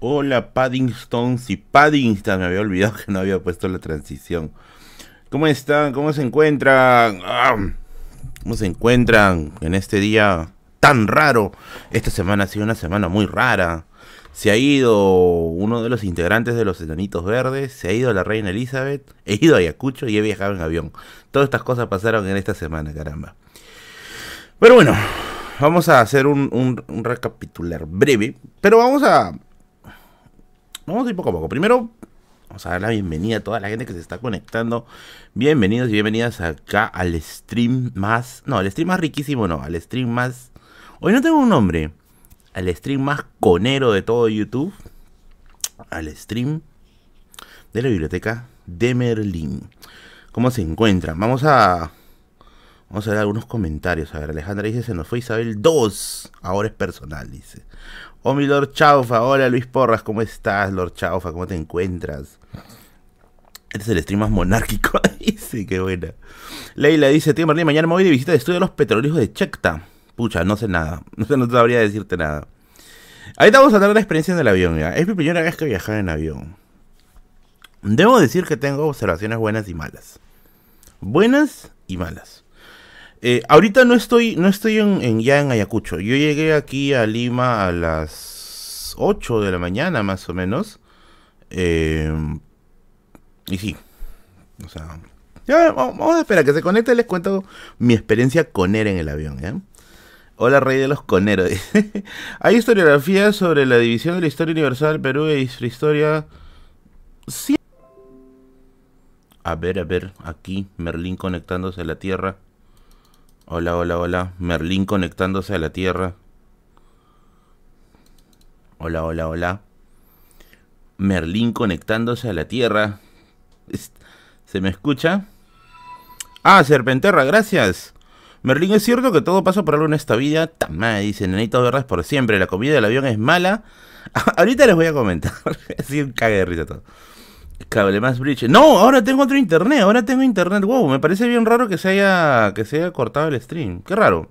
[0.00, 4.52] Hola Paddington, si Paddington me había olvidado que no había puesto la transición.
[5.28, 5.92] ¿Cómo están?
[5.92, 7.20] ¿Cómo se encuentran?
[7.24, 7.56] Ah,
[8.44, 11.50] ¿Cómo se encuentran en este día tan raro?
[11.90, 13.86] Esta semana ha sido una semana muy rara.
[14.32, 18.22] Se ha ido uno de los integrantes de los Enanitos Verdes, se ha ido la
[18.22, 20.92] Reina Elizabeth, he ido a Ayacucho y he viajado en avión.
[21.32, 23.34] Todas estas cosas pasaron en esta semana, caramba.
[24.60, 24.94] Pero bueno,
[25.58, 29.32] vamos a hacer un recapitular breve, pero vamos a
[30.88, 31.50] Vamos a ir poco a poco.
[31.50, 31.90] Primero,
[32.48, 34.86] vamos a dar la bienvenida a toda la gente que se está conectando.
[35.34, 38.42] Bienvenidos y bienvenidas acá al stream más.
[38.46, 39.60] No, al stream más riquísimo, no.
[39.62, 40.50] Al stream más.
[41.00, 41.90] Hoy no tengo un nombre.
[42.54, 44.72] Al stream más conero de todo YouTube.
[45.90, 46.62] Al stream
[47.74, 49.68] de la biblioteca de Merlín.
[50.32, 51.20] ¿Cómo se encuentran?
[51.20, 51.92] Vamos a.
[52.88, 54.14] Vamos a ver algunos comentarios.
[54.14, 56.32] A ver, Alejandra dice: Se nos fue Isabel 2.
[56.40, 57.67] Ahora es personal, dice.
[58.30, 59.22] Oh, mi Lord Chaufa.
[59.22, 60.02] Hola, Luis Porras.
[60.02, 61.32] ¿Cómo estás, Lord Chaufa?
[61.32, 62.38] ¿Cómo te encuentras?
[63.70, 65.00] Este es el stream más monárquico.
[65.18, 66.12] dice, qué buena.
[66.74, 69.32] Leila dice, tío Marlene, mañana me voy de visita de estudio a los petroleros de
[69.32, 69.86] Checta.
[70.14, 71.00] Pucha, no sé nada.
[71.16, 72.46] No, sabría decirte nada.
[73.38, 74.78] Ahorita vamos a dar la experiencia en el avión.
[74.78, 76.56] Es mi primera vez que viajar en avión.
[77.80, 80.20] Debo decir que tengo observaciones buenas y malas.
[81.00, 82.44] Buenas y malas.
[83.20, 85.98] Eh, ahorita no estoy, no estoy en, ya en Ayacucho.
[85.98, 90.78] Yo llegué aquí a Lima a las 8 de la mañana, más o menos.
[91.50, 92.12] Eh,
[93.46, 93.76] y sí.
[94.64, 95.00] O sea.
[95.74, 96.94] Vamos a esperar que se conecte.
[96.94, 97.44] Les cuento
[97.78, 99.64] mi experiencia conera en el avión.
[100.36, 101.50] Hola, rey de los coneros.
[102.40, 106.26] Hay historiografía sobre la división de la historia universal Perú e historia.
[107.26, 107.56] Sí.
[109.42, 112.36] A ver, a ver, aquí Merlín conectándose a la Tierra.
[113.50, 114.32] Hola, hola, hola.
[114.38, 116.16] Merlín conectándose a la Tierra.
[118.76, 119.60] Hola, hola, hola.
[120.98, 123.00] Merlín conectándose a la Tierra.
[124.44, 125.24] ¿Se me escucha?
[126.42, 127.94] Ah, Serpenterra, gracias.
[128.42, 130.48] Merlín, ¿es cierto que todo pasa por algo en esta vida?
[130.48, 132.38] Tamá, dice Nenito Verdes por siempre.
[132.38, 133.64] La comida del avión es mala.
[134.36, 135.32] Ahorita les voy a comentar.
[135.78, 136.82] Así un cague de risa todo.
[137.68, 138.48] Cable más bridge.
[138.48, 140.64] No, ahora tengo otro internet, ahora tengo internet.
[140.64, 143.82] Wow, me parece bien raro que se haya que se haya cortado el stream.
[143.82, 144.30] Qué raro.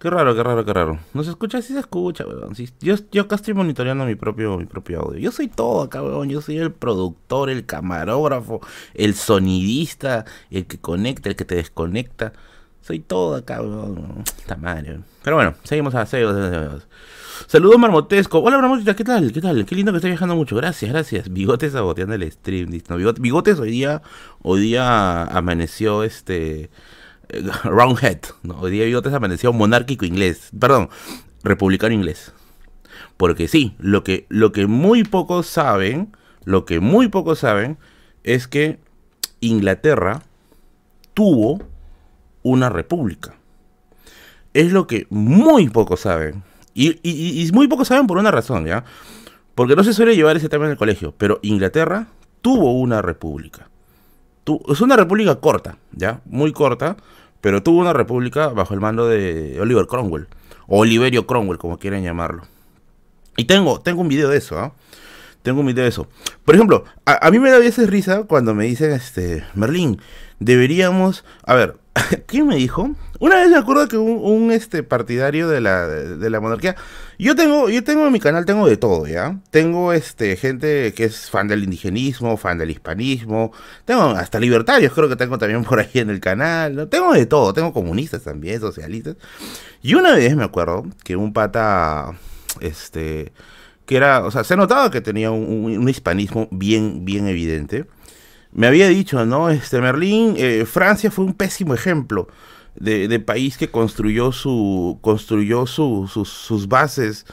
[0.00, 0.98] Qué raro, qué raro, qué raro.
[1.12, 1.60] ¿No se escucha?
[1.60, 2.54] Sí se escucha, weón.
[2.80, 5.18] yo, yo acá estoy monitoreando mi propio, mi propio audio.
[5.18, 6.30] Yo soy todo acá, weón.
[6.30, 8.62] Yo soy el productor, el camarógrafo,
[8.94, 12.32] el sonidista, el que conecta, el que te desconecta.
[12.80, 14.24] Soy todo acá, weón.
[14.38, 15.00] Esta madre.
[15.22, 16.86] Pero bueno, seguimos a seguimos.
[17.46, 18.38] Saludos marmotesco.
[18.40, 19.32] Hola marmotesco, ¿qué tal?
[19.32, 19.64] ¿Qué tal?
[19.64, 20.56] Qué lindo que esté viajando mucho.
[20.56, 21.32] Gracias, gracias.
[21.32, 22.70] Bigotes saboteando el stream.
[23.18, 24.02] bigotes hoy día,
[24.42, 26.70] hoy día amaneció este
[27.28, 28.20] eh, Roundhead.
[28.58, 30.50] Hoy día Bigotes amaneció monárquico inglés.
[30.58, 30.90] Perdón,
[31.42, 32.32] republicano inglés.
[33.16, 36.14] Porque sí, lo que, lo que muy pocos saben,
[36.44, 37.78] lo que muy pocos saben
[38.22, 38.78] es que
[39.40, 40.22] Inglaterra
[41.14, 41.62] tuvo
[42.42, 43.34] una república.
[44.54, 46.42] Es lo que muy pocos saben.
[46.74, 48.84] Y, muy pocos saben por una razón, ¿ya?
[49.54, 52.08] Porque no se suele llevar ese tema en el colegio, pero Inglaterra
[52.42, 53.68] tuvo una república.
[54.68, 56.20] es una república corta, ¿ya?
[56.24, 56.96] Muy corta,
[57.40, 60.28] pero tuvo una república bajo el mando de Oliver Cromwell,
[60.66, 62.42] o Oliverio Cromwell, como quieran llamarlo.
[63.36, 64.72] Y tengo, tengo un video de eso, ¿ah?
[65.42, 66.06] Tengo un video de eso.
[66.44, 70.00] Por ejemplo, a, a, mí me da a veces risa cuando me dicen, este, Merlín,
[70.38, 71.24] deberíamos...
[71.44, 71.78] A ver,
[72.26, 72.90] ¿quién me dijo?
[73.20, 76.74] Una vez me acuerdo que un, este partidario de la, de, la monarquía.
[77.18, 79.38] Yo tengo, yo tengo en mi canal, tengo de todo, ¿ya?
[79.50, 83.52] Tengo este gente que es fan del indigenismo, fan del hispanismo.
[83.84, 86.74] Tengo hasta libertarios, creo que tengo también por ahí en el canal.
[86.74, 86.88] ¿no?
[86.88, 89.16] Tengo de todo, tengo comunistas también, socialistas.
[89.82, 92.18] Y una vez me acuerdo que un pata.
[92.60, 93.32] Este.
[93.84, 94.24] que era.
[94.24, 97.84] O sea, se notaba que tenía un, hispanismo bien, bien evidente.
[98.52, 99.50] Me había dicho, ¿no?
[99.50, 102.28] Este Merlín, eh, Francia fue un pésimo ejemplo
[102.76, 107.26] de, país que construyó, su, construyó sus, bases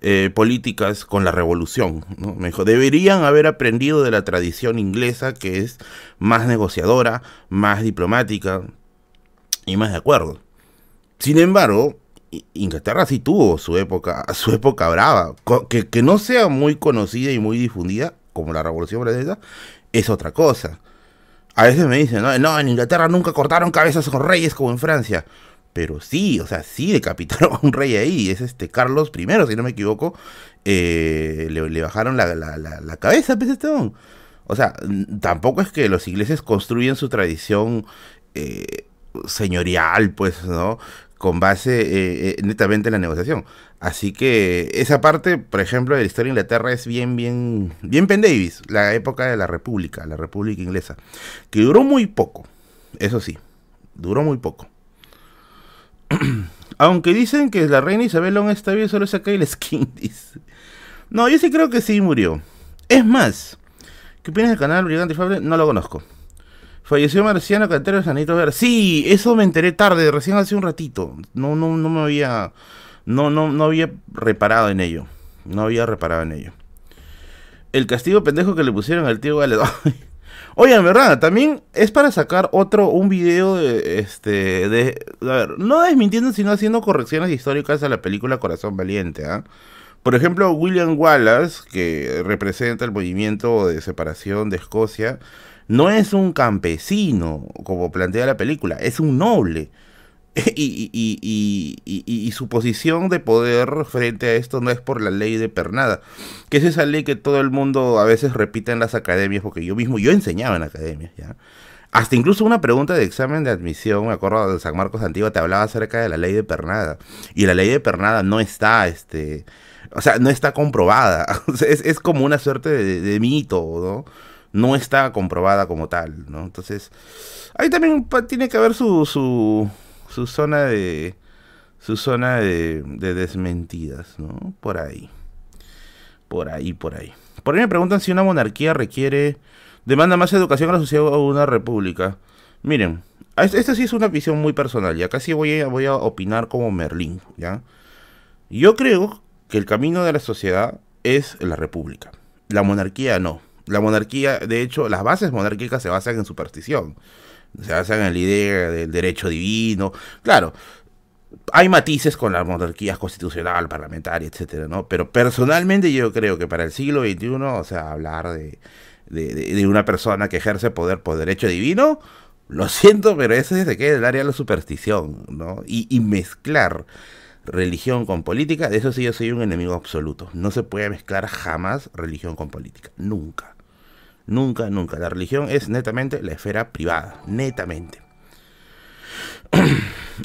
[0.00, 2.04] eh, políticas con la revolución.
[2.16, 2.34] ¿no?
[2.34, 5.78] Me dijo, deberían haber aprendido de la tradición inglesa que es
[6.18, 8.62] más negociadora, más diplomática
[9.66, 10.40] y más de acuerdo.
[11.18, 11.98] Sin embargo,
[12.54, 15.34] Inglaterra sí tuvo su época, su época brava,
[15.68, 19.38] que, que no sea muy conocida y muy difundida como la Revolución Francesa,
[19.92, 20.80] es otra cosa.
[21.58, 25.24] A veces me dicen, no, en Inglaterra nunca cortaron cabezas con reyes como en Francia.
[25.72, 28.30] Pero sí, o sea, sí decapitaron a un rey ahí.
[28.30, 30.16] Es este Carlos I, si no me equivoco.
[30.64, 33.66] Eh, le, bajaron la, la, cabeza, pues este
[34.46, 34.72] O sea,
[35.20, 37.86] tampoco es que los ingleses construyen su tradición
[38.36, 38.86] eh,
[39.26, 40.78] señorial, pues, ¿no?
[41.18, 43.44] Con base eh, eh, netamente en la negociación.
[43.80, 48.06] Así que esa parte, por ejemplo, de la historia de Inglaterra es bien, bien, bien
[48.06, 50.96] Penn Davis, la época de la República, la República Inglesa,
[51.50, 52.46] que duró muy poco,
[52.98, 53.38] eso sí,
[53.94, 54.68] duró muy poco.
[56.78, 59.92] Aunque dicen que la reina Isabel aún está bien, solo saca el skin.
[61.10, 62.42] No, yo sí creo que sí murió.
[62.90, 63.56] Es más,
[64.22, 65.40] ¿qué opinas del canal Brigante Fable?
[65.40, 66.02] No lo conozco.
[66.88, 68.50] Falleció Marciano Cantero Sanito Ver.
[68.50, 71.18] Sí, eso me enteré tarde, recién hace un ratito.
[71.34, 72.54] No, no, no me había.
[73.04, 75.04] No, no, no había reparado en ello.
[75.44, 76.52] No había reparado en ello.
[77.74, 79.58] El castigo pendejo que le pusieron al tío Gale.
[80.54, 85.58] Oye, en verdad, también es para sacar otro, un video de, este, de, a ver,
[85.58, 89.44] no desmintiendo, sino haciendo correcciones históricas a la película Corazón Valiente, ¿ah?
[90.02, 95.18] Por ejemplo, William Wallace, que representa el movimiento de separación de Escocia,
[95.68, 99.70] no es un campesino, como plantea la película, es un noble.
[100.54, 100.90] Y,
[101.84, 106.00] y, su posición de poder frente a esto no es por la ley de Pernada,
[106.48, 109.64] que es esa ley que todo el mundo a veces repite en las academias, porque
[109.64, 111.10] yo mismo, yo enseñaba en academias.
[111.90, 115.40] Hasta incluso una pregunta de examen de admisión, me acuerdo de San Marcos Antiguo, te
[115.40, 116.98] hablaba acerca de la ley de Pernada.
[117.34, 119.44] Y la ley de Pernada no está, este,
[119.92, 121.26] o sea, no está comprobada.
[121.66, 124.27] es, es, como una suerte de, de mito, ¿no?
[124.52, 126.44] No está comprobada como tal, ¿no?
[126.44, 126.90] Entonces,
[127.56, 131.14] ahí también tiene que haber su, su, zona de
[131.78, 134.54] su zona de, de, desmentidas, ¿no?
[134.60, 135.10] Por ahí.
[136.28, 137.12] Por ahí, por ahí.
[137.42, 139.36] Por ahí me preguntan si una monarquía requiere
[139.84, 142.18] demanda más educación a la sociedad o una república.
[142.62, 143.02] Miren,
[143.36, 146.48] esta sí es una visión muy personal, y acá sí voy a, voy a opinar
[146.48, 147.62] como Merlín, ¿ya?
[148.50, 152.10] Yo creo que el camino de la sociedad es la república.
[152.48, 153.40] La monarquía no.
[153.68, 156.96] La monarquía, de hecho, las bases monárquicas se basan en superstición.
[157.62, 159.92] Se basan en la idea del derecho divino.
[160.22, 160.52] Claro,
[161.52, 164.88] hay matices con la monarquía constitucional, parlamentaria, etcétera, ¿no?
[164.88, 168.58] Pero personalmente yo creo que para el siglo XXI, o sea, hablar de,
[169.08, 172.00] de, una persona que ejerce poder por derecho divino,
[172.48, 175.62] lo siento, pero ese se queda el área de la superstición, ¿no?
[175.66, 176.86] Y mezclar
[177.44, 180.30] religión con política, de eso sí yo soy un enemigo absoluto.
[180.32, 183.56] No se puede mezclar jamás religión con política, nunca.
[184.28, 184.98] Nunca, nunca.
[184.98, 188.02] La religión es netamente la esfera privada, netamente.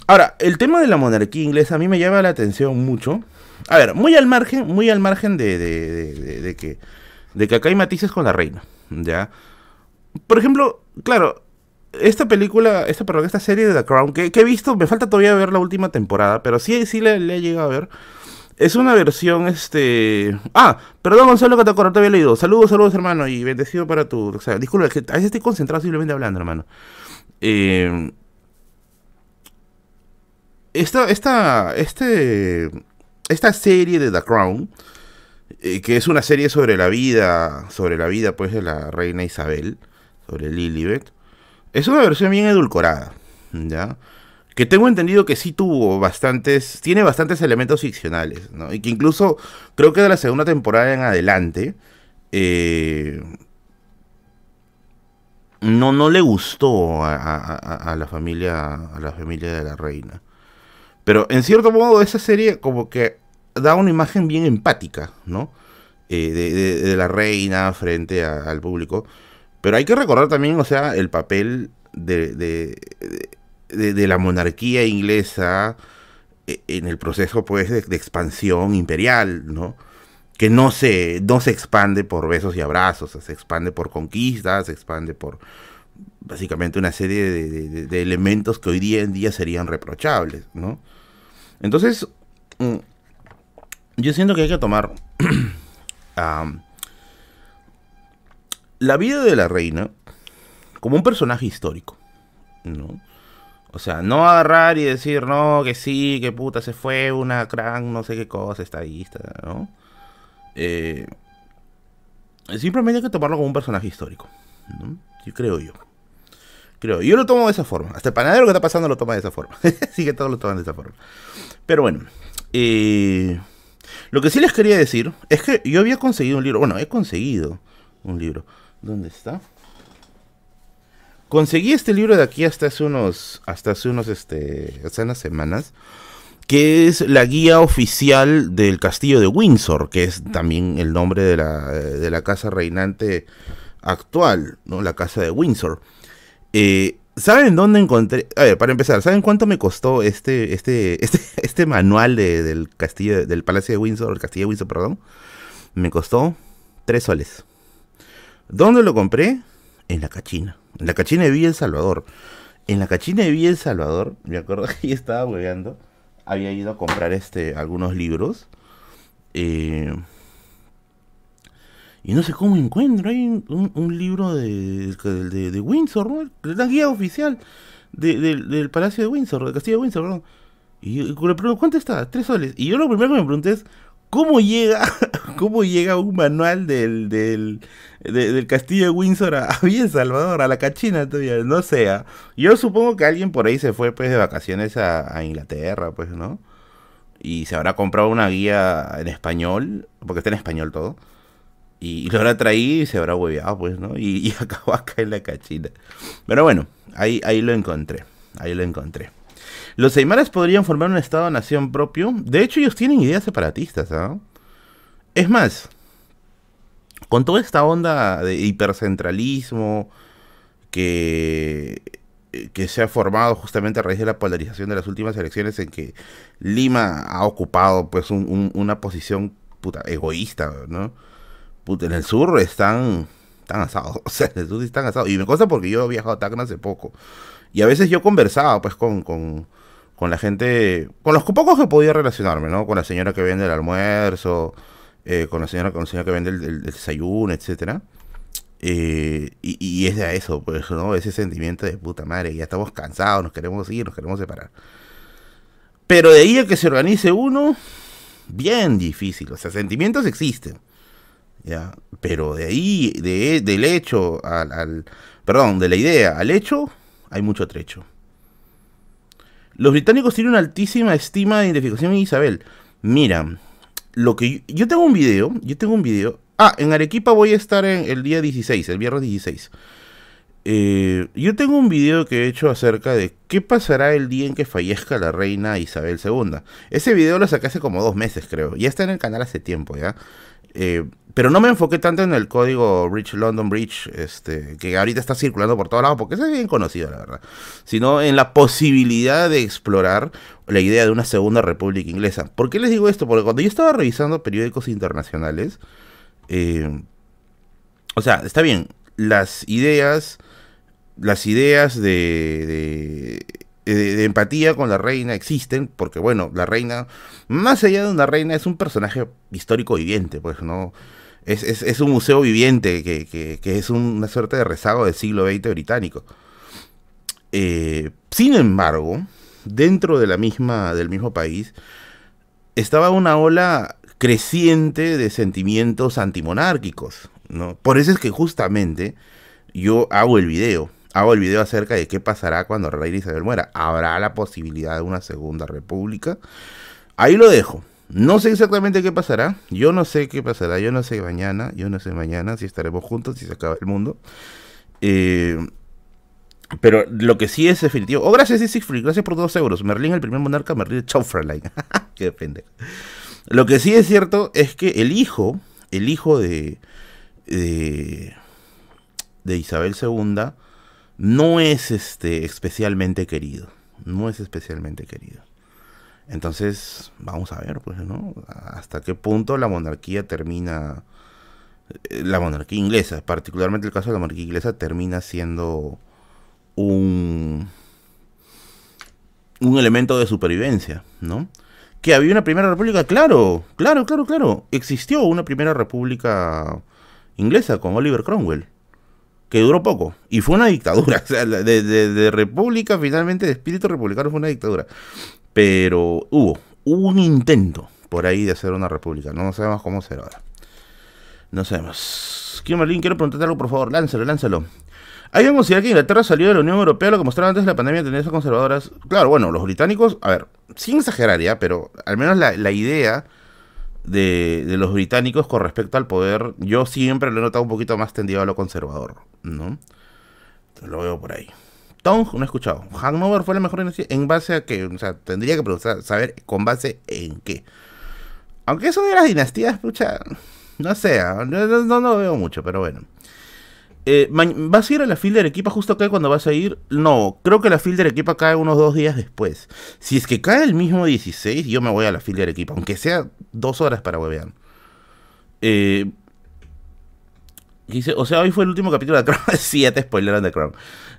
[0.07, 3.23] Ahora, el tema de la monarquía inglesa a mí me llama la atención mucho.
[3.69, 6.79] A ver, muy al margen, muy al margen de, de, que,
[7.33, 9.29] de que acá hay matices con la reina, ¿ya?
[10.27, 11.41] Por ejemplo, claro,
[11.94, 15.33] esta película, esta, perdón, esta serie de The Crown, que, he visto, me falta todavía
[15.35, 17.89] ver la última temporada, pero sí, sí le, le he llegado a ver.
[18.57, 20.38] Es una versión, este...
[20.53, 22.35] Ah, perdón Gonzalo que te acordé, te había leído.
[22.35, 24.29] Saludos, saludos hermano y bendecido para tu...
[24.35, 26.65] O sea, disculpa, a veces estoy concentrado simplemente hablando, hermano.
[27.41, 28.11] Eh...
[30.73, 32.71] Esta, esta, este,
[33.29, 34.71] esta serie de The Crown,
[35.61, 39.23] eh, que es una serie sobre la vida, sobre la vida pues de la reina
[39.23, 39.77] Isabel,
[40.27, 41.11] sobre Lilibet,
[41.73, 43.13] es una versión bien edulcorada,
[43.51, 43.97] ¿ya?
[44.55, 48.73] Que tengo entendido que sí tuvo bastantes, tiene bastantes elementos ficcionales, ¿no?
[48.73, 49.38] Y que incluso
[49.75, 51.75] creo que de la segunda temporada en adelante,
[52.31, 53.21] eh,
[55.61, 60.21] no, no le gustó a, la familia, a la familia de la reina.
[61.03, 63.17] Pero en cierto modo esa serie como que
[63.55, 65.51] da una imagen bien empática, ¿no?
[66.09, 69.05] Eh, de, la reina frente al público.
[69.62, 72.75] Pero hay que recordar también, o sea, el papel de de,
[73.74, 75.77] la monarquía inglesa
[76.48, 79.75] eh, en el proceso pues de, expansión imperial, ¿no?
[80.38, 84.72] Que no se, no se expande por besos y abrazos, se expande por conquistas, se
[84.74, 85.39] expande por
[86.20, 87.24] básicamente una serie
[87.88, 90.80] de, elementos que hoy día en día serían reprochables, ¿no?
[91.62, 92.08] Entonces,
[92.58, 92.77] mm,
[93.98, 94.94] yo siento que hay que tomar
[98.80, 99.92] la vida de la reina
[100.80, 101.98] como un personaje histórico,
[102.65, 103.00] ¿no?
[103.74, 107.92] O sea, no agarrar y decir, no, que sí, que puta, se fue una gran
[107.92, 109.68] no sé qué cosa estadista, ¿no?
[110.53, 111.08] Eh,
[112.58, 114.30] simplemente hay que tomarlo como un personaje histórico,
[114.80, 114.98] ¿no?
[115.25, 115.74] Yo creo yo.
[116.77, 117.92] Creo, yo lo tomo de esa forma.
[117.96, 119.58] Hasta el panadero que está pasando lo toma de esa forma.
[119.92, 120.94] sí que todos lo toman de esa forma.
[121.65, 122.01] Pero bueno,
[122.51, 123.39] eh,
[124.12, 126.60] lo que sí les quería decir es que yo había conseguido un libro.
[126.60, 127.60] Bueno, he conseguido
[128.03, 128.46] un libro.
[128.82, 129.42] ¿Dónde está?
[131.33, 135.73] Conseguí este libro de aquí hasta hace unos, hasta hace unos, este, hace unas semanas,
[136.45, 141.37] que es la guía oficial del castillo de Windsor, que es también el nombre de
[141.37, 143.25] la, de la casa reinante
[143.81, 144.83] actual, ¿no?
[144.83, 145.81] La casa de Windsor.
[146.53, 148.27] Eh, ¿Saben dónde encontré?
[148.35, 153.25] A ver, para empezar, ¿saben cuánto me costó este, este, este, este manual del castillo,
[153.25, 154.99] del Palacio de Windsor, el castillo de Windsor, perdón?
[155.73, 156.35] Me costó
[156.85, 157.43] tres soles.
[158.49, 159.41] ¿Dónde lo compré?
[159.87, 160.57] En la cachina.
[160.80, 162.06] En la cachina de Villa El Salvador.
[162.68, 165.77] En la cachina de Villa El Salvador, me acuerdo que yo estaba hueveando.
[166.25, 168.48] Había ido a comprar este, algunos libros.
[169.34, 169.94] Eh,
[172.03, 173.10] y no sé cómo encuentro.
[173.10, 176.30] Hay un, libro de, de, Windsor, ¿no?
[176.44, 177.39] La guía oficial
[177.94, 180.24] del Palacio de Windsor, del Castillo de Windsor, perdón.
[180.82, 182.10] Y le pregunto, ¿cuánto está?
[182.12, 182.53] Tres soles.
[182.58, 183.65] Y yo lo primero que me pregunté es,
[184.13, 184.86] ¿cómo llega,
[185.38, 187.62] cómo llega un manual del, del,
[188.03, 191.38] del Castillo de Windsor a, a Salvador, a la cachina todavía?
[191.43, 191.89] No sé.
[191.89, 192.05] ¿ah?
[192.38, 196.38] Yo supongo que alguien por ahí se fue pues de vacaciones a, Inglaterra, pues, ¿no?
[197.20, 200.96] Y se habrá comprado una guía en español, porque está en español todo
[201.79, 203.98] y lo habrá traído y se habrá hueveado, pues, ¿no?
[203.98, 205.70] Y, acabó acá en la cachita.
[206.27, 208.05] Pero bueno, ahí, ahí lo encontré.
[208.39, 209.10] Ahí lo encontré.
[209.75, 212.13] Los Aymaras podrían formar un Estado-nación propio.
[212.15, 214.18] De hecho, ellos tienen ideas separatistas, ¿ah?
[215.15, 215.70] Es más,
[217.10, 219.89] con toda esta onda de hipercentralismo
[220.72, 221.82] que,
[222.53, 225.70] que se ha formado justamente a raíz de la polarización de las últimas elecciones en
[225.70, 225.94] que
[226.39, 229.34] Lima ha ocupado pues una posición
[229.86, 230.94] egoísta, ¿no?
[231.68, 233.08] en el sur están,
[233.42, 234.01] están asados.
[234.06, 235.10] O sea, en el sur están asados.
[235.10, 236.92] Y me consta porque yo he viajado a Tacna hace poco.
[237.53, 239.48] Y a veces yo conversaba, pues, con,
[239.95, 242.65] con la gente, con los pocos que podía relacionarme, ¿no?
[242.65, 244.53] Con la señora que vende el almuerzo,
[245.05, 247.81] eh, con la señora, con la señora que vende el, desayuno, etcétera.
[248.59, 250.95] Eh, y, es de eso, pues, ¿no?
[250.95, 254.51] Ese sentimiento de puta madre, ya estamos cansados, nos queremos ir, nos queremos separar.
[255.88, 257.55] Pero de ahí a que se organice uno,
[258.27, 259.31] bien difícil.
[259.31, 260.59] O sea, sentimientos existen.
[261.43, 261.73] ¿ya?
[262.00, 264.85] Pero de ahí, de, del hecho al,
[265.25, 266.69] Perdón, de la idea al hecho,
[267.09, 267.85] hay mucho trecho.
[269.55, 272.43] Los británicos tienen una altísima estima de identificación en Isabel.
[272.81, 273.38] Mira,
[273.93, 276.19] lo que yo, tengo un video, yo tengo un video.
[276.38, 279.51] Ah, en Arequipa voy a estar en el día 16, el viernes 16.
[280.45, 284.33] Eh, yo tengo un video que he hecho acerca de qué pasará el día en
[284.33, 286.39] que fallezca la reina Isabel II.
[286.69, 288.55] Ese video lo saqué hace como dos meses, creo.
[288.55, 289.95] Ya está en el canal hace tiempo, ¿ya?
[290.53, 295.00] Eh, pero no me enfoqué tanto en el código Bridge London Bridge, este, que ahorita
[295.00, 297.21] está circulando por todos lados, porque es bien conocido, la verdad.
[297.65, 300.12] Sino en la posibilidad de explorar
[300.47, 302.25] la idea de una segunda república inglesa.
[302.33, 303.07] ¿Por qué les digo esto?
[303.07, 305.59] Porque cuando yo estaba revisando periódicos internacionales,
[306.29, 306.81] eh,
[307.95, 310.17] o sea, está bien, las ideas,
[310.97, 313.23] las ideas de
[313.65, 316.88] de, empatía con la reina existen, porque bueno, la reina,
[317.27, 320.74] más allá de una reina, es un personaje histórico viviente, pues, ¿no?
[321.25, 325.51] Es, es, un museo viviente que, que, es una suerte de rezago del siglo XX
[325.51, 326.03] británico.
[327.32, 329.08] Eh, sin embargo,
[329.46, 331.53] dentro de la misma, del mismo país,
[332.55, 337.55] estaba una ola creciente de sentimientos antimonárquicos, ¿no?
[337.62, 338.96] Por eso es que justamente
[339.53, 343.51] yo hago el video hago el video acerca de qué pasará cuando rey Isabel muera.
[343.53, 346.19] ¿Habrá la posibilidad de una segunda república?
[346.95, 347.63] Ahí lo dejo.
[347.89, 349.35] No sé exactamente qué pasará.
[349.50, 350.59] Yo no sé qué pasará.
[350.59, 351.51] Yo no sé mañana.
[351.55, 353.97] Yo no sé mañana si estaremos juntos, si se acaba el mundo.
[354.81, 355.38] Eh,
[356.62, 358.03] pero lo que sí es definitivo.
[358.03, 358.83] Oh, gracias, Siegfried.
[358.83, 359.63] Gracias por dos euros.
[359.63, 360.55] Merlín, el primer monarca.
[360.55, 361.03] Merlín, chau,
[361.95, 362.45] qué depende.
[363.27, 365.39] Lo que sí es cierto es que el hijo,
[365.71, 366.59] el hijo de,
[367.25, 368.13] de,
[369.23, 370.33] de Isabel II,
[370.97, 373.47] no es este especialmente querido.
[373.85, 375.21] No es especialmente querido.
[376.07, 378.13] Entonces, vamos a ver, pues, ¿no?
[378.27, 380.83] Hasta qué punto la monarquía termina.
[381.89, 385.79] Eh, la monarquía inglesa, particularmente el caso de la monarquía inglesa, termina siendo
[386.55, 387.50] un.
[389.39, 391.27] un elemento de supervivencia, ¿no?
[391.81, 394.45] Que había una primera república, claro, claro, claro, claro.
[394.51, 396.62] Existió una primera república
[397.17, 398.47] inglesa con Oliver Cromwell
[399.33, 399.95] que duró poco.
[400.09, 400.99] Y fue una dictadura.
[401.07, 404.67] Sea, de, república, finalmente, de espíritu republicano fue una dictadura.
[405.33, 409.11] Pero hubo, un intento por ahí de hacer una república.
[409.11, 410.21] No sabemos cómo será ahora.
[411.31, 412.43] No sabemos.
[412.47, 413.71] Marlene, quiero preguntarte algo, por favor.
[413.71, 414.43] Lánzalo, lánzalo.
[415.11, 417.51] ¿Hay que considerar que Inglaterra salió de la Unión Europea, lo que mostraba antes de
[417.51, 418.69] la pandemia, tendencias conservadoras?
[418.87, 423.05] Claro, bueno, los británicos, a ver, sin exagerar ya, pero al menos la, la idea
[423.83, 427.77] de, de, los británicos con respecto al poder, yo siempre lo he notado un poquito
[427.77, 429.57] más tendido a lo conservador, ¿no?
[430.61, 431.27] lo veo por ahí.
[431.81, 432.63] Tong, no he escuchado.
[432.81, 436.45] Hanover fue la mejor en base a que, o sea, tendría que preguntar, saber con
[436.45, 437.43] base en qué.
[438.45, 439.99] Aunque eso de las dinastías, pucha,
[440.57, 442.81] no sé, no, no, lo veo mucho, pero bueno.
[443.85, 446.57] Eh, ¿Vas a ir a la fila de justo acá cuando vas a ir?
[446.69, 449.49] No, creo que la fila de cae unos dos días después.
[449.79, 452.77] Si es que cae el mismo 16, yo me voy a la fila de aunque
[452.77, 454.29] sea dos horas para huevear.
[455.41, 455.91] Eh,
[457.97, 459.21] o sea, hoy fue el último capítulo de Crown.
[459.37, 460.53] sí, ya te spoileron de Crown.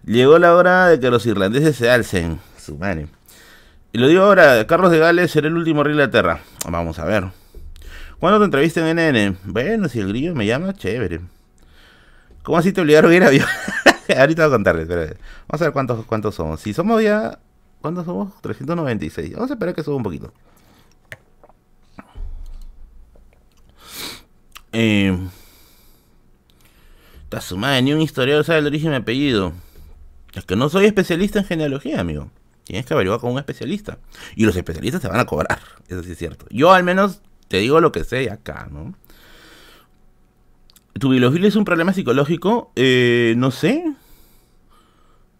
[0.04, 2.38] Llegó la hora de que los irlandeses se alcen.
[2.58, 3.08] Su madre.
[3.92, 6.40] Y lo digo ahora, Carlos de Gales será el último rey de Inglaterra.
[6.68, 7.24] Vamos a ver.
[8.18, 9.38] ¿Cuándo te entrevista en NN?
[9.44, 11.20] Bueno, si el grillo me llama, chévere.
[12.44, 13.46] ¿Cómo así te obligaron a ir a avión?
[14.16, 15.00] Ahorita voy a contarles, pero
[15.48, 16.60] vamos a ver cuántos, cuántos somos.
[16.60, 17.40] Si somos ya...
[17.80, 18.40] ¿Cuántos somos?
[18.40, 19.32] 396.
[19.32, 20.32] Vamos a esperar que suba un poquito.
[24.72, 25.16] Eh,
[27.40, 29.52] sumada ni un historiador sabe el origen de apellido.
[30.34, 32.30] Es que no soy especialista en genealogía, amigo.
[32.64, 33.98] Tienes que averiguar con un especialista.
[34.36, 35.60] Y los especialistas te van a cobrar.
[35.88, 36.46] Eso sí es cierto.
[36.50, 38.94] Yo al menos te digo lo que sé acá, ¿no?
[40.98, 42.72] ¿Tu biología es un problema psicológico?
[42.76, 43.94] Eh, no sé.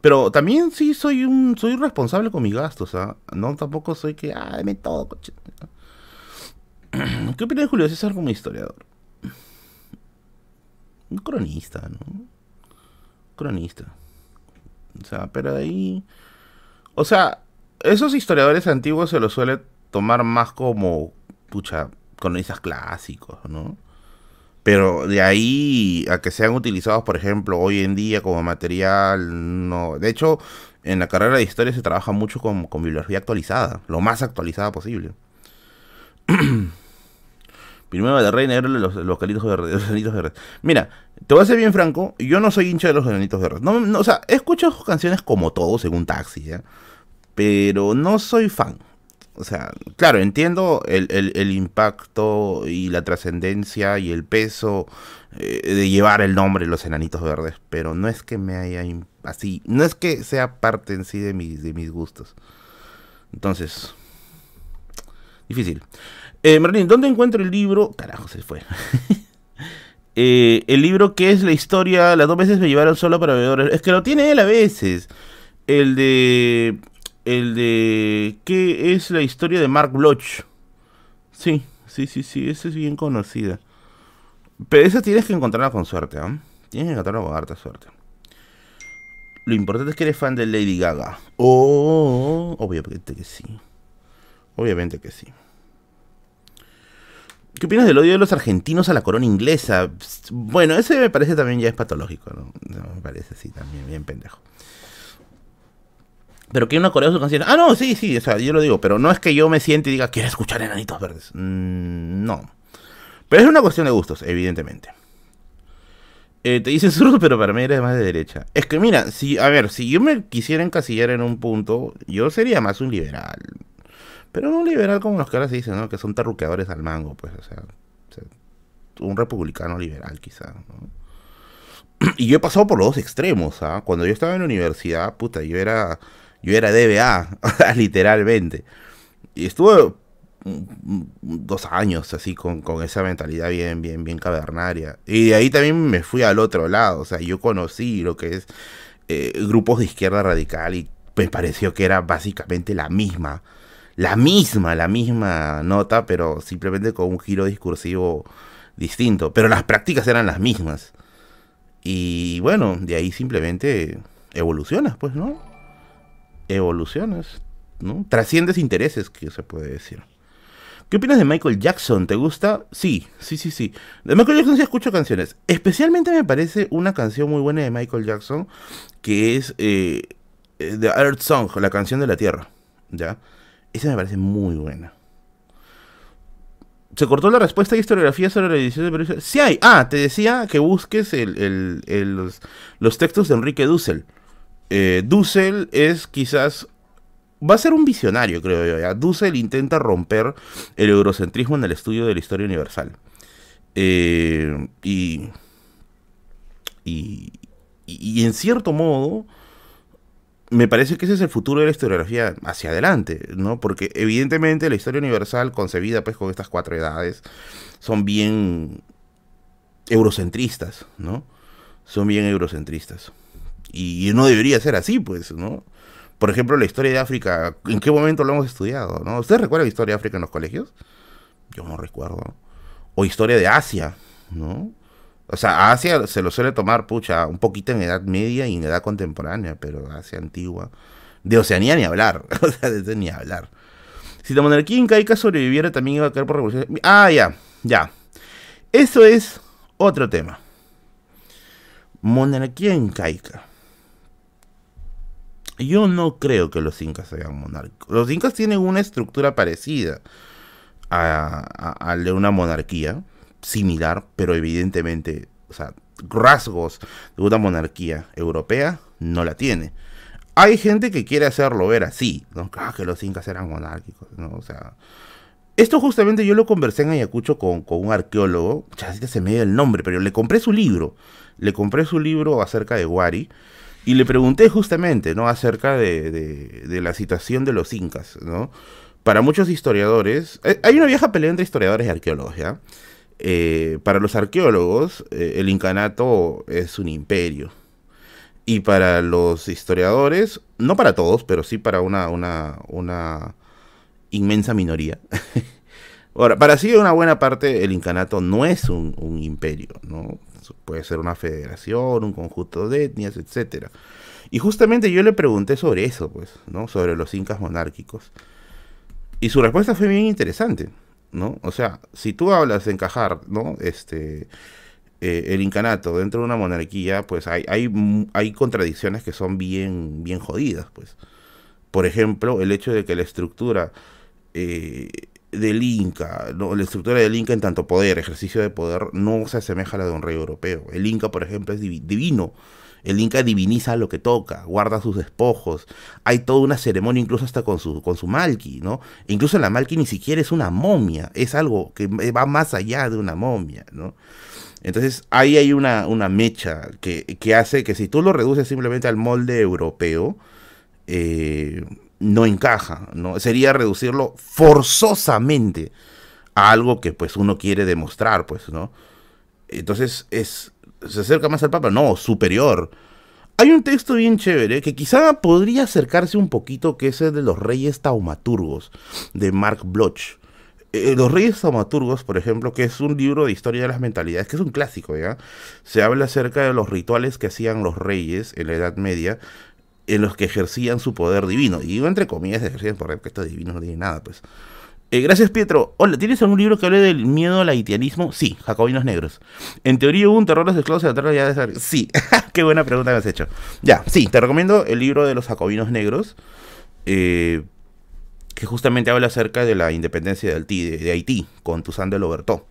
[0.01, 3.17] Pero también sí soy un soy responsable con mis gastos, ¿ah?
[3.33, 5.33] No tampoco soy que, ah, deme todo, coche.
[7.39, 8.85] ¿Qué opinas de Julio César como historiador?
[11.09, 12.27] Un cronista, ¿no?
[13.37, 13.85] Cronista.
[15.01, 16.05] O sea, pero ahí...
[16.95, 17.41] O sea,
[17.81, 21.13] esos historiadores antiguos se los suele tomar más como,
[21.49, 23.77] pucha, cronistas clásicos, ¿no?
[24.65, 29.99] Pero de ahí a que sean utilizados, por ejemplo, hoy en día como material, no.
[29.99, 30.39] De hecho,
[30.83, 34.73] en la carrera de historia se trabaja mucho con, con bibliografía actualizada, lo más actualizada
[34.73, 35.13] posible.
[37.91, 40.33] Primero de Rey Negro, los, los calitos verdes, los verdes.
[40.63, 40.89] Mira,
[41.27, 43.61] te voy a ser bien franco, yo no soy hincha de los granitos verdes.
[43.61, 46.63] No, no, o sea, escucho canciones como todo, según Taxi, ¿ya?
[47.35, 48.79] Pero no soy fan.
[49.37, 54.87] O sea, claro, entiendo el, impacto y la trascendencia y el peso
[55.39, 58.85] eh, de llevar el nombre Los Enanitos Verdes, pero no es que me haya
[59.25, 62.37] así, no es que sea parte en sí de mis, de mis gustos.
[63.33, 63.93] Entonces,
[65.49, 65.83] difícil.
[66.45, 67.91] Eh, Martín, ¿dónde encuentro el libro?
[67.93, 68.63] Carajo, se fue.
[70.17, 73.75] Eh, el libro que es la historia, las dos veces me llevaron solo para bebedores.
[73.75, 75.09] Es que lo tiene él a veces.
[75.67, 76.79] El de
[77.25, 80.43] el de ¿Qué es la historia de Mark Bloch?
[81.33, 83.61] Sí, sí, sí, sí, esa es bien conocida.
[84.69, 86.39] Pero esa tienes que encontrarla con suerte, ¿eh?
[86.71, 87.87] Tienes que encontrarla con harta suerte.
[89.47, 91.19] Lo importante es que eres fan de Lady Gaga.
[91.37, 93.45] Oh, obviamente que sí.
[94.57, 95.27] Obviamente que sí.
[97.59, 99.91] ¿Qué opinas del odio de los argentinos a la corona inglesa?
[100.31, 102.53] Bueno, ese me parece también ya es patológico, ¿no?
[102.95, 104.39] me parece, sí, también bien pendejo.
[106.55, 107.43] Pero que una corea su canción.
[107.45, 109.59] Ah, no, sí, sí, o sea, yo lo digo, pero no es que yo me
[109.59, 111.33] siente y diga, quiero escuchar enanitos verdes.
[111.35, 112.49] Mm, no.
[113.29, 114.91] Pero es una cuestión de gustos, evidentemente.
[116.45, 118.47] Eh, te dicen zurdo, pero para mí eres más de derecha.
[118.55, 122.31] Es que mira, si, a ver, si yo me quisiera encasillar en un punto, yo
[122.31, 123.43] sería más un liberal.
[124.31, 125.89] Pero no un liberal como los que ahora se dicen, ¿no?
[125.89, 127.65] Que son terruqueadores al mango, pues, o sea,
[129.01, 130.55] un republicano liberal quizá,
[132.17, 133.83] Y yo he pasado por los dos extremos, ¿ah?
[133.85, 135.99] Cuando yo estaba en la universidad, puta, yo era
[136.45, 137.39] yo era DBA,
[137.77, 138.65] literalmente.
[139.35, 139.95] Y estuve
[141.23, 144.99] dos años así con, esa mentalidad bien, bien, bien cavernaria.
[145.07, 147.01] Y de ahí también me fui al otro lado.
[147.01, 148.47] O sea, yo conocí lo que es
[149.09, 153.43] eh, grupos de izquierda radical y me pareció que era básicamente la misma.
[153.97, 158.25] La misma, la misma nota, pero simplemente con un giro discursivo
[158.77, 159.33] distinto.
[159.33, 160.93] Pero las prácticas eran las mismas.
[161.83, 163.99] Y bueno, de ahí simplemente
[164.35, 165.54] evolucionas, pues, ¿no?
[166.49, 167.43] Evoluciones,
[167.81, 168.07] ¿no?
[168.09, 170.03] Trasciendes intereses, que se puede decir.
[170.89, 172.07] ¿Qué opinas de Michael Jackson?
[172.07, 172.67] ¿Te gusta?
[172.71, 173.73] Sí, sí, sí, sí.
[174.05, 175.37] De Michael Jackson sí escucho canciones.
[175.47, 178.47] Especialmente me parece una canción muy buena de Michael Jackson,
[179.01, 180.03] que es eh,
[180.59, 182.49] The Earth Song, la canción de la Tierra.
[182.91, 183.19] ¿Ya?
[183.73, 184.93] Esa me parece muy buena.
[186.97, 189.21] Se cortó la respuesta y historiografía sobre la edición de Perú.
[189.21, 189.59] Sí hay.
[189.63, 192.41] Ah, te decía que busques los,
[192.79, 194.05] los, textos de Enrique Dussel
[194.71, 196.67] eh, Dussel es quizás
[197.49, 198.95] va a ser un visionario, creo yo.
[198.95, 200.35] Dussel intenta romper
[200.77, 202.93] el eurocentrismo en el estudio de la historia universal.
[203.75, 205.29] Eh, y,
[206.85, 207.33] y,
[207.87, 209.27] y, en cierto modo,
[210.51, 213.61] me parece que ese es el futuro de la historiografía hacia adelante, ¿no?
[213.61, 217.23] Porque evidentemente la historia universal, concebida pues con estas cuatro edades,
[217.81, 218.83] son bien
[219.89, 221.25] eurocentristas, ¿no?
[221.85, 223.13] Son bien eurocentristas.
[223.73, 225.65] Y no debería ser así, pues, ¿no?
[226.19, 229.03] Por ejemplo, la historia de África, ¿en qué momento lo hemos estudiado?
[229.05, 229.19] ¿no?
[229.19, 230.73] ¿Ustedes recuerdan la historia de África en los colegios?
[231.55, 232.35] Yo no recuerdo.
[232.95, 233.95] O historia de Asia,
[234.31, 234.73] ¿no?
[235.27, 238.65] O sea, Asia se lo suele tomar, pucha, un poquito en edad media y en
[238.65, 240.71] edad contemporánea, pero Asia antigua.
[241.25, 243.49] De Oceanía ni hablar, o sea, de ni hablar.
[244.23, 246.67] Si la monarquía incaica sobreviviera, también iba a caer por revolución.
[246.83, 247.91] Ah, ya, ya.
[248.73, 249.41] Eso es
[249.77, 250.39] otro tema.
[252.01, 253.45] Monarquía incaica.
[255.59, 257.89] Yo no creo que los incas sean monárquicos.
[257.89, 260.01] Los incas tienen una estructura parecida
[260.91, 263.03] a, a, de una monarquía,
[263.43, 265.75] similar, pero evidentemente, o sea,
[266.09, 266.81] rasgos
[267.17, 269.73] de una monarquía europea no la tiene.
[270.35, 272.51] Hay gente que quiere hacerlo ver así, ¿no?
[272.57, 274.31] Ah, que los incas eran monárquicos, ¿no?
[274.35, 274.75] O sea,
[275.57, 279.43] esto justamente yo lo conversé en Ayacucho con, con un arqueólogo, ya se me dio
[279.43, 280.97] el nombre, pero le compré su libro,
[281.39, 283.29] le compré su libro acerca de Wari,
[283.85, 285.29] y le pregunté justamente, ¿no?
[285.29, 288.51] Acerca de, la situación de los incas, ¿no?
[289.03, 292.35] Para muchos historiadores, eh, hay una vieja pelea entre historiadores y arqueólogos.
[293.19, 297.51] Eh, para los arqueólogos, eh, el incanato es un imperio.
[298.47, 303.35] Y para los historiadores, no para todos, pero sí para una, una, una
[304.11, 304.99] inmensa minoría.
[306.15, 310.19] Ahora, para sí una buena parte, el incanato no es un, un imperio, ¿no?
[310.65, 313.71] Puede ser una federación, un conjunto de etnias, etcétera.
[314.31, 316.69] Y justamente yo le pregunté sobre eso, pues, ¿no?
[316.69, 318.13] Sobre los incas monárquicos.
[319.21, 320.71] Y su respuesta fue bien interesante,
[321.13, 321.39] ¿no?
[321.43, 323.57] O sea, si tú hablas de encajar, ¿no?
[323.61, 324.29] Este,
[325.01, 327.71] eh, el incanato dentro de una monarquía, pues hay, hay,
[328.13, 330.97] hay contradicciones que son bien, bien jodidas, pues.
[331.71, 333.73] Por ejemplo, el hecho de que la estructura
[334.35, 334.89] eh,
[335.39, 339.77] del Inca, la estructura del Inca en tanto poder, ejercicio de poder, no se asemeja
[339.77, 340.67] a la de un rey europeo.
[340.73, 342.33] El Inca, por ejemplo, es divino.
[342.85, 345.67] El Inca diviniza lo que toca, guarda sus despojos.
[346.05, 348.81] Hay toda una ceremonia incluso hasta con su, con su Malki, ¿no?
[349.07, 352.99] Incluso la Malki ni siquiera es una momia, es algo que va más allá de
[352.99, 353.95] una momia, ¿no?
[354.63, 358.87] Entonces ahí hay una, una mecha que, que hace que si tú lo reduces simplemente
[358.89, 360.17] al molde europeo,
[360.87, 361.65] eh,
[362.05, 363.19] no encaja, ¿no?
[363.19, 365.73] Sería reducirlo forzosamente
[366.35, 368.73] a algo que pues uno quiere demostrar, pues, ¿no?
[369.49, 370.53] Entonces es
[370.89, 372.71] se acerca más al Papa, no, superior.
[373.37, 377.23] Hay un texto bien chévere que quizá podría acercarse un poquito, que es el de
[377.23, 378.71] los Reyes Taumaturgos,
[379.13, 380.19] de Mark Bloch.
[380.73, 384.29] Eh, los Reyes Taumaturgos, por ejemplo, que es un libro de historia de las mentalidades,
[384.29, 385.19] que es un clásico, ¿ya?
[385.65, 389.19] Se habla acerca de los rituales que hacían los reyes en la Edad Media
[389.87, 391.61] en los que ejercían su poder divino.
[391.63, 394.23] Y digo entre comillas ejercían porque esto divino no tiene nada, pues.
[394.91, 395.75] Eh, gracias, Pietro.
[395.79, 398.13] Hola, ¿tienes algún libro que hable del miedo al haitianismo?
[398.13, 399.21] Sí, Jacobinos Negros.
[399.65, 401.59] En teoría hubo un terror a los esclavos en la ya de.
[401.59, 401.89] Sí,
[402.33, 403.27] qué buena pregunta me has hecho.
[403.61, 406.15] Ya, sí, te recomiendo el libro de los Jacobinos Negros,
[406.87, 407.43] eh,
[408.37, 412.45] que justamente habla acerca de la independencia de Haití, de, Haití con Toussaint de Louverture.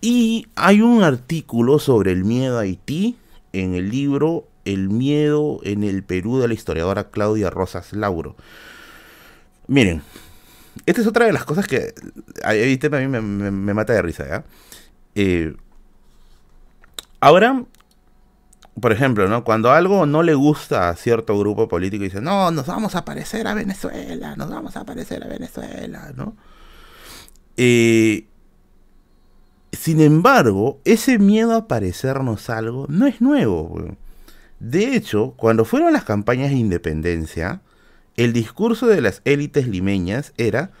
[0.00, 3.16] Y hay un artículo sobre el miedo a Haití
[3.52, 8.36] en el libro el miedo en el Perú de la historiadora Claudia Rosas Lauro.
[9.66, 10.02] Miren,
[10.86, 11.94] esta es otra de las cosas que
[12.42, 14.44] a mí me, mata de risa.
[15.14, 15.54] Eh,
[17.20, 17.64] ahora,
[18.80, 19.44] por ejemplo, ¿no?
[19.44, 23.46] Cuando algo no le gusta a cierto grupo político dice, no, nos vamos a parecer
[23.46, 26.36] a Venezuela, nos vamos a parecer a Venezuela, ¿no?
[27.56, 28.26] Eh,
[29.72, 33.96] sin embargo, ese miedo a parecernos algo no es nuevo.
[34.60, 37.62] De hecho, cuando fueron las campañas de independencia,
[38.16, 40.72] el discurso de las élites limeñas era,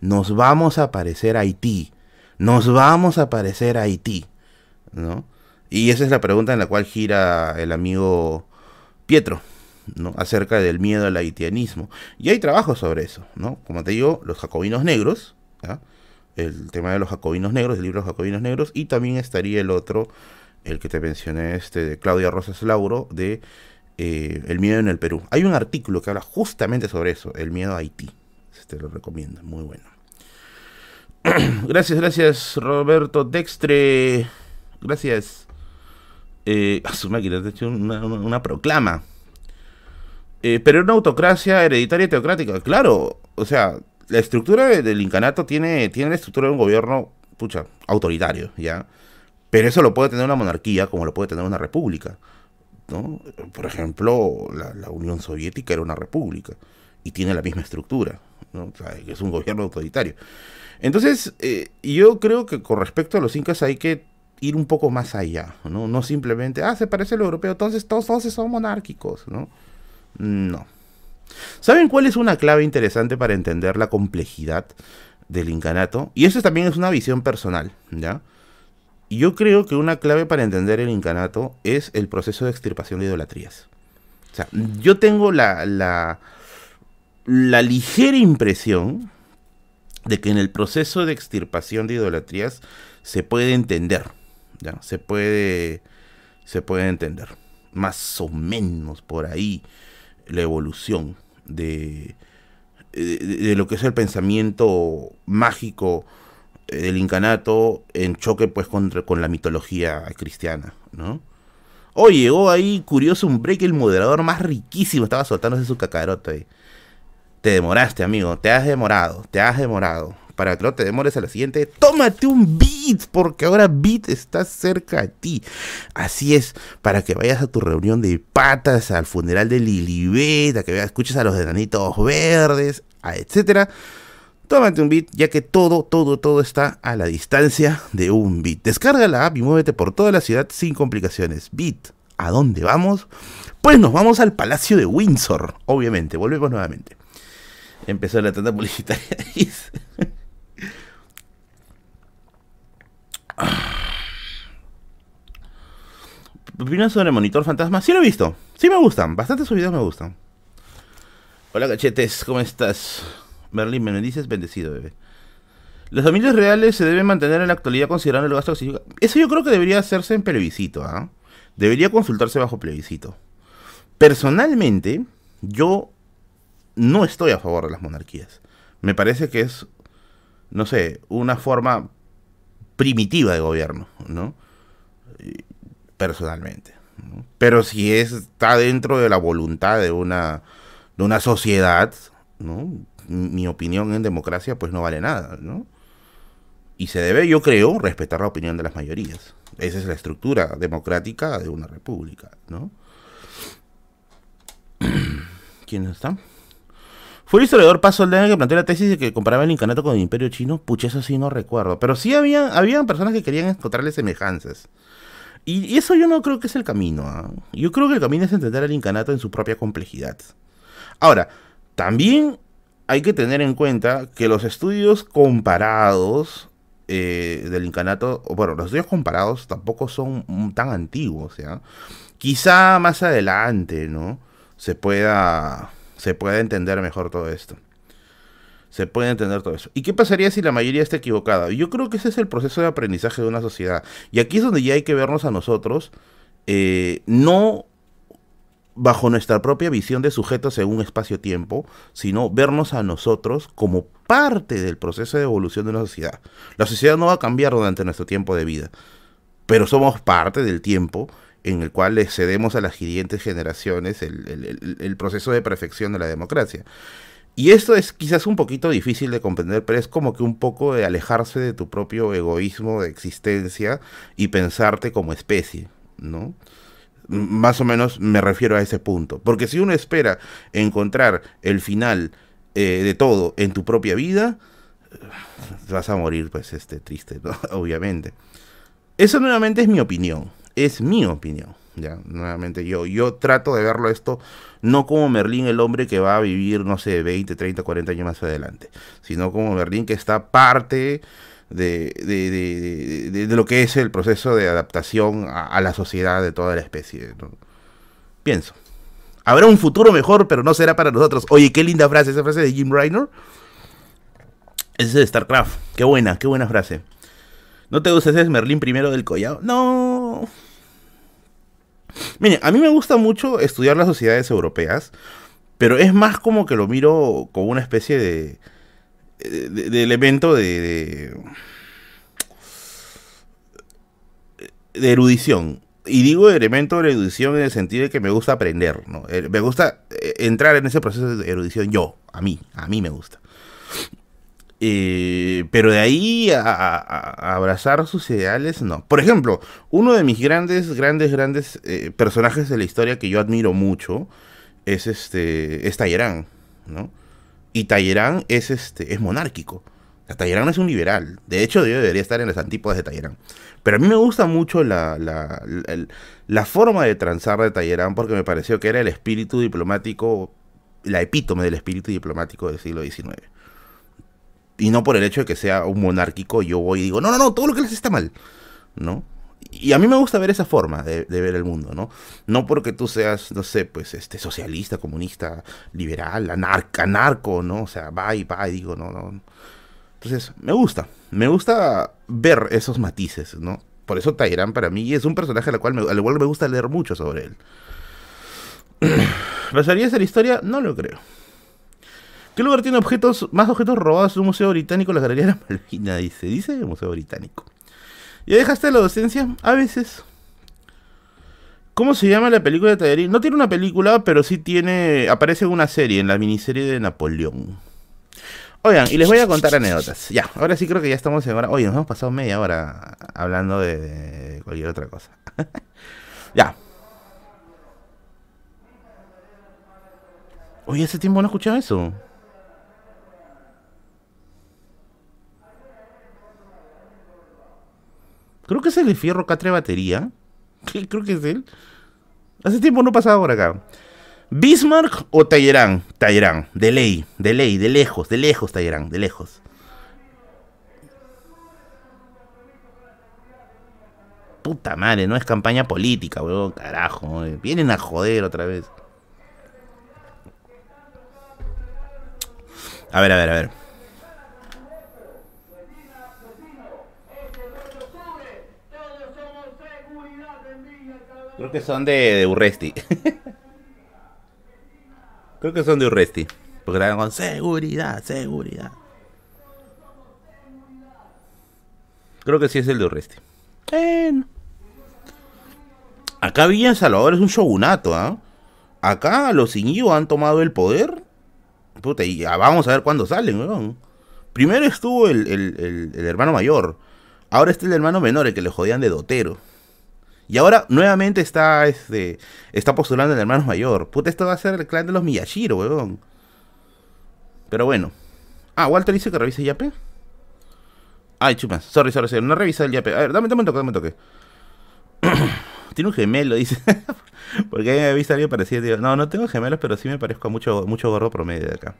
[0.00, 1.92] nos vamos a parecer a Haití,
[2.38, 4.26] nos vamos a parecer a Haití,
[4.92, 5.24] ¿no?
[5.68, 8.46] Y esa es la pregunta en la cual gira el amigo
[9.06, 9.40] Pietro,
[9.94, 10.14] ¿no?
[10.16, 11.90] Acerca del miedo al haitianismo.
[12.18, 13.58] Y hay trabajos sobre eso, ¿no?
[13.66, 15.34] Como te digo, los jacobinos negros,
[16.36, 19.60] el tema de los jacobinos negros, el libro de los jacobinos negros, y también estaría
[19.60, 20.08] el otro
[20.66, 23.40] el que te mencioné, este de Claudia Rosas Lauro, de
[23.98, 25.22] eh, El miedo en el Perú.
[25.30, 28.10] Hay un artículo que habla justamente sobre eso, el miedo a Haití.
[28.66, 29.84] Te lo recomiendo, muy bueno.
[31.68, 34.26] gracias, gracias, Roberto Dextre.
[34.80, 35.46] Gracias.
[36.44, 39.02] Eh, a su máquina, te he hecho una, proclama.
[40.42, 42.60] Eh, pero una autocracia hereditaria y teocrática.
[42.60, 47.66] Claro, o sea, la estructura del incanato tiene, tiene la estructura de un gobierno, pucha,
[47.86, 48.86] autoritario, ¿ya?
[49.50, 52.18] Pero eso lo puede tener una monarquía como lo puede tener una república.
[52.88, 53.20] ¿no?
[53.52, 56.54] Por ejemplo, la, Unión Soviética era una república
[57.04, 58.20] y tiene la misma estructura,
[58.52, 58.72] ¿no?
[59.06, 60.14] es un gobierno autoritario.
[60.80, 64.04] Entonces, eh, yo creo que con respecto a los incas hay que
[64.40, 65.88] ir un poco más allá, ¿no?
[65.88, 69.48] No simplemente, ah, se parece al europeo, entonces todos, todos son monárquicos, ¿no?
[70.18, 70.66] No.
[71.60, 74.66] ¿Saben cuál es una clave interesante para entender la complejidad
[75.28, 76.12] del incanato?
[76.14, 78.20] Y eso también es una visión personal, ¿ya?
[79.10, 83.06] Yo creo que una clave para entender el incanato es el proceso de extirpación de
[83.06, 83.68] idolatrías.
[84.32, 84.48] O sea,
[84.80, 86.18] yo tengo la, la,
[87.24, 89.10] la ligera impresión
[90.04, 92.60] de que en el proceso de extirpación de idolatrías
[93.02, 94.04] se puede entender,
[94.60, 94.80] ¿ya?
[94.82, 95.82] Se puede,
[96.44, 97.28] se puede entender,
[97.72, 99.62] más o menos por ahí,
[100.26, 102.16] la evolución de,
[102.92, 106.04] de, lo que es el pensamiento mágico
[106.68, 111.20] del incanato en choque pues contra, con la mitología cristiana, ¿no?
[111.94, 116.46] Oye, llegó ahí curioso un break, el moderador más riquísimo estaba soltándose su cacarote.
[117.40, 120.14] Te demoraste, amigo, te has demorado, te has demorado.
[120.34, 124.44] Para que no te demores a la siguiente, tómate un beat, porque ahora beat está
[124.44, 125.42] cerca de ti.
[125.94, 130.62] Así es, para que vayas a tu reunión de patas, al funeral de Lilibet, a
[130.62, 133.70] que escuches a los enanitos verdes, etcétera
[134.48, 138.62] Tómate un beat, ya que todo, todo, todo está a la distancia de un beat.
[138.62, 141.48] Descarga la app y muévete por toda la ciudad sin complicaciones.
[141.50, 143.08] Beat, ¿a dónde vamos?
[143.60, 146.16] Pues nos vamos al Palacio de Windsor, obviamente.
[146.16, 146.96] Volvemos nuevamente.
[147.88, 149.04] Empezó la tanda publicitaria.
[156.58, 157.80] ¿Opinas sobre Monitor Fantasma?
[157.80, 158.36] Sí lo he visto.
[158.56, 159.16] Sí me gustan.
[159.16, 160.14] Bastante sus videos me gustan.
[161.52, 163.02] Hola cachetes, ¿cómo estás?
[163.56, 164.92] Merlin Menendíez, bendecido, bebé.
[165.90, 169.44] Las familias reales se deben mantener en la actualidad considerando el gasto Eso yo creo
[169.44, 171.10] que debería hacerse en plebiscito, ¿ah?
[171.56, 173.16] Debería consultarse bajo plebiscito.
[173.98, 175.04] Personalmente,
[175.40, 175.90] yo
[176.74, 178.40] no estoy a favor de las monarquías.
[178.82, 179.66] Me parece que es,
[180.50, 181.88] no sé, una forma
[182.76, 184.34] primitiva de gobierno, ¿no?
[185.96, 186.74] Personalmente.
[187.38, 190.42] Pero si está dentro de la voluntad de una,
[190.96, 191.94] de una sociedad,
[192.38, 192.70] ¿no?
[193.08, 195.66] Mi opinión en democracia pues no vale nada, ¿no?
[196.78, 199.34] Y se debe, yo creo, respetar la opinión de las mayorías.
[199.58, 202.70] Esa es la estructura democrática de una república, ¿no?
[205.66, 206.18] ¿Quién está?
[207.24, 209.96] Fue el historiador Paso Aldana que planteó la tesis de que comparaba el incanato con
[209.96, 210.58] el imperio chino.
[210.58, 211.80] Pucha, eso sí no recuerdo.
[211.80, 214.68] Pero sí había, habían personas que querían encontrarle semejanzas.
[215.44, 217.02] Y, eso yo no creo que es el camino.
[217.04, 217.30] ¿ah?
[217.52, 220.18] Yo creo que el camino es entender el incanato en su propia complejidad.
[221.00, 221.28] Ahora,
[221.74, 222.38] también
[222.86, 226.48] hay que tener en cuenta que los estudios comparados
[226.88, 231.60] eh, del incanato, bueno, los estudios comparados tampoco son tan antiguos, ¿ya?
[232.18, 234.20] Quizá más adelante, ¿no?
[234.56, 237.56] Se pueda, se pueda entender mejor todo esto.
[238.70, 239.70] Se puede entender todo eso.
[239.74, 241.50] ¿Y qué pasaría si la mayoría está equivocada?
[241.50, 243.82] Yo creo que ese es el proceso de aprendizaje de una sociedad.
[244.12, 245.92] Y aquí es donde ya hay que vernos a nosotros,
[246.46, 247.66] eh, no
[248.76, 254.60] bajo nuestra propia visión de sujetos en un espacio-tiempo, sino vernos a nosotros como parte
[254.60, 256.20] del proceso de evolución de una sociedad.
[256.56, 258.70] La sociedad no va a cambiar durante nuestro tiempo de vida,
[259.46, 261.08] pero somos parte del tiempo
[261.42, 266.06] en el cual le cedemos a las siguientes generaciones el, proceso de perfección de la
[266.06, 266.64] democracia.
[267.36, 270.74] Y esto es quizás un poquito difícil de comprender, pero es como que un poco
[270.74, 273.80] de alejarse de tu propio egoísmo de existencia
[274.16, 276.34] y pensarte como especie, ¿no?
[277.08, 279.20] Más o menos me refiero a ese punto.
[279.20, 280.18] Porque si uno espera
[280.52, 282.12] encontrar el final
[282.54, 284.38] eh, de todo en tu propia vida,
[284.92, 284.96] eh,
[285.68, 288.12] vas a morir, pues, este, triste, obviamente.
[288.98, 290.30] Eso nuevamente es mi opinión.
[290.54, 291.54] Es mi opinión.
[291.76, 294.18] Ya, nuevamente yo, yo trato de verlo esto
[294.62, 298.04] no como Merlín el hombre que va a vivir, no sé, 20, 30, 40 años
[298.04, 298.70] más adelante,
[299.02, 301.02] sino como Merlín que está parte
[301.50, 306.54] de, de, de, lo que es el proceso de adaptación a, la sociedad de toda
[306.54, 307.14] la especie.
[308.22, 308.54] Pienso.
[309.24, 311.26] Habrá un futuro mejor, pero no será para nosotros.
[311.30, 313.08] Oye, qué linda frase, esa frase de Jim Reiner.
[314.78, 315.56] Es de StarCraft.
[315.74, 316.82] Qué buena, qué buena frase.
[317.70, 319.40] ¿No te gusta ese Merlín primero del collado?
[319.42, 320.28] No.
[322.18, 324.92] Mire, a mí me gusta mucho estudiar las sociedades europeas,
[325.58, 328.38] pero es más como que lo miro como una especie de,
[329.18, 331.14] de, elemento de,
[334.74, 335.60] de, erudición.
[335.86, 339.04] Y digo elemento de erudición en el sentido de que me gusta aprender, ¿no?
[339.08, 342.82] Eh, me gusta eh, entrar en ese proceso de erudición yo, a mí, a mí
[342.82, 343.20] me gusta.
[344.58, 346.76] Eh, pero de ahí a,
[347.34, 348.84] abrazar sus ideales, no.
[348.86, 351.60] Por ejemplo, uno de mis grandes, grandes, grandes
[351.96, 354.08] personajes de la historia que yo admiro mucho
[354.64, 356.26] es este es Talleyrand,
[356.66, 356.90] ¿no?
[357.56, 359.62] Y Talleyrand es, este, es monárquico.
[360.10, 361.20] O Talleyrand no es un liberal.
[361.26, 363.16] De hecho, yo debería estar en las antípodas de Talleyrand.
[363.62, 365.40] Pero a mí me gusta mucho la, la,
[366.26, 370.34] la, forma de transar de Talleyrand porque me pareció que era el espíritu diplomático,
[370.84, 373.22] la epítome del espíritu diplomático del siglo XIX.
[374.58, 377.10] Y no por el hecho de que sea un monárquico, yo voy y digo, no,
[377.10, 378.12] no, no, todo lo que les está mal.
[378.74, 379.02] ¿no?
[379.60, 381.90] Y a mí me gusta ver esa forma de, ver el mundo, ¿no?
[382.26, 387.62] No porque tú seas, no sé, pues, este, socialista, comunista, liberal, anarca, anarco, ¿no?
[387.62, 389.20] O sea, va y va y digo, no, no.
[389.94, 393.62] Entonces, me gusta, me gusta ver esos matices, ¿no?
[393.86, 396.48] Por eso Tyrant para mí es un personaje al cual me, al cual me gusta
[396.48, 397.36] leer mucho sobre él.
[399.52, 400.40] ¿Pasaría a la historia?
[400.42, 400.98] No lo creo.
[402.34, 404.92] ¿Qué lugar tiene objetos, más objetos robados en un museo británico?
[404.92, 406.26] La Galería de la Malvina, dice.
[406.26, 407.46] Dice el Museo Británico.
[408.26, 409.28] ¿Ya dejaste la docencia?
[409.42, 410.02] A veces.
[411.74, 413.10] ¿Cómo se llama la película de Tallerín?
[413.10, 415.08] No tiene una película, pero sí tiene.
[415.08, 417.58] Aparece en una serie, en la miniserie de Napoleón.
[418.62, 420.08] Oigan, y les voy a contar anécdotas.
[420.08, 421.48] Ya, ahora sí creo que ya estamos en hora.
[421.50, 425.10] Oye, nos hemos pasado media hora hablando de, cualquier otra cosa.
[426.34, 426.56] ya.
[430.64, 431.92] Oye, hace tiempo no escuchaba eso.
[438.46, 440.10] Creo que es el de Fierro Catre Batería.
[440.88, 441.44] Creo que es él.
[442.44, 443.60] Hace tiempo no pasaba por acá.
[444.30, 445.82] ¿Bismarck o Tallerán?
[445.98, 449.40] Tallerán, de ley, de ley, de lejos, de lejos Tallerán, de lejos.
[454.42, 457.22] Puta madre, no es campaña política, weón, carajo.
[457.42, 458.64] Vienen a joder otra vez.
[462.92, 463.65] A ver, a ver, a ver.
[471.36, 472.72] Creo que son de, Urresti.
[475.40, 476.26] Creo que son de Urresti.
[476.64, 478.72] Porque graban con seguridad, seguridad.
[482.24, 483.16] Creo que sí es el de Urresti.
[486.20, 488.16] Acá Villa Salvador es un shogunato, ¿ah?
[488.80, 491.04] Acá los Iñigo han tomado el poder.
[491.82, 493.76] Puta, y ya vamos a ver cuándo salen, weón.
[494.32, 496.78] Primero estuvo el, el, el hermano mayor.
[497.30, 499.38] Ahora está el hermano menor, el que le jodían de dotero.
[500.28, 502.18] Y ahora nuevamente está, este,
[502.52, 503.90] está postulando el hermano mayor.
[503.90, 506.00] Puta, esto va a ser el clan de los Miyashiro, weón.
[507.48, 507.92] Pero bueno.
[508.56, 509.70] Ah, Walter dice que revise Yape.
[511.20, 511.64] Ay, chupas.
[511.64, 512.26] Sorry, sorry, sorry.
[512.26, 512.94] No revisa el Yape.
[512.94, 513.94] A ver, dame, dame un toque, dame un toque.
[515.74, 516.56] Tiene un gemelo, dice.
[517.50, 518.76] Porque ahí me visto alguien parecido.
[518.78, 521.74] no, no tengo gemelos, pero sí me parezco a mucho, mucho gorro promedio de acá.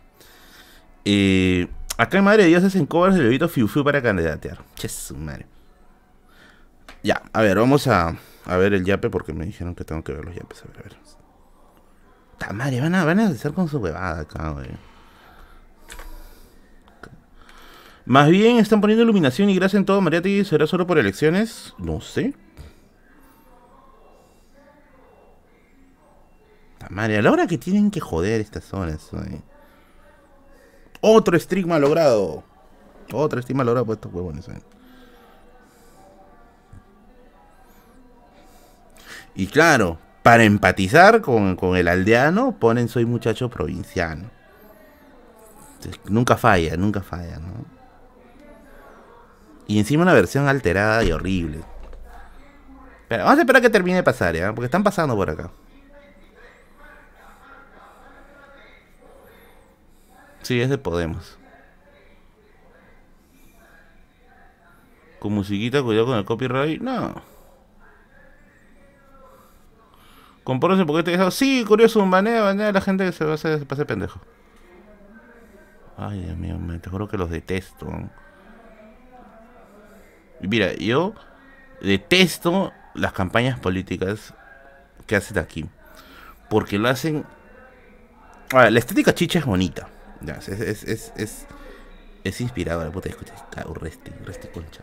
[1.05, 4.59] Eh, acá en Madre de Dios hacen covers de bebito Fiu Fiu para candidatear.
[4.75, 5.47] Che, su madre.
[7.03, 10.13] Ya, a ver, vamos a a ver el yape porque me dijeron que tengo que
[10.13, 10.63] ver los yapes.
[10.63, 10.97] A ver, a ver.
[12.39, 14.69] Ta madre, van a, van a hacer con su huevada acá, güey.
[18.05, 20.01] Más bien están poniendo iluminación y gracia en todo.
[20.01, 21.75] María será solo por elecciones.
[21.77, 22.35] No sé.
[26.79, 29.43] Ta madre, a la hora que tienen que joder estas zonas, güey.
[31.01, 32.45] Otro estigma logrado.
[33.13, 34.59] Otro estigma logrado por estos huevones, güey.
[39.37, 44.31] Y claro, para empatizar con, el aldeano, ponen soy muchacho provinciano.
[46.09, 47.77] nunca falla, nunca falla, ¿no?
[49.69, 51.61] Y encima una versión alterada y horrible.
[53.09, 54.55] Pero vamos a esperar a que termine de pasar, ¿ya?
[54.55, 55.51] Porque están pasando por acá.
[60.43, 61.39] Sí, es de Podemos.
[65.19, 66.81] Con musiquita, cuidado con el copyright.
[66.81, 67.36] No.
[70.47, 73.35] Compórese porque te dijo, sí, curioso, banea, banea a la gente que se va a
[73.35, 74.21] hacer, se pase pendejo.
[75.97, 77.89] Ay, Dios mío, me te juro que los detesto.
[80.39, 81.15] Mira, yo
[81.81, 84.35] detesto las campañas políticas
[85.09, 85.67] que hacen aquí.
[86.49, 87.25] Porque lo hacen.
[88.53, 89.89] La estética chicha es bonita.
[90.25, 91.47] es, es, es, es,
[92.23, 92.93] es inspiradora.
[92.93, 93.35] Puta, escucha,
[93.75, 94.83] resti, resti concha.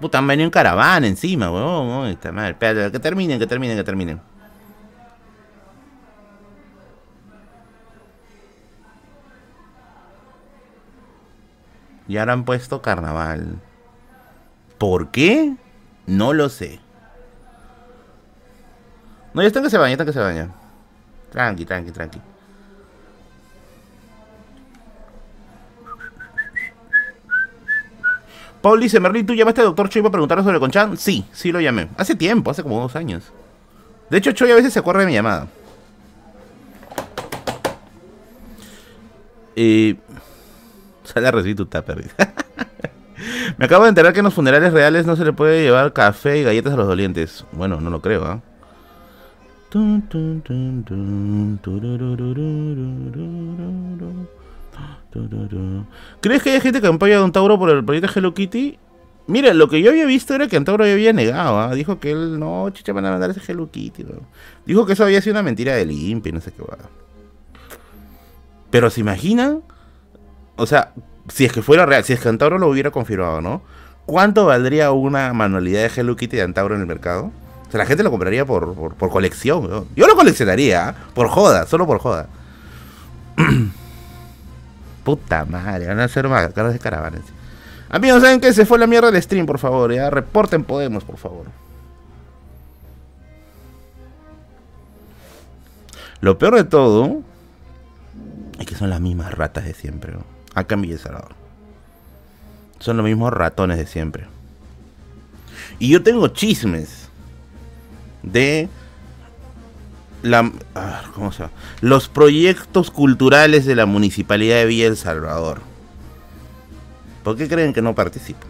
[0.00, 2.06] Puta, han venido en caravana encima, weón.
[2.08, 2.52] Está mal.
[2.52, 4.20] Espérate, que terminen, que terminen, que terminen.
[12.06, 13.60] Y ahora han puesto carnaval.
[14.78, 15.56] ¿Por qué?
[16.06, 16.80] No lo sé.
[19.34, 20.52] No, ya están que se bañan, ya están que se bañan.
[21.30, 22.20] Tranqui, tranqui, tranqui.
[28.60, 30.96] Paul dice, Merlin, ¿tú llamaste al doctor Choi para preguntarle sobre Conchan?
[30.96, 31.88] Sí, sí lo llamé.
[31.96, 33.32] Hace tiempo, hace como dos años.
[34.10, 35.46] De hecho, Choi a veces se acuerda de mi llamada.
[39.54, 39.96] Y...
[41.04, 42.04] Sale a recibir tu tupper.
[43.58, 46.38] Me acabo de enterar que en los funerales reales no se le puede llevar café
[46.38, 47.44] y galletas a los dolientes.
[47.52, 48.40] Bueno, no lo creo, ¿ah?
[56.20, 58.78] ¿Crees que hay gente que apoya a Don Tauro por el proyecto Hello Kitty?
[59.26, 61.74] Mira, lo que yo había visto era que Antauro había negado, ¿ah?
[61.74, 64.06] Dijo que él, no, chicha, van a mandar ese Hello Kitty.
[64.64, 66.78] Dijo que eso había sido una mentira de limpia y no sé qué va.
[68.70, 69.62] Pero ¿se imaginan?
[70.56, 70.92] O sea,
[71.28, 73.62] si es que fuera real, si es que Antauro lo hubiera confirmado, ¿no?
[74.06, 77.30] ¿Cuánto valdría una manualidad de Hello Kitty de Antauro en el mercado?
[77.68, 79.68] O sea, la gente lo compraría por, por, colección.
[79.68, 79.84] ¿no?
[79.94, 80.94] Yo lo coleccionaría, ¿ah?
[81.14, 82.28] por joda, solo por joda.
[85.08, 87.22] Puta madre, van a hacer más caras de caravanas.
[87.88, 88.52] Amigos, ¿saben qué?
[88.52, 89.90] Se fue la mierda del stream, por favor.
[89.90, 91.46] Ya reporten Podemos, por favor.
[96.20, 97.22] Lo peor de todo
[98.58, 100.12] es que son las mismas ratas de siempre.
[100.12, 100.24] ¿no?
[100.52, 101.32] Acá en Villa Salvador.
[102.78, 104.26] Son los mismos ratones de siempre.
[105.78, 107.08] Y yo tengo chismes
[108.22, 108.68] de
[110.22, 110.50] la,
[111.14, 111.52] ¿cómo se llama?
[111.80, 115.60] los proyectos culturales de la Municipalidad de Villa El Salvador.
[117.22, 118.46] ¿Por qué creen que no participo?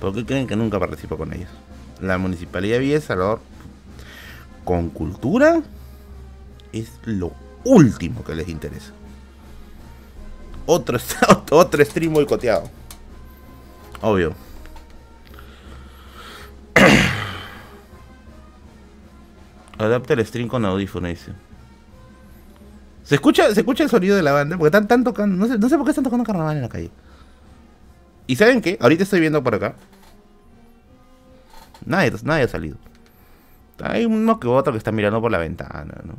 [0.00, 1.50] ¿Por qué creen que nunca participo con ellos?
[2.00, 3.40] La Municipalidad de Villa El Salvador,
[4.64, 5.62] con cultura,
[6.72, 7.32] es lo
[7.64, 8.92] último que les interesa.
[10.66, 10.98] Otro,
[11.50, 12.70] otro stream boicoteado.
[14.00, 14.34] Obvio.
[19.80, 21.32] Adapta el stream con audífono, dice.
[23.02, 24.58] ¿Se escucha, se escucha el sonido de la banda?
[24.58, 25.36] Porque están, están tocando.
[25.36, 26.90] No sé, no sé por qué están tocando carnaval en la calle.
[28.26, 28.76] ¿Y saben qué?
[28.78, 29.74] Ahorita estoy viendo por acá.
[31.86, 32.76] Nadie, nadie ha salido.
[33.82, 36.14] Hay uno que otro que está mirando por la ventana, ¿no?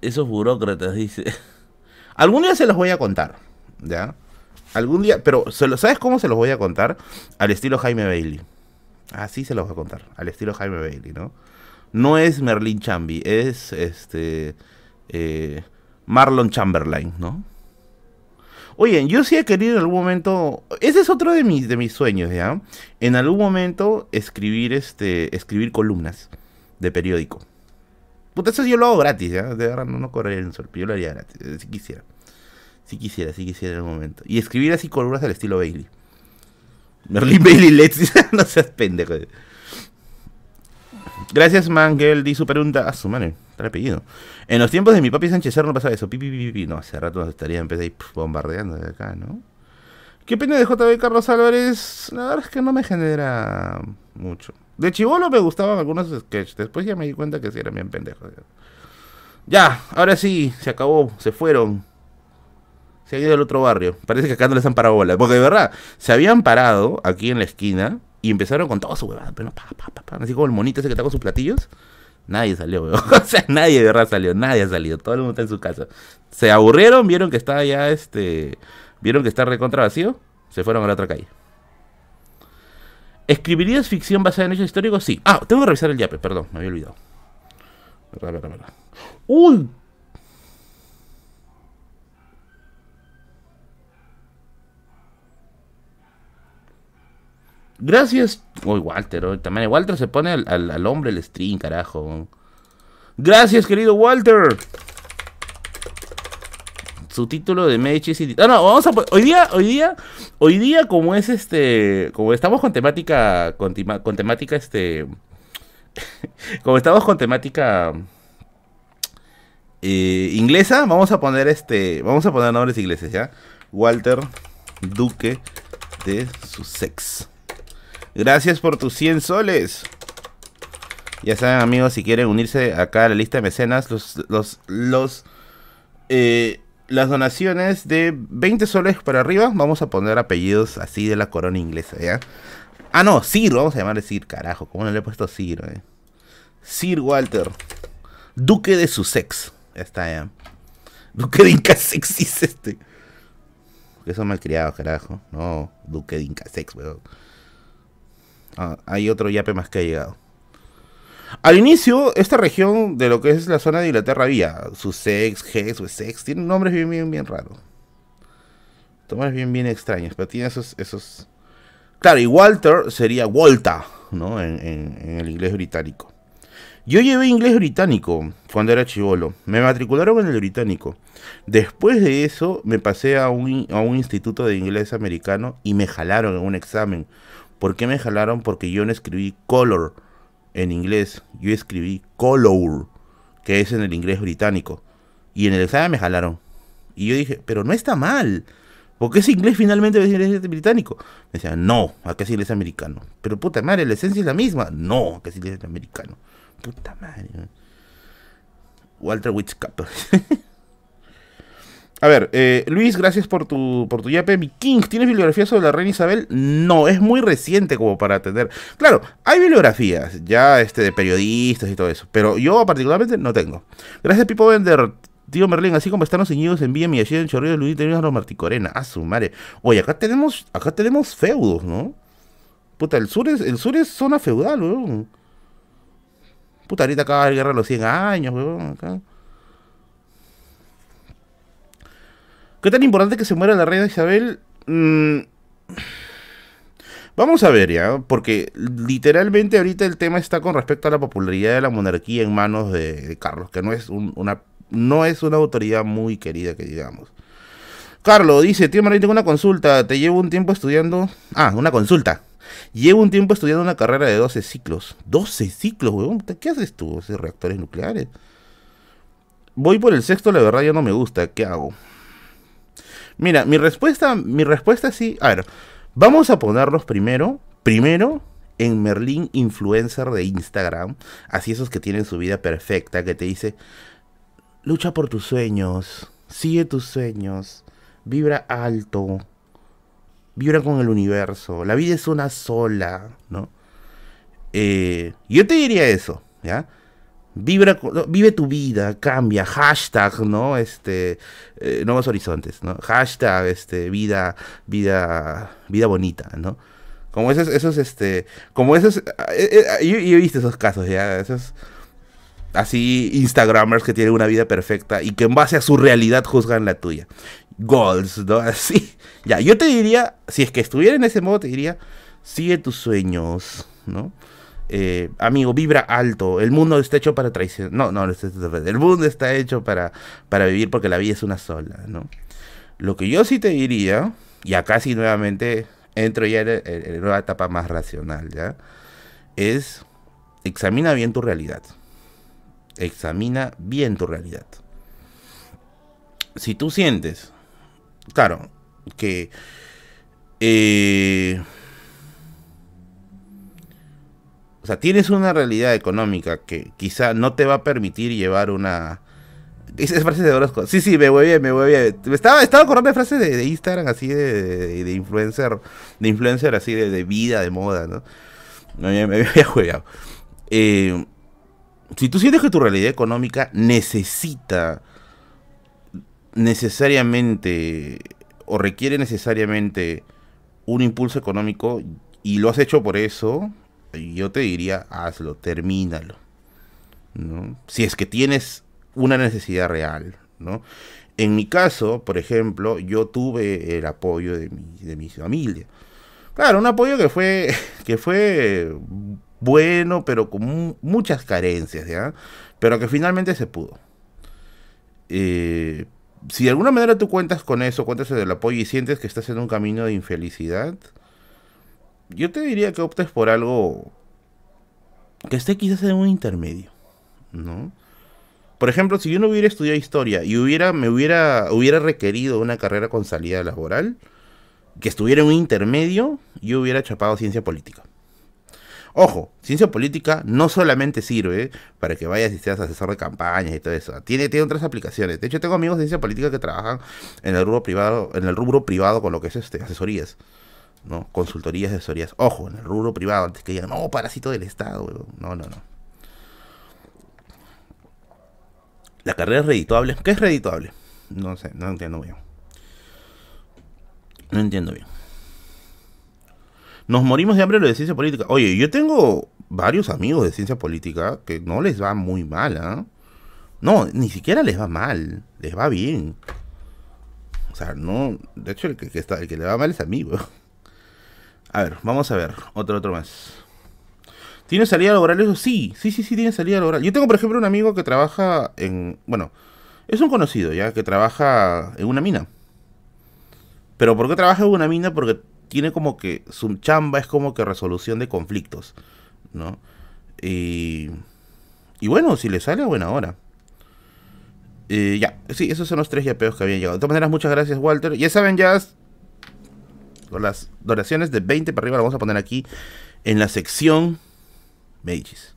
[0.00, 1.24] Esos burócratas, dice.
[2.16, 3.36] Algún día se los voy a contar,
[3.80, 4.16] ¿ya?
[4.74, 6.98] Algún día, pero ¿sabes cómo se los voy a contar?
[7.38, 8.40] Al estilo Jaime Bailey.
[9.12, 11.32] Así se los voy a contar, al estilo Jaime Bailey, ¿no?
[11.92, 14.54] No es Merlin Chambi, es este
[15.08, 15.62] eh,
[16.04, 17.42] Marlon Chamberlain, ¿no?
[18.76, 21.92] Oye, yo sí he querido en algún momento, ese es otro de mis de mis
[21.92, 22.60] sueños, ¿ya?
[23.00, 26.28] En algún momento escribir este escribir columnas
[26.78, 27.40] de periódico.
[28.34, 29.54] Puta, eso yo lo hago gratis, ¿ya?
[29.54, 32.04] De verdad no, no correr en sol, yo lo haría gratis, si quisiera.
[32.88, 34.22] Si quisiera, si quisiera en el momento.
[34.26, 35.86] Y escribir así columnas del estilo Bailey.
[37.06, 38.12] Merlin Bailey Let's.
[38.32, 39.12] no seas pendejo.
[41.34, 42.24] Gracias, Mangel.
[42.24, 42.88] Di su pregunta.
[42.88, 43.34] A su madre.
[43.50, 44.02] Está apellido.
[44.46, 46.08] En los tiempos de mi papi Sánchez no pasaba eso.
[46.08, 49.42] Pipi, pipi, No, hace rato nos estaría empezando ahí bombardeando de acá, ¿no?
[50.24, 52.10] ¿Qué opina de JB Carlos Álvarez?
[52.12, 53.82] La verdad es que no me genera
[54.14, 54.54] mucho.
[54.78, 56.56] De chivolo me gustaban algunos sketches.
[56.56, 58.32] Después ya me di cuenta que sí eran bien pendejos.
[59.46, 61.12] Ya, ahora sí, se acabó.
[61.18, 61.84] Se fueron
[63.08, 63.96] se ha ido al otro barrio.
[64.04, 65.16] Parece que acá no les han parado bola.
[65.16, 69.06] Porque de verdad, se habían parado aquí en la esquina y empezaron con todo su
[69.06, 69.32] huevada.
[69.34, 71.70] Pero pa, pa, pa, así como el monito ese que está con sus platillos.
[72.26, 73.00] Nadie salió, weón.
[73.10, 74.34] O sea, nadie de verdad salió.
[74.34, 74.98] Nadie ha salido.
[74.98, 75.86] Todo el mundo está en su casa.
[76.30, 78.58] Se aburrieron, vieron que estaba ya este.
[79.00, 80.20] Vieron que está recontra vacío.
[80.50, 81.26] Se fueron a la otra calle.
[83.26, 85.02] ¿Escribirías ficción basada en hechos históricos?
[85.02, 85.18] Sí.
[85.24, 86.94] Ah, tengo que revisar el yape, perdón, me había olvidado.
[88.12, 88.72] Verdad, verdad, verdad.
[89.26, 89.68] Uy,
[97.78, 98.42] Gracias.
[98.64, 99.70] Uy, Walter, hoy también.
[99.70, 102.28] Walter se pone al, hombre el stream, carajo.
[103.16, 104.56] Gracias, querido Walter.
[107.08, 108.36] Su título de Medici y...
[108.40, 109.96] Ah, no, vamos a hoy día, hoy día,
[110.38, 115.06] hoy día como es este, como estamos con temática, con, temática este,
[116.62, 117.92] como estamos con temática
[119.82, 123.32] eh, inglesa, vamos a poner este, vamos a poner nombres ingleses, ¿ya?
[123.72, 124.20] Walter
[124.80, 125.40] Duque
[126.04, 127.28] de Sussex.
[128.18, 129.84] Gracias por tus 100 soles.
[131.22, 135.24] Ya saben, amigos, si quieren unirse acá a la lista de mecenas, los, los, los,
[136.08, 141.30] eh, las donaciones de 20 soles para arriba, vamos a poner apellidos así de la
[141.30, 142.18] corona inglesa, ¿ya?
[142.90, 145.80] Ah, no, Sir, vamos a llamarle Sir, carajo, ¿cómo no le he puesto Sir, eh?
[146.60, 147.48] Sir Walter,
[148.34, 150.28] Duque de Sussex, ya está, ya.
[151.14, 152.78] Duque de Incasex es este.
[154.04, 155.20] Que son malcriados, carajo.
[155.30, 157.00] No, Duque de Incasex, weón.
[158.60, 160.16] Ah, hay otro yape más que ha llegado.
[161.42, 165.78] Al inicio, esta región de lo que es la zona de Inglaterra había Sussex, Hex,
[165.80, 167.56] Wessex, tienen nombres bien, bien, bien raros.
[169.08, 171.28] Nombres bien, bien extraños, pero tiene esos, esos...
[172.00, 174.42] Claro, y Walter sería Volta, ¿no?
[174.42, 176.12] En, el inglés británico.
[176.84, 179.34] Yo llevé inglés británico cuando era chivolo.
[179.46, 180.96] Me matricularon en el británico.
[181.46, 185.86] Después de eso me pasé a un, a un instituto de inglés americano y me
[185.86, 187.06] jalaron en un examen.
[187.58, 188.42] ¿Por qué me jalaron?
[188.42, 189.94] Porque yo no escribí color
[190.54, 191.22] en inglés.
[191.40, 192.88] Yo escribí color,
[193.44, 194.82] que es en el inglés británico.
[195.34, 196.38] Y en el examen me jalaron.
[196.94, 198.44] Y yo dije, pero no está mal.
[198.98, 200.96] Porque ese inglés finalmente es inglés británico.
[201.32, 203.00] Me decían, no, acá es inglés americano.
[203.22, 204.70] Pero puta madre, la esencia es la misma.
[204.72, 206.16] No, acá es inglés americano.
[206.60, 207.28] Puta madre.
[209.00, 209.80] Walter Whitcap.
[212.00, 214.38] A ver, eh, Luis, gracias por tu, por tu yape.
[214.38, 216.26] Mi King, ¿tienes bibliografía sobre la reina Isabel?
[216.30, 218.50] No, es muy reciente como para atender.
[218.76, 223.64] Claro, hay bibliografías ya este, de periodistas y todo eso, pero yo particularmente no tengo.
[224.02, 224.92] Gracias, Pipo Bender.
[225.30, 228.70] Tío Merlín, así como están los ceñidos, envía mi en Chorrillo de Luis los Marticorena.
[228.70, 229.32] A su madre.
[229.60, 231.94] Oye, acá tenemos, acá tenemos feudos, ¿no?
[232.78, 235.08] Puta, el sur es, el sur es zona feudal, weón.
[236.66, 238.70] Puta, ahorita acaba la guerra de los 100 años, weón.
[238.70, 239.00] Acá.
[242.62, 244.40] ¿Qué tan importante que se muera la reina Isabel?
[244.66, 245.20] Mm,
[247.16, 251.54] vamos a ver ya, porque literalmente ahorita el tema está con respecto a la popularidad
[251.54, 255.84] de la monarquía en manos de, Carlos, que no es una no es una autoridad
[255.84, 257.10] muy querida que digamos.
[258.02, 261.08] Carlos dice, tío Marín, tengo una consulta, te llevo un tiempo estudiando...
[261.34, 262.22] Ah, una consulta.
[262.72, 264.96] Llevo un tiempo estudiando una carrera de 12 ciclos.
[265.06, 266.20] 12 ciclos, weón.
[266.20, 266.98] ¿Qué haces tú?
[266.98, 268.08] ¿Haces reactores nucleares?
[269.54, 271.26] Voy por el sexto, la verdad ya no me gusta.
[271.28, 271.74] ¿Qué hago?
[273.18, 275.18] Mira, mi respuesta, mi respuesta sí.
[275.20, 275.44] A ver,
[275.94, 278.22] vamos a ponerlos primero, primero
[278.58, 280.96] en Merlin Influencer de Instagram.
[281.28, 283.54] Así esos que tienen su vida perfecta, que te dice,
[284.62, 287.64] lucha por tus sueños, sigue tus sueños,
[288.04, 289.18] vibra alto,
[290.36, 291.64] vibra con el universo.
[291.64, 293.48] La vida es una sola, ¿no?
[294.52, 296.68] Eh, yo te diría eso, ¿ya?
[297.40, 300.56] Vive tu vida, cambia, hashtag, ¿no?
[300.56, 301.18] Este,
[301.60, 302.76] eh, nuevos horizontes, ¿no?
[302.82, 304.34] Hashtag, este, vida,
[304.66, 306.58] vida, vida bonita, ¿no?
[307.12, 311.54] Como esos, esos, este, como esos, eh, eh, yo, he visto esos casos, ya, esos,
[312.52, 316.64] así, Instagramers que tienen una vida perfecta y que en base a su realidad juzgan
[316.64, 317.06] la tuya.
[317.58, 318.36] Goals, ¿no?
[318.38, 321.78] Así, ya, yo te diría, si es que estuviera en ese modo, te diría,
[322.22, 324.12] sigue tus sueños, ¿no?
[324.68, 327.72] Eh, amigo, vibra alto, el mundo está hecho para traicionar.
[327.72, 329.92] No, no, el mundo está hecho para,
[330.28, 332.08] para vivir porque la vida es una sola, ¿no?
[332.78, 334.12] Lo que yo sí te diría,
[334.44, 338.56] y acá sí nuevamente entro ya en, en, una etapa más racional, ¿ya?
[339.36, 339.84] Es
[340.44, 341.62] examina bien tu realidad.
[342.76, 344.46] Examina bien tu realidad.
[346.36, 347.32] Si tú sientes,
[348.12, 348.48] claro,
[348.96, 349.30] que
[350.40, 351.42] eh,
[354.57, 359.00] o sea, tienes una realidad económica que quizá no te va a permitir llevar una...
[359.76, 360.66] Esas frases de Orozco.
[360.66, 361.96] Sí, sí, me voy bien, me voy bien.
[362.12, 365.60] Estaba, estaba acordando de frases de, Instagram así de, de, influencer,
[366.00, 368.02] de influencer así de, vida, de moda, ¿no?
[368.78, 369.84] Me, me, había jugado.
[370.50, 371.04] Eh,
[371.96, 374.82] si tú sientes que tu realidad económica necesita
[376.34, 377.98] necesariamente
[378.46, 380.04] o requiere necesariamente
[380.64, 381.82] un impulso económico
[382.22, 383.50] y lo has hecho por eso,
[383.92, 386.16] yo te diría, hazlo, termínalo.
[387.14, 387.58] ¿no?
[387.66, 388.64] Si es que tienes
[388.94, 390.62] una necesidad real, ¿no?
[391.16, 395.66] En mi caso, por ejemplo, yo tuve el apoyo de mi, de mi familia.
[396.34, 397.52] Claro, un apoyo que fue,
[397.84, 398.72] que fue
[399.40, 402.14] bueno, pero con muchas carencias, ¿ya?
[402.58, 403.78] Pero que finalmente se pudo.
[405.08, 405.86] Eh,
[406.30, 409.28] si de alguna manera tú cuentas con eso, cuentas el apoyo y sientes que estás
[409.28, 410.74] en un camino de infelicidad,
[412.10, 413.90] yo te diría que optes por algo
[415.28, 416.70] que esté quizás en un intermedio,
[417.32, 417.72] ¿no?
[418.58, 422.56] Por ejemplo, si yo no hubiera estudiado historia y hubiera, me hubiera, hubiera requerido una
[422.56, 423.96] carrera con salida laboral,
[424.80, 427.84] que estuviera en un intermedio, yo hubiera chapado ciencia política.
[428.94, 433.60] Ojo, ciencia política no solamente sirve para que vayas y seas asesor de campañas y
[433.60, 434.00] todo eso.
[434.02, 435.20] Tiene, tiene otras aplicaciones.
[435.20, 436.80] De hecho, tengo amigos de ciencia política que trabajan
[437.22, 440.16] en el rubro privado, en el rubro privado con lo que es este, asesorías.
[440.84, 441.08] ¿No?
[441.12, 442.14] Consultorías, asesorías.
[442.16, 445.62] Ojo, en el rubro privado, antes que digan, no, parásito del Estado, No, no, no.
[449.04, 449.96] La carrera es redituable.
[450.02, 450.72] ¿Qué es redituable?
[451.10, 452.16] No sé, no entiendo bien.
[454.30, 454.86] No entiendo bien.
[456.86, 458.24] Nos morimos de hambre lo de ciencia política.
[458.28, 462.86] Oye, yo tengo varios amigos de ciencia política que no les va muy mal, ¿ah?
[463.60, 466.16] No, ni siquiera les va mal, les va bien.
[467.50, 469.86] O sea, no, de hecho el que, está, el que le va mal es a
[469.86, 470.06] mí,
[471.52, 473.32] A ver, vamos a ver, otro, otro más.
[474.46, 475.34] ¿Tiene salida laboral eso?
[475.34, 476.82] Sí, sí, sí, sí, tiene salida laboral.
[476.82, 479.30] Yo tengo, por ejemplo, un amigo que trabaja en, bueno,
[479.88, 480.72] es un conocido, ¿ya?
[480.72, 482.26] Que trabaja en una mina.
[483.76, 484.92] Pero ¿por qué trabaja en una mina?
[484.94, 488.74] Porque tiene como que su chamba es como que resolución de conflictos,
[489.32, 489.58] ¿no?
[490.20, 490.90] Y,
[491.80, 493.16] y bueno, si le sale a buena hora.
[494.68, 496.76] Eh, ya, sí, esos son los tres yapeos que habían llegado.
[496.76, 497.94] De todas maneras, muchas gracias, Walter.
[497.94, 498.60] Ya saben, ya
[500.08, 502.44] con las donaciones de 20 para arriba, lo vamos a poner aquí
[503.04, 503.98] en la sección
[504.82, 505.34] Medicis.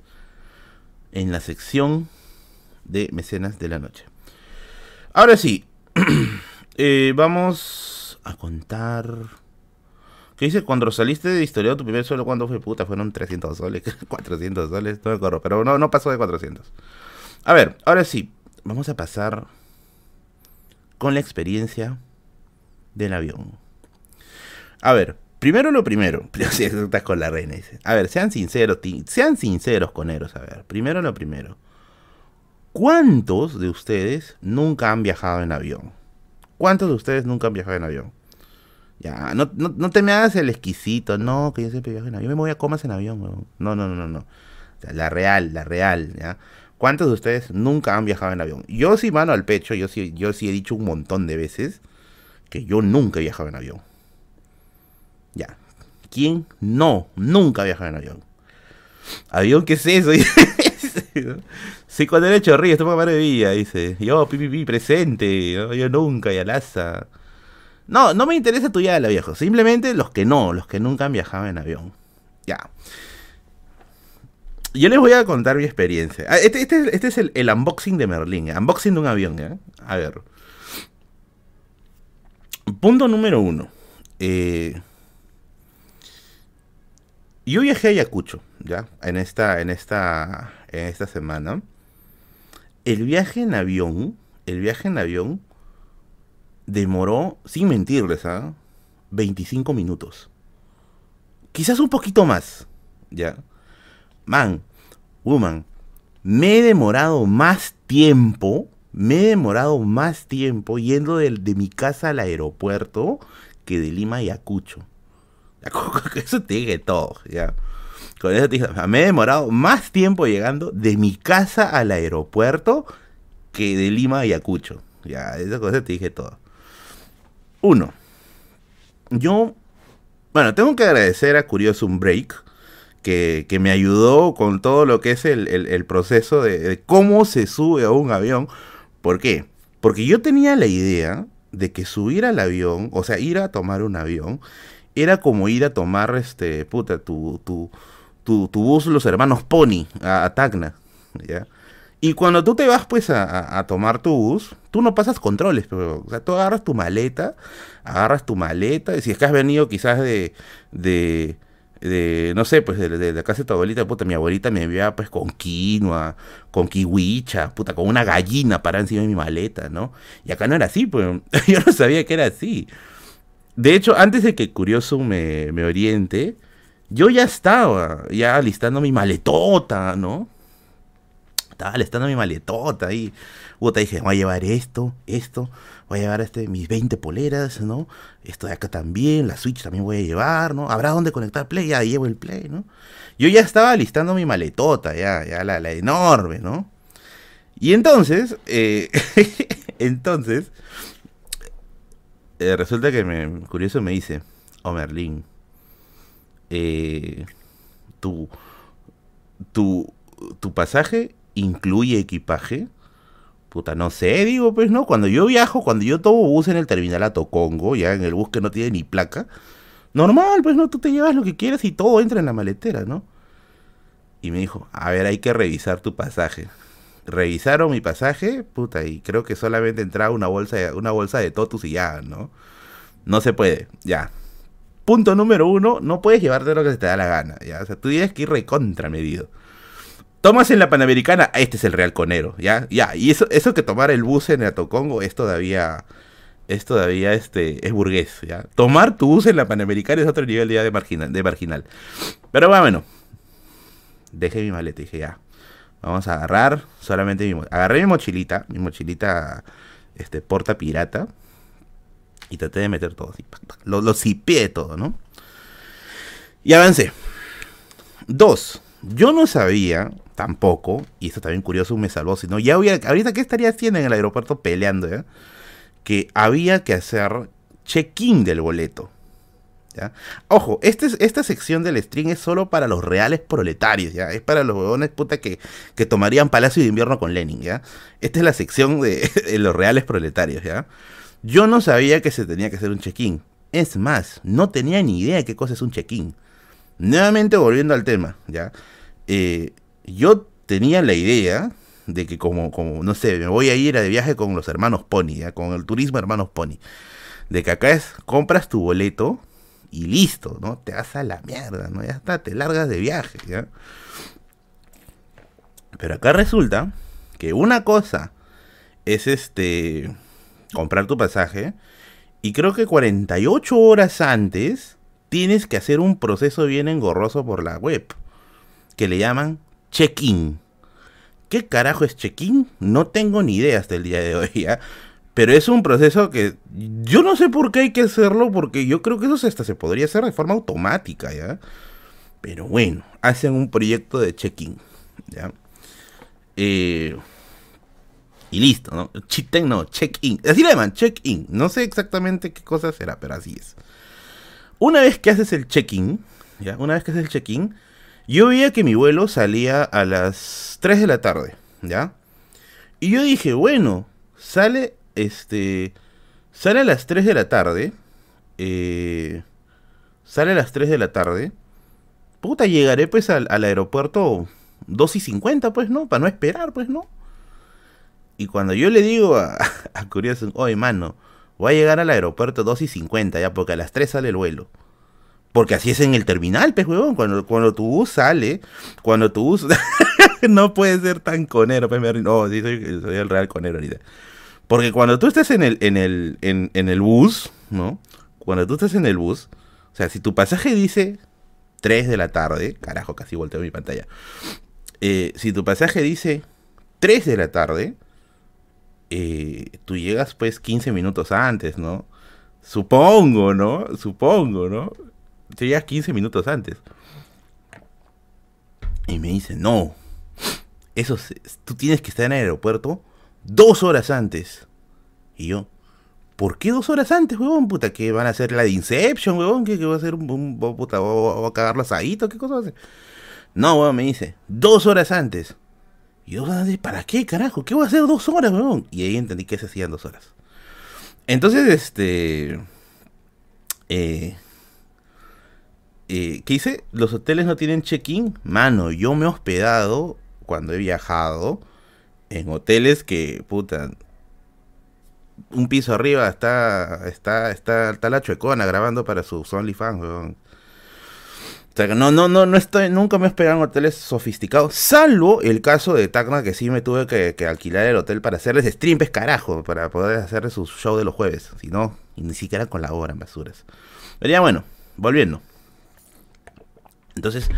[1.12, 2.08] En la sección
[2.86, 4.06] de mecenas de la noche.
[5.14, 5.66] Ahora sí,
[6.78, 9.18] eh, vamos a contar.
[10.38, 10.64] ¿Qué dice?
[10.64, 12.86] Cuando saliste de historia, tu primer suelo, ¿cuándo fue puta?
[12.86, 16.72] Fueron 300 soles, 400 soles, no me acuerdo, pero no, no pasó de 400.
[17.44, 18.32] A ver, ahora sí,
[18.64, 19.48] vamos a pasar
[20.98, 21.98] con la experiencia
[22.96, 23.61] del avión.
[24.82, 26.30] A ver, primero lo primero.
[26.52, 27.56] Si estás con la reina.
[27.84, 30.36] A ver, sean sinceros, sean sinceros con Eros.
[30.36, 31.58] A ver, primero lo primero.
[32.74, 35.92] ¿Cuántos de ustedes nunca han viajado en avión?
[36.58, 38.12] ¿Cuántos de ustedes nunca han viajado en avión?
[39.00, 42.30] Ya, no, no, te me hagas el exquisito, no, que yo siempre viajo en avión.
[42.30, 43.48] Yo me voy a comas en avión, weón.
[43.58, 44.26] No, no, no, no, no.
[44.94, 46.38] la real, la real.
[46.78, 48.64] ¿Cuántos de ustedes nunca han viajado en avión?
[48.68, 51.82] Yo sí, mano al pecho, yo sí, yo sí he dicho un montón de veces
[52.50, 53.82] que yo nunca he viajado en avión.
[55.34, 55.58] Ya.
[56.10, 57.08] ¿Quién no?
[57.16, 58.24] Nunca ha viajado en avión.
[59.30, 60.12] ¿Avión qué es eso?
[61.88, 63.96] sí, cuando era chorrillo, esto fue maravilla, dice.
[64.00, 65.54] Yo, pipipi, presente.
[65.54, 67.08] Yo nunca, y alaza.
[67.88, 69.36] No, no me interesa tu la viejo.
[69.36, 71.94] Simplemente los que no, los que nunca han viajado en avión.
[72.46, 72.70] Ya.
[74.74, 76.26] Yo les voy a contar mi experiencia.
[76.30, 78.48] Ah, este, este, este es el, unboxing de Merlin.
[78.50, 78.58] ¿eh?
[78.58, 79.40] Unboxing de un avión.
[79.40, 79.58] ¿eh?
[79.86, 80.22] A ver.
[82.80, 83.68] Punto número uno.
[84.20, 84.80] Eh,
[87.46, 88.88] yo viajé a Ayacucho, ¿ya?
[89.02, 91.62] En esta, en esta, en esta semana.
[92.86, 95.42] El viaje en avión, el viaje en avión
[96.66, 98.54] demoró, sin mentirles, ¿ah?
[99.12, 100.30] 25 minutos.
[101.52, 102.68] Quizás un poquito más,
[103.10, 103.38] ¿ya?
[104.26, 104.62] Man,
[105.24, 105.66] woman,
[106.24, 112.10] me he demorado más tiempo, me he demorado más tiempo yendo de, de mi casa
[112.10, 113.20] al aeropuerto
[113.66, 114.86] que de Lima a Ayacucho.
[116.16, 117.54] Eso te dije todo, ya.
[118.20, 122.86] Con eso te dije, me he demorado más tiempo llegando de mi casa al aeropuerto
[123.52, 124.84] que de Lima a Ayacucho.
[125.04, 126.38] Ya, esa cosa te dije todo.
[127.62, 127.94] Uno,
[129.10, 129.56] yo,
[130.34, 132.44] bueno, tengo que agradecer a Curioso un Break,
[133.02, 137.84] que, me ayudó con todo lo que es el, proceso de, de, cómo se sube
[137.84, 138.48] a un avión.
[139.02, 139.46] ¿Por qué?
[139.80, 143.82] Porque yo tenía la idea de que subir al avión, o sea, ir a tomar
[143.82, 144.40] un avión,
[144.96, 147.70] era como ir a tomar, este, puta, tu, tu,
[148.24, 150.76] tu, bus, los hermanos Pony, a, Tacna,
[151.28, 151.48] ¿ya?
[152.04, 156.04] Y cuando tú te vas, pues, a, tomar tu bus, tú no pasas controles, pero,
[156.06, 157.36] o sea, tú agarras tu maleta,
[157.84, 160.34] agarras tu maleta, y si es que has venido quizás de,
[160.72, 161.38] de,
[161.80, 164.96] de no sé, pues, de, la casa de tu abuelita, puta, mi abuelita me enviaba,
[164.96, 166.16] pues, con quinoa,
[166.50, 169.94] con kiwicha, puta, con una gallina para encima de mi maleta, ¿no?
[170.26, 172.68] Y acá no era así, pues, yo no sabía que era así.
[173.62, 176.36] De hecho, antes de que Curioso me, oriente,
[176.90, 180.28] yo ya estaba, ya listando mi maletota, ¿no?
[181.52, 183.14] Estaba listando mi maletota ahí.
[183.60, 185.52] Puta, dije, voy a llevar esto, esto,
[185.88, 187.88] voy a llevar este, mis 20 poleras, ¿no?
[188.24, 190.68] Esto de acá también, la Switch también voy a llevar, ¿no?
[190.72, 192.64] Habrá donde conectar Play, ya llevo el Play, ¿no?
[193.20, 196.68] Yo ya estaba listando mi maletota, ya, ya la, la enorme, ¿no?
[197.60, 198.90] Y entonces, eh,
[199.78, 200.52] entonces,
[202.42, 204.22] eh, resulta que me, curioso me dice,
[204.64, 205.24] oh Merlin,
[206.50, 207.26] eh,
[208.00, 208.28] tu,
[209.52, 209.94] tu,
[210.40, 212.68] tu pasaje incluye equipaje.
[213.50, 214.86] Puta, no sé, digo, pues no.
[214.86, 218.14] Cuando yo viajo, cuando yo tomo bus en el terminal a Tocongo, ya en el
[218.16, 219.28] bus que no tiene ni placa,
[219.94, 222.86] normal, pues no, tú te llevas lo que quieras y todo entra en la maletera,
[222.86, 223.04] ¿no?
[224.22, 226.48] Y me dijo, a ver, hay que revisar tu pasaje
[227.06, 231.32] revisaron mi pasaje, puta, y creo que solamente entraba una bolsa de, una bolsa de
[231.32, 232.30] totus y ya, ¿no?
[233.06, 234.12] No se puede, ya.
[234.86, 237.62] Punto número uno, no puedes llevarte lo que se te da la gana, ya.
[237.62, 239.30] O sea, tú tienes que ir recontra medido.
[240.22, 242.68] Tomas en la Panamericana, este es el Real Conero, ¿ya?
[242.70, 245.86] Ya, y eso, eso que tomar el bus en Atocongo es todavía,
[246.48, 248.46] es todavía, este, es burgués, ¿ya?
[248.54, 251.66] Tomar tu bus en la Panamericana es otro nivel ya de marginal, de marginal.
[252.32, 252.84] Pero bueno,
[254.12, 255.18] dejé mi maleta y ya,
[255.82, 259.44] Vamos a agarrar solamente mi Agarré mi mochilita, mi mochilita
[259.96, 261.08] este, porta pirata.
[262.30, 263.26] Y traté de meter todo así.
[263.66, 263.94] Lo, lo
[264.54, 264.94] todo, ¿no?
[266.44, 266.92] Y avancé.
[268.08, 268.62] Dos.
[268.82, 273.14] yo no sabía tampoco, y esto también curioso me salvó, si no, ya hubiera, ahorita
[273.14, 275.06] qué estaría haciendo en el aeropuerto peleando, ¿ya?
[275.84, 277.30] Que había que hacer
[277.66, 278.90] check-in del boleto.
[280.28, 284.12] Ojo, este, esta sección del string es solo para los reales proletarios, ¿ya?
[284.12, 285.40] Es para los huevones puta que,
[285.76, 287.62] que tomarían Palacio de Invierno con Lenin, ¿ya?
[288.02, 290.68] Esta es la sección de, de los reales proletarios, ¿ya?
[291.24, 293.22] Yo no sabía que se tenía que hacer un check-in.
[293.52, 296.16] Es más, no tenía ni idea de qué cosa es un check-in.
[296.78, 298.52] Nuevamente volviendo al tema, ¿ya?
[299.08, 299.54] Eh,
[299.86, 301.52] yo tenía la idea
[301.86, 304.48] de que como, como, no sé, me voy a ir a de viaje con los
[304.48, 305.32] hermanos Pony, ¿ya?
[305.34, 306.58] Con el turismo hermanos Pony.
[307.30, 309.20] De que acá es, compras tu boleto
[309.72, 310.58] y listo, ¿no?
[310.60, 311.84] Te vas a la mierda, ¿no?
[311.84, 313.48] Ya está, te largas de viaje, ¿ya?
[315.78, 316.74] Pero acá resulta
[317.18, 318.12] que una cosa
[318.86, 319.96] es este
[320.54, 321.54] comprar tu pasaje
[322.22, 324.78] y creo que 48 horas antes
[325.10, 327.96] tienes que hacer un proceso bien engorroso por la web
[328.76, 329.40] que le llaman
[329.72, 330.40] check-in.
[331.30, 332.50] ¿Qué carajo es check-in?
[332.60, 334.60] No tengo ni idea hasta el día de hoy, ¿ya?
[335.14, 336.36] Pero es un proceso que
[336.84, 339.56] yo no sé por qué hay que hacerlo, porque yo creo que eso hasta se
[339.56, 341.40] podría hacer de forma automática, ¿ya?
[342.22, 344.58] Pero bueno, hacen un proyecto de check-in,
[345.08, 345.34] ¿ya?
[346.38, 346.96] Eh,
[348.32, 348.92] y listo, ¿no?
[349.08, 350.22] Check-in, no, check-in.
[350.26, 351.26] Así le llaman, check-in.
[351.30, 353.56] No sé exactamente qué cosa será, pero así es.
[354.60, 356.00] Una vez que haces el check-in,
[356.40, 356.56] ¿ya?
[356.58, 357.56] Una vez que haces el check-in,
[358.08, 361.94] yo veía que mi vuelo salía a las 3 de la tarde, ¿ya?
[362.80, 363.88] Y yo dije, bueno,
[364.18, 365.74] sale este.
[366.32, 367.74] Sale a las 3 de la tarde.
[368.38, 369.24] Eh,
[370.04, 371.32] sale a las 3 de la tarde.
[372.22, 374.28] Puta, llegaré pues al, aeropuerto
[374.68, 375.88] 2 y 50, pues, ¿no?
[375.88, 376.88] Para no esperar, pues, ¿no?
[378.18, 379.38] Y cuando yo le digo a,
[379.74, 380.96] a Curioso, oye, mano,
[381.38, 384.16] voy a llegar al aeropuerto 2 y 50, ya, porque a las 3 sale el
[384.16, 384.48] vuelo.
[385.34, 386.96] Porque así es en el terminal, pues, huevón.
[386.96, 388.42] Cuando, cuando tu bus sale,
[388.82, 389.48] cuando tu bus.
[390.30, 393.78] no puede ser tan conero, pues, No, sí, soy, soy el real conero ahorita.
[394.52, 397.80] Porque cuando tú estás en el, en el, en, el bus, ¿no?
[398.20, 399.30] Cuando tú estás en el bus,
[399.72, 401.00] o sea, si tu pasaje dice
[401.62, 403.88] 3 de la tarde, carajo, casi volteo mi pantalla.
[404.82, 406.24] Eh, si tu pasaje dice
[406.82, 407.78] 3 de la tarde,
[408.90, 411.86] eh, tú llegas pues 15 minutos antes, ¿no?
[412.42, 413.68] Supongo, ¿no?
[413.78, 414.74] Supongo, ¿no?
[415.34, 416.58] Tú llegas 15 minutos antes.
[418.86, 419.76] Y me dice, no,
[420.76, 420.98] eso,
[421.46, 422.84] tú tienes que estar en el aeropuerto
[423.24, 424.48] dos horas antes.
[425.16, 425.48] Y yo,
[426.16, 427.48] ¿por qué dos horas antes, huevón?
[427.48, 430.80] Puta, que van a hacer la de Inception, huevón, que, va a hacer un, puta,
[430.80, 432.56] va a cagar los ¿qué cosa va a hacer?
[433.34, 435.36] No, huevón, me dice, dos horas antes.
[436.06, 436.26] Y yo,
[436.62, 437.46] ¿para qué, carajo?
[437.46, 438.68] ¿Qué voy a hacer dos horas, huevón?
[438.72, 440.14] Y ahí entendí que se hacían dos horas.
[441.08, 442.40] Entonces, este...
[443.70, 444.18] Eh,
[445.88, 446.64] eh, ¿Qué hice?
[446.72, 448.18] Los hoteles no tienen check-in.
[448.24, 451.42] Mano, yo me he hospedado cuando he viajado
[452.12, 453.72] en hoteles que, puta,
[455.32, 460.18] un piso arriba está, está, está, está la chuecona grabando para sus OnlyFans, weón.
[461.54, 465.22] O sea, no, no, no, no estoy, nunca me he hospedado en hoteles sofisticados, salvo
[465.22, 468.78] el caso de Tacna, que sí me tuve que, alquilar el hotel para hacerles stream,
[468.78, 471.30] pues carajo, para poder hacer su show de los jueves.
[471.42, 473.46] Si no, ni siquiera con la en basuras.
[474.00, 474.46] Pero ya bueno,
[474.78, 475.22] volviendo.
[476.96, 477.30] Entonces,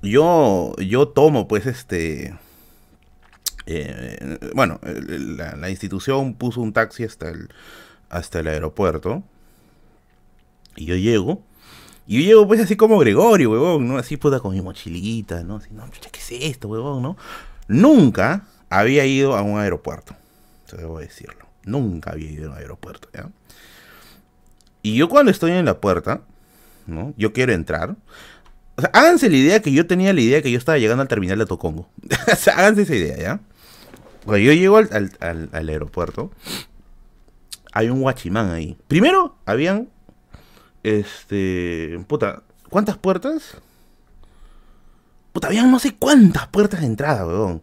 [0.00, 2.34] yo, yo tomo pues este
[3.72, 7.48] eh, bueno, la, institución puso un taxi hasta el,
[8.08, 9.22] hasta el aeropuerto.
[10.76, 11.42] Y yo llego.
[12.06, 13.98] Y yo llego pues así como Gregorio, huevón, ¿no?
[13.98, 15.56] Así puta con mi mochilita, ¿no?
[15.56, 17.16] Así, no, ¿qué es esto, huevón, no?
[17.68, 20.16] Nunca había ido a un aeropuerto.
[20.66, 21.46] Eso debo decirlo.
[21.64, 23.30] Nunca había ido a un aeropuerto, ¿ya?
[24.82, 26.22] Y yo cuando estoy en la puerta,
[26.86, 27.14] ¿no?
[27.16, 27.96] Yo quiero entrar.
[28.76, 31.08] O sea, háganse la idea que yo tenía la idea que yo estaba llegando al
[31.08, 31.88] terminal de Tocongo.
[32.32, 33.40] o sea, háganse esa idea, ¿ya?
[34.24, 36.30] Cuando yo llego al, aeropuerto,
[37.72, 38.76] hay un guachimán ahí.
[38.88, 39.88] Primero, habían.
[40.82, 42.02] Este.
[42.06, 43.56] Puta, ¿cuántas puertas?
[45.32, 47.62] Puta, habían no sé cuántas puertas de entrada, weón.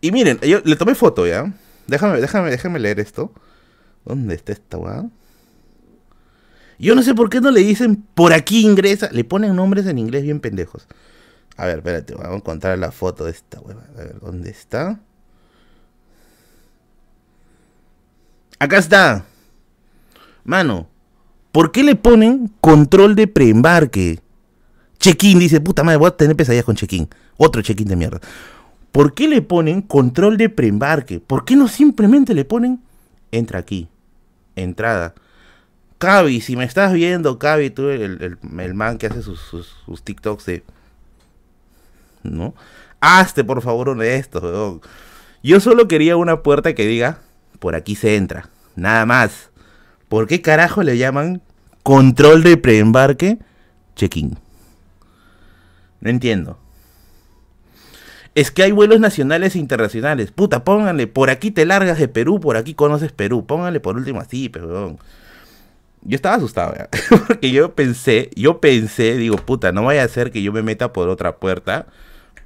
[0.00, 1.52] Y miren, yo le tomé foto ya.
[1.86, 3.32] Déjame, déjame, déjame leer esto.
[4.04, 5.12] ¿Dónde está esta weón?
[6.78, 9.08] Yo no sé por qué no le dicen por aquí ingresa.
[9.10, 10.86] Le ponen nombres en inglés bien pendejos.
[11.56, 13.82] A ver, espérate, vamos a encontrar la foto de esta weón.
[13.96, 15.00] A ver, ¿dónde está?
[18.58, 19.24] Acá está.
[20.44, 20.88] Mano,
[21.52, 24.20] ¿por qué le ponen control de preembarque?
[24.98, 27.08] Check-in, dice, puta madre, voy a tener pesadillas con check-in.
[27.36, 28.20] Otro check-in de mierda.
[28.90, 31.20] ¿Por qué le ponen control de preembarque?
[31.20, 32.80] ¿Por qué no simplemente le ponen
[33.30, 33.88] entra aquí?
[34.56, 35.14] Entrada.
[35.98, 40.02] Cavi, si me estás viendo, Cavi, tú, el, el, man que hace sus, sus, sus
[40.02, 40.62] TikToks de.
[42.22, 42.54] ¿no?
[43.00, 44.80] Hazte por favor uno de estos, weón.
[45.42, 47.20] Yo solo quería una puerta que diga,
[47.58, 49.50] por aquí se entra, nada más.
[50.08, 51.42] ¿Por qué carajo le llaman
[51.82, 53.38] control de preembarque
[53.94, 54.38] check-in?
[56.00, 56.58] No entiendo.
[58.34, 60.30] Es que hay vuelos nacionales e internacionales.
[60.30, 63.44] Puta, pónganle, por aquí te largas de Perú, por aquí conoces Perú.
[63.46, 64.98] Pónganle por último así, perdón.
[66.02, 66.88] Yo estaba asustado, ¿ya?
[67.26, 70.92] porque yo pensé, yo pensé, digo, puta, no vaya a ser que yo me meta
[70.92, 71.86] por otra puerta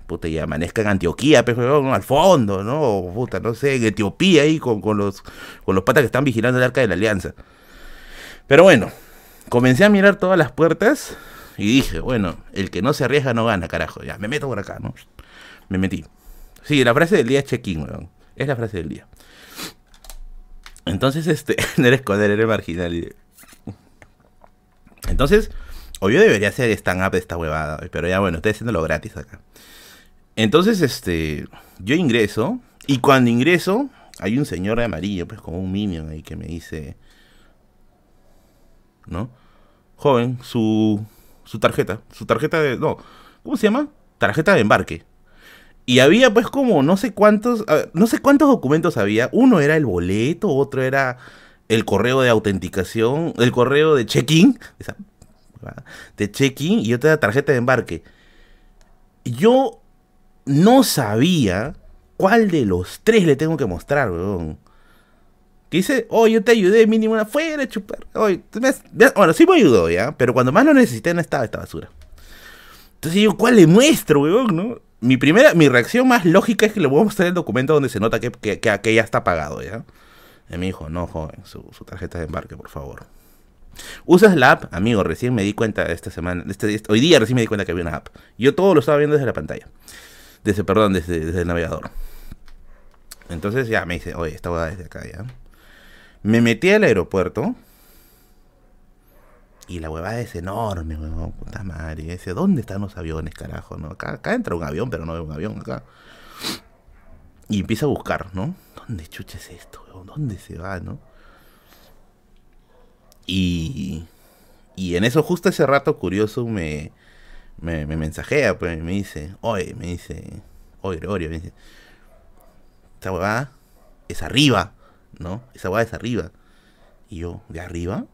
[0.07, 3.13] puta, y amanezca en Antioquía, pero al fondo, ¿no?
[3.15, 5.23] Puta, no sé, en Etiopía ahí con, los,
[5.65, 7.35] con los patas que están vigilando el arca de la alianza.
[8.47, 8.91] Pero bueno,
[9.49, 11.17] comencé a mirar todas las puertas
[11.57, 14.03] y dije, bueno, el que no se arriesga no gana, carajo.
[14.03, 14.95] Ya, me meto por acá, ¿no?
[15.69, 16.05] Me metí.
[16.63, 18.11] Sí, la frase del día es check-in, weón.
[18.37, 19.07] Es la frase del día.
[20.85, 23.15] Entonces, este, no eres coder, eres marginal.
[25.09, 25.51] Entonces,
[26.01, 29.41] o yo debería hacer stand-up de esta huevada, pero ya bueno, estoy haciéndolo gratis acá.
[30.37, 31.47] Entonces, este,
[31.79, 36.23] yo ingreso y cuando ingreso hay un señor de amarillo, pues como un minion ahí
[36.23, 36.97] que me dice,
[39.07, 39.31] ¿no?
[39.97, 41.05] Joven, su,
[41.45, 42.99] su tarjeta, su tarjeta de, no,
[43.43, 43.89] ¿cómo se llama?
[44.19, 45.05] Tarjeta de embarque.
[45.85, 49.29] Y había pues como no sé cuántos, no sé cuántos documentos había.
[49.33, 51.19] Uno era el boleto, otro era
[51.69, 54.59] el correo de autenticación, el correo de check-in,
[56.17, 58.05] de check-in y otra tarjeta de embarque.
[59.25, 59.82] Yo
[60.45, 61.75] no sabía
[62.17, 64.59] cuál de los tres le tengo que mostrar, weón.
[65.71, 68.07] Que dice, oh, yo te ayudé, mínimo una fuera, chupar.
[68.13, 71.89] Bueno, sí me ayudó, ya, pero cuando más lo necesité no estaba esta basura.
[72.95, 74.81] Entonces digo, ¿cuál le muestro, weón?
[75.01, 77.89] Mi primera, mi reacción más lógica es que le voy a mostrar el documento donde
[77.89, 79.85] se nota que, que, que, ya está pagado, ¿ya?
[80.49, 83.07] Y me dijo, no, joven, su, tarjeta de embarque, por favor.
[84.05, 84.73] ¿Usas la app?
[84.73, 87.65] Amigo, recién me di cuenta esta semana, este, este, hoy día recién me di cuenta
[87.65, 88.09] que había una app.
[88.39, 89.67] Yo todo lo estaba viendo desde la pantalla
[90.45, 91.91] desde, perdón, desde, el navegador.
[93.29, 95.25] Entonces ya me dice, oye, esta hueá desde acá ya.
[96.23, 97.55] Me metí al aeropuerto.
[99.69, 102.03] Y la huevada es enorme, huevón, puta madre.
[102.03, 103.77] Dice, ¿dónde están los aviones, carajo?
[103.77, 103.89] ¿no?
[103.89, 105.85] Acá, acá entra un avión, pero no veo un avión acá.
[107.49, 108.55] Y empieza a buscar, ¿no?
[108.77, 110.07] ¿Dónde chucha es esto, huevón?
[110.07, 110.99] ¿Dónde se va, no?
[113.25, 114.05] Y,
[114.75, 116.93] y en eso, justo ese rato curioso, me,
[117.61, 120.43] me, me mensajea, pues, me dice, oye, me dice,
[120.81, 121.53] oye, Gregorio, me dice,
[122.95, 123.53] esta huevada
[124.09, 124.73] es arriba,
[125.19, 125.43] ¿no?
[125.55, 126.31] Esa huevada es arriba.
[127.09, 128.07] Y yo, ¿de arriba?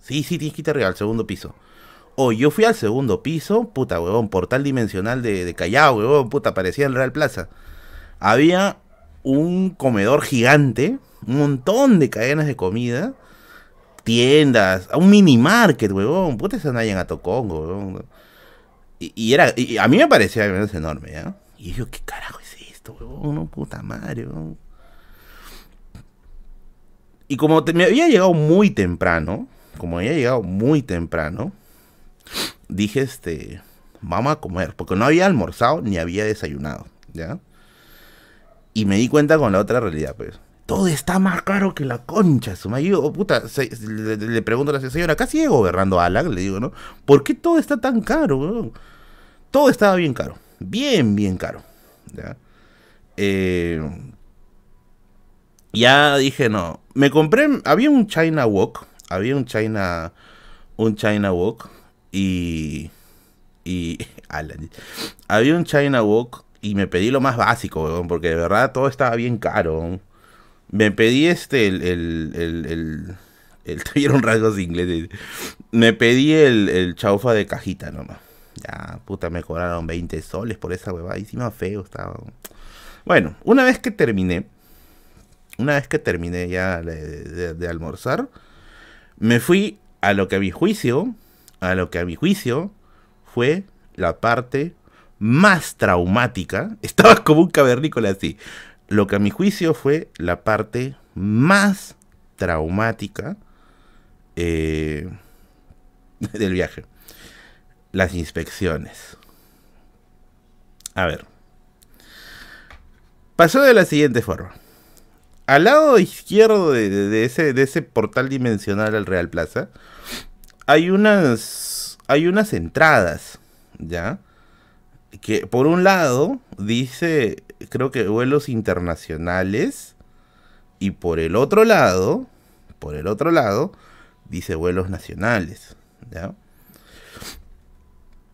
[0.00, 1.54] Sí, sí, tienes que ir arriba, al segundo piso.
[2.16, 6.54] O yo fui al segundo piso, puta, huevón, portal dimensional de, de Callao, huevón, puta,
[6.54, 7.48] parecía el Real Plaza.
[8.18, 8.78] Había
[9.22, 13.14] un comedor gigante, un montón de cadenas de comida,
[14.04, 18.04] tiendas, un mini market, huevón, puta, esa nadie en Atocongo, huevón.
[19.02, 21.34] Y, era, y a mí me parecía enorme, ¿ya?
[21.56, 23.48] Y yo, ¿qué carajo es esto, weón?
[23.48, 24.28] puta madre,
[27.26, 29.48] Y como me había llegado muy temprano,
[29.78, 31.52] como había llegado muy temprano,
[32.68, 33.62] dije, este,
[34.02, 37.38] vamos a comer, porque no había almorzado ni había desayunado, ¿ya?
[38.74, 40.38] Y me di cuenta con la otra realidad, pues.
[40.66, 43.42] Todo está más caro que la concha, su marido, puta,
[43.88, 46.34] le, pregunto a la señora, ¿acá sigue gobernando Alan?
[46.34, 46.72] Le digo, ¿no?
[47.06, 48.72] ¿Por qué todo está tan caro, weón?
[49.50, 51.62] Todo estaba bien caro, bien, bien caro.
[52.12, 52.36] ¿ya?
[53.16, 53.80] Eh,
[55.72, 60.12] ya dije, no, me compré, había un China Walk, había un China,
[60.76, 61.68] un China Walk
[62.12, 62.90] y,
[63.64, 63.98] y,
[65.28, 69.16] había un China Walk y me pedí lo más básico, porque de verdad todo estaba
[69.16, 70.00] bien caro.
[70.70, 73.16] Me pedí este, el, el, el,
[73.64, 75.08] el, tuvieron rasgos ingleses.
[75.72, 78.18] Me pedí el, el chaufa de cajita nomás.
[78.56, 81.16] Ya, puta, me cobraron 20 soles por esa huevada.
[81.16, 82.18] Encima feo estaba.
[83.04, 84.46] Bueno, una vez que terminé,
[85.58, 88.28] una vez que terminé ya de, almorzar,
[89.18, 91.14] me fui a lo que a mi juicio,
[91.60, 92.72] a lo que a mi juicio
[93.24, 94.74] fue la parte
[95.18, 96.76] más traumática.
[96.82, 98.36] Estaba como un cavernícola así.
[98.88, 101.96] Lo que a mi juicio fue la parte más
[102.36, 103.36] traumática
[104.36, 105.08] eh,
[106.32, 106.84] del viaje
[107.92, 109.16] las inspecciones.
[110.94, 111.24] A ver.
[113.36, 114.52] Pasó de la siguiente forma.
[115.46, 119.68] Al lado izquierdo de, ese, de ese portal dimensional al Real Plaza,
[120.66, 123.40] hay unas, hay unas entradas,
[123.78, 124.20] ¿ya?
[125.20, 129.96] Que por un lado dice, creo que vuelos internacionales,
[130.78, 132.26] y por el otro lado,
[132.78, 133.72] por el otro lado,
[134.28, 135.76] dice vuelos nacionales,
[136.10, 136.32] ¿ya?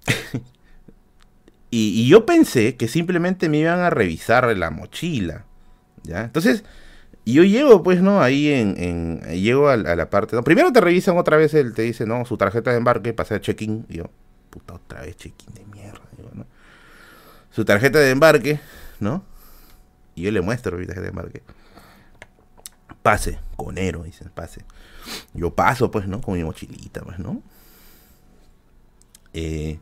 [1.69, 5.45] Y, yo pensé que simplemente me iban a revisar la mochila.
[6.05, 6.23] ¿Ya?
[6.23, 6.65] Entonces,
[7.27, 8.23] yo llego, pues, ¿no?
[8.23, 9.21] Ahí en.
[9.33, 10.41] llego a, la parte.
[10.43, 13.41] primero te revisan otra vez, él te dice, no, su tarjeta de embarque, pasa a
[13.41, 13.85] check-in.
[13.89, 14.11] Y yo,
[14.51, 16.01] puta, otra vez check-in de mierda.
[17.51, 18.61] Su tarjeta de embarque,
[19.01, 19.25] ¿no?
[20.15, 21.43] Y yo le muestro mi tarjeta de embarque.
[23.03, 24.65] Pase, conero, dicen, pase.
[25.35, 26.21] Yo paso, pues, ¿no?
[26.21, 27.43] Con mi mochilita, pues, ¿no?
[29.33, 29.79] Eh,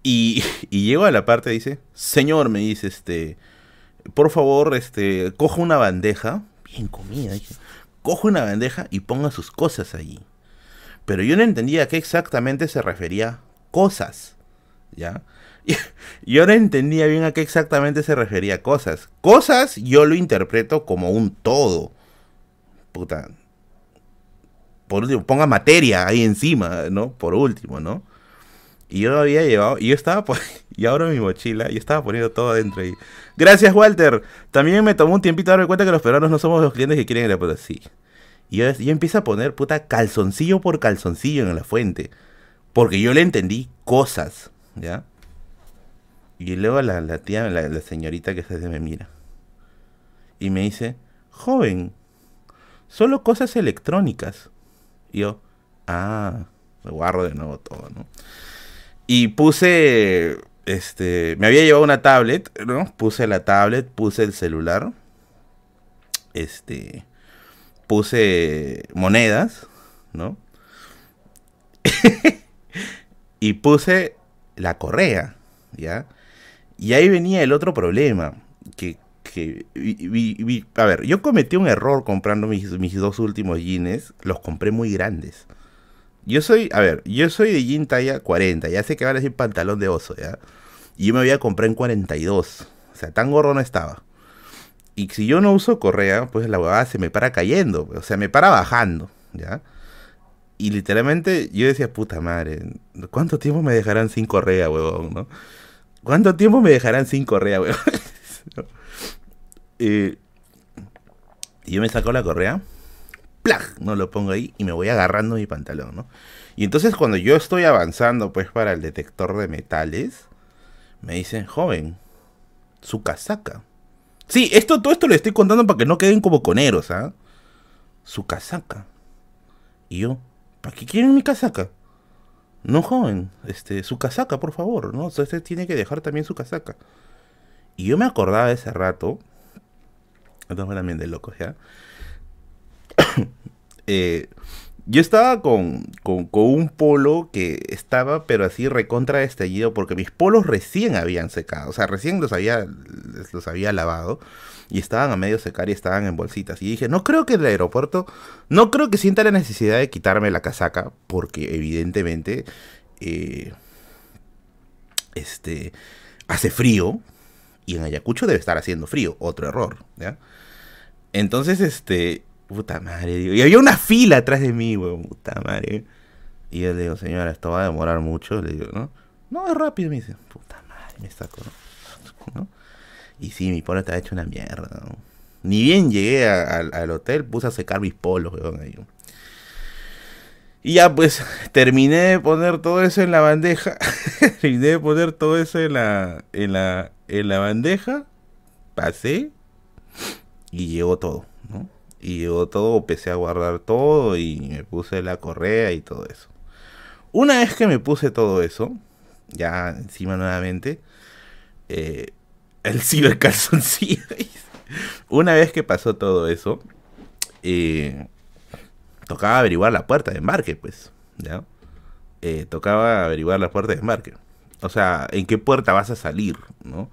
[0.02, 3.36] y, llego a la parte, dice, señor, me dice, este,
[4.14, 7.34] por favor, este, coja una bandeja, bien comida,
[8.02, 10.20] coja una bandeja y ponga sus cosas allí.
[11.04, 13.40] Pero yo no entendía a qué exactamente se refería
[13.70, 14.36] cosas,
[14.94, 15.22] ¿ya?
[16.24, 19.08] yo no entendía bien a qué exactamente se refería cosas.
[19.20, 21.92] Cosas yo lo interpreto como un todo.
[22.92, 23.30] Puta.
[24.88, 27.12] Por último, ponga materia ahí encima, ¿no?
[27.12, 28.02] Por último, ¿no?
[28.90, 30.24] Y yo había llevado, y yo estaba,
[30.76, 32.92] y ahora mi mochila, y estaba poniendo todo adentro ahí.
[33.36, 34.22] Gracias, Walter.
[34.50, 37.06] También me tomó un tiempito darme cuenta que los peruanos no somos los clientes que
[37.06, 37.80] quieren ir a pero sí.
[38.50, 42.10] Y yo, empiezo a poner, puta, calzoncillo por calzoncillo en la fuente.
[42.72, 45.04] Porque yo le entendí cosas, ¿ya?
[46.38, 49.08] Y luego la, la tía, la, señorita que se me mira.
[50.40, 50.96] Y me dice,
[51.30, 51.92] joven,
[52.88, 54.50] solo cosas electrónicas.
[55.12, 55.40] Y yo,
[55.86, 56.46] ah,
[56.82, 58.06] me guardo de nuevo todo, ¿no?
[59.12, 62.94] Y puse, este, me había llevado una tablet, ¿no?
[62.96, 64.92] Puse la tablet, puse el celular,
[66.32, 67.04] este,
[67.88, 69.66] puse monedas,
[70.12, 70.36] ¿no?
[73.40, 74.14] y puse
[74.54, 75.34] la correa,
[75.76, 76.06] ¿ya?
[76.78, 78.34] Y ahí venía el otro problema,
[78.76, 79.66] que, que
[80.76, 84.92] a ver, yo cometí un error comprando mis, mis dos últimos jeans, los compré muy
[84.92, 85.48] grandes.
[86.30, 89.18] Yo soy, a ver, yo soy de jean talla 40, ya sé que van a
[89.18, 90.38] decir pantalón de oso, ¿ya?
[90.96, 92.68] Y yo me voy a comprar en 42.
[92.92, 94.04] O sea, tan gordo no estaba.
[94.94, 98.16] Y si yo no uso correa, pues la huevada se me para cayendo, o sea,
[98.16, 99.60] me para bajando, ¿ya?
[100.56, 102.62] Y literalmente yo decía, puta madre,
[103.10, 105.28] ¿cuánto tiempo me dejarán sin correa, huevón, no?
[106.04, 107.76] ¿Cuánto tiempo me dejarán sin correa, huevón?
[109.78, 110.10] y
[111.66, 112.60] yo me saco la correa
[113.80, 116.06] No lo pongo ahí y me voy agarrando mi pantalón, ¿no?
[116.56, 120.26] Y entonces cuando yo estoy avanzando, pues, para el detector de metales,
[121.00, 121.96] me dicen, joven,
[122.82, 123.62] su casaca.
[124.28, 127.14] Sí, esto, todo esto le estoy contando para que no queden como coneros, ¿ah?
[128.04, 128.86] Su casaca.
[129.88, 130.18] Y yo,
[130.60, 131.70] ¿para qué quieren mi casaca?
[132.62, 135.06] No, joven, este, su casaca, por favor, ¿no?
[135.06, 136.76] usted tiene que dejar también su casaca.
[137.76, 139.18] Y yo me acordaba de ese rato,
[140.46, 141.56] fue también de locos, ¿ya?
[143.92, 144.28] Eh,
[144.86, 150.96] yo estaba con, un polo que estaba, pero así recontra estallido, porque mis polos recién
[150.96, 152.66] habían secado, o sea, recién los había,
[153.32, 154.20] los había lavado
[154.68, 156.62] y estaban a medio secar y estaban en bolsitas.
[156.62, 158.06] Y dije, no creo que el aeropuerto,
[158.48, 162.44] no creo que sienta la necesidad de quitarme la casaca, porque evidentemente,
[163.00, 163.52] eh,
[165.14, 165.72] este,
[166.28, 167.00] hace frío
[167.66, 170.18] y en Ayacucho debe estar haciendo frío, otro error, ¿ya?
[171.12, 173.32] Entonces, este, Puta madre, digo.
[173.32, 175.04] Y había una fila atrás de mí, weón.
[175.04, 175.84] Puta madre.
[176.50, 178.42] Y yo le digo, señora, esto va a demorar mucho.
[178.42, 178.90] Le digo, ¿no?
[179.30, 179.88] No, es rápido.
[179.88, 181.42] Me dice, puta madre, me saco,
[182.34, 182.48] ¿no?
[183.20, 184.96] Y sí, mi polo está hecho una mierda, ¿no?
[185.44, 188.60] Ni bien llegué al hotel, puse a secar mis polos, weón.
[188.60, 188.74] Ahí.
[190.64, 193.78] Y ya pues terminé de poner todo eso en la bandeja.
[194.40, 198.06] terminé de poner todo eso en la, en la, en la bandeja.
[198.74, 199.30] Pasé
[200.50, 201.29] y llegó todo.
[202.00, 206.28] Y yo todo, empecé a guardar todo y me puse la correa y todo eso.
[207.12, 208.72] Una vez que me puse todo eso,
[209.28, 210.80] ya encima nuevamente,
[211.68, 212.12] eh,
[212.62, 214.02] el cibercalzoncillo.
[215.08, 216.60] Una vez que pasó todo eso,
[217.42, 218.06] eh,
[219.06, 221.42] tocaba averiguar la puerta de embarque, pues, ¿ya?
[222.22, 224.14] Eh, tocaba averiguar la puerta de embarque.
[224.62, 226.88] O sea, en qué puerta vas a salir, ¿no?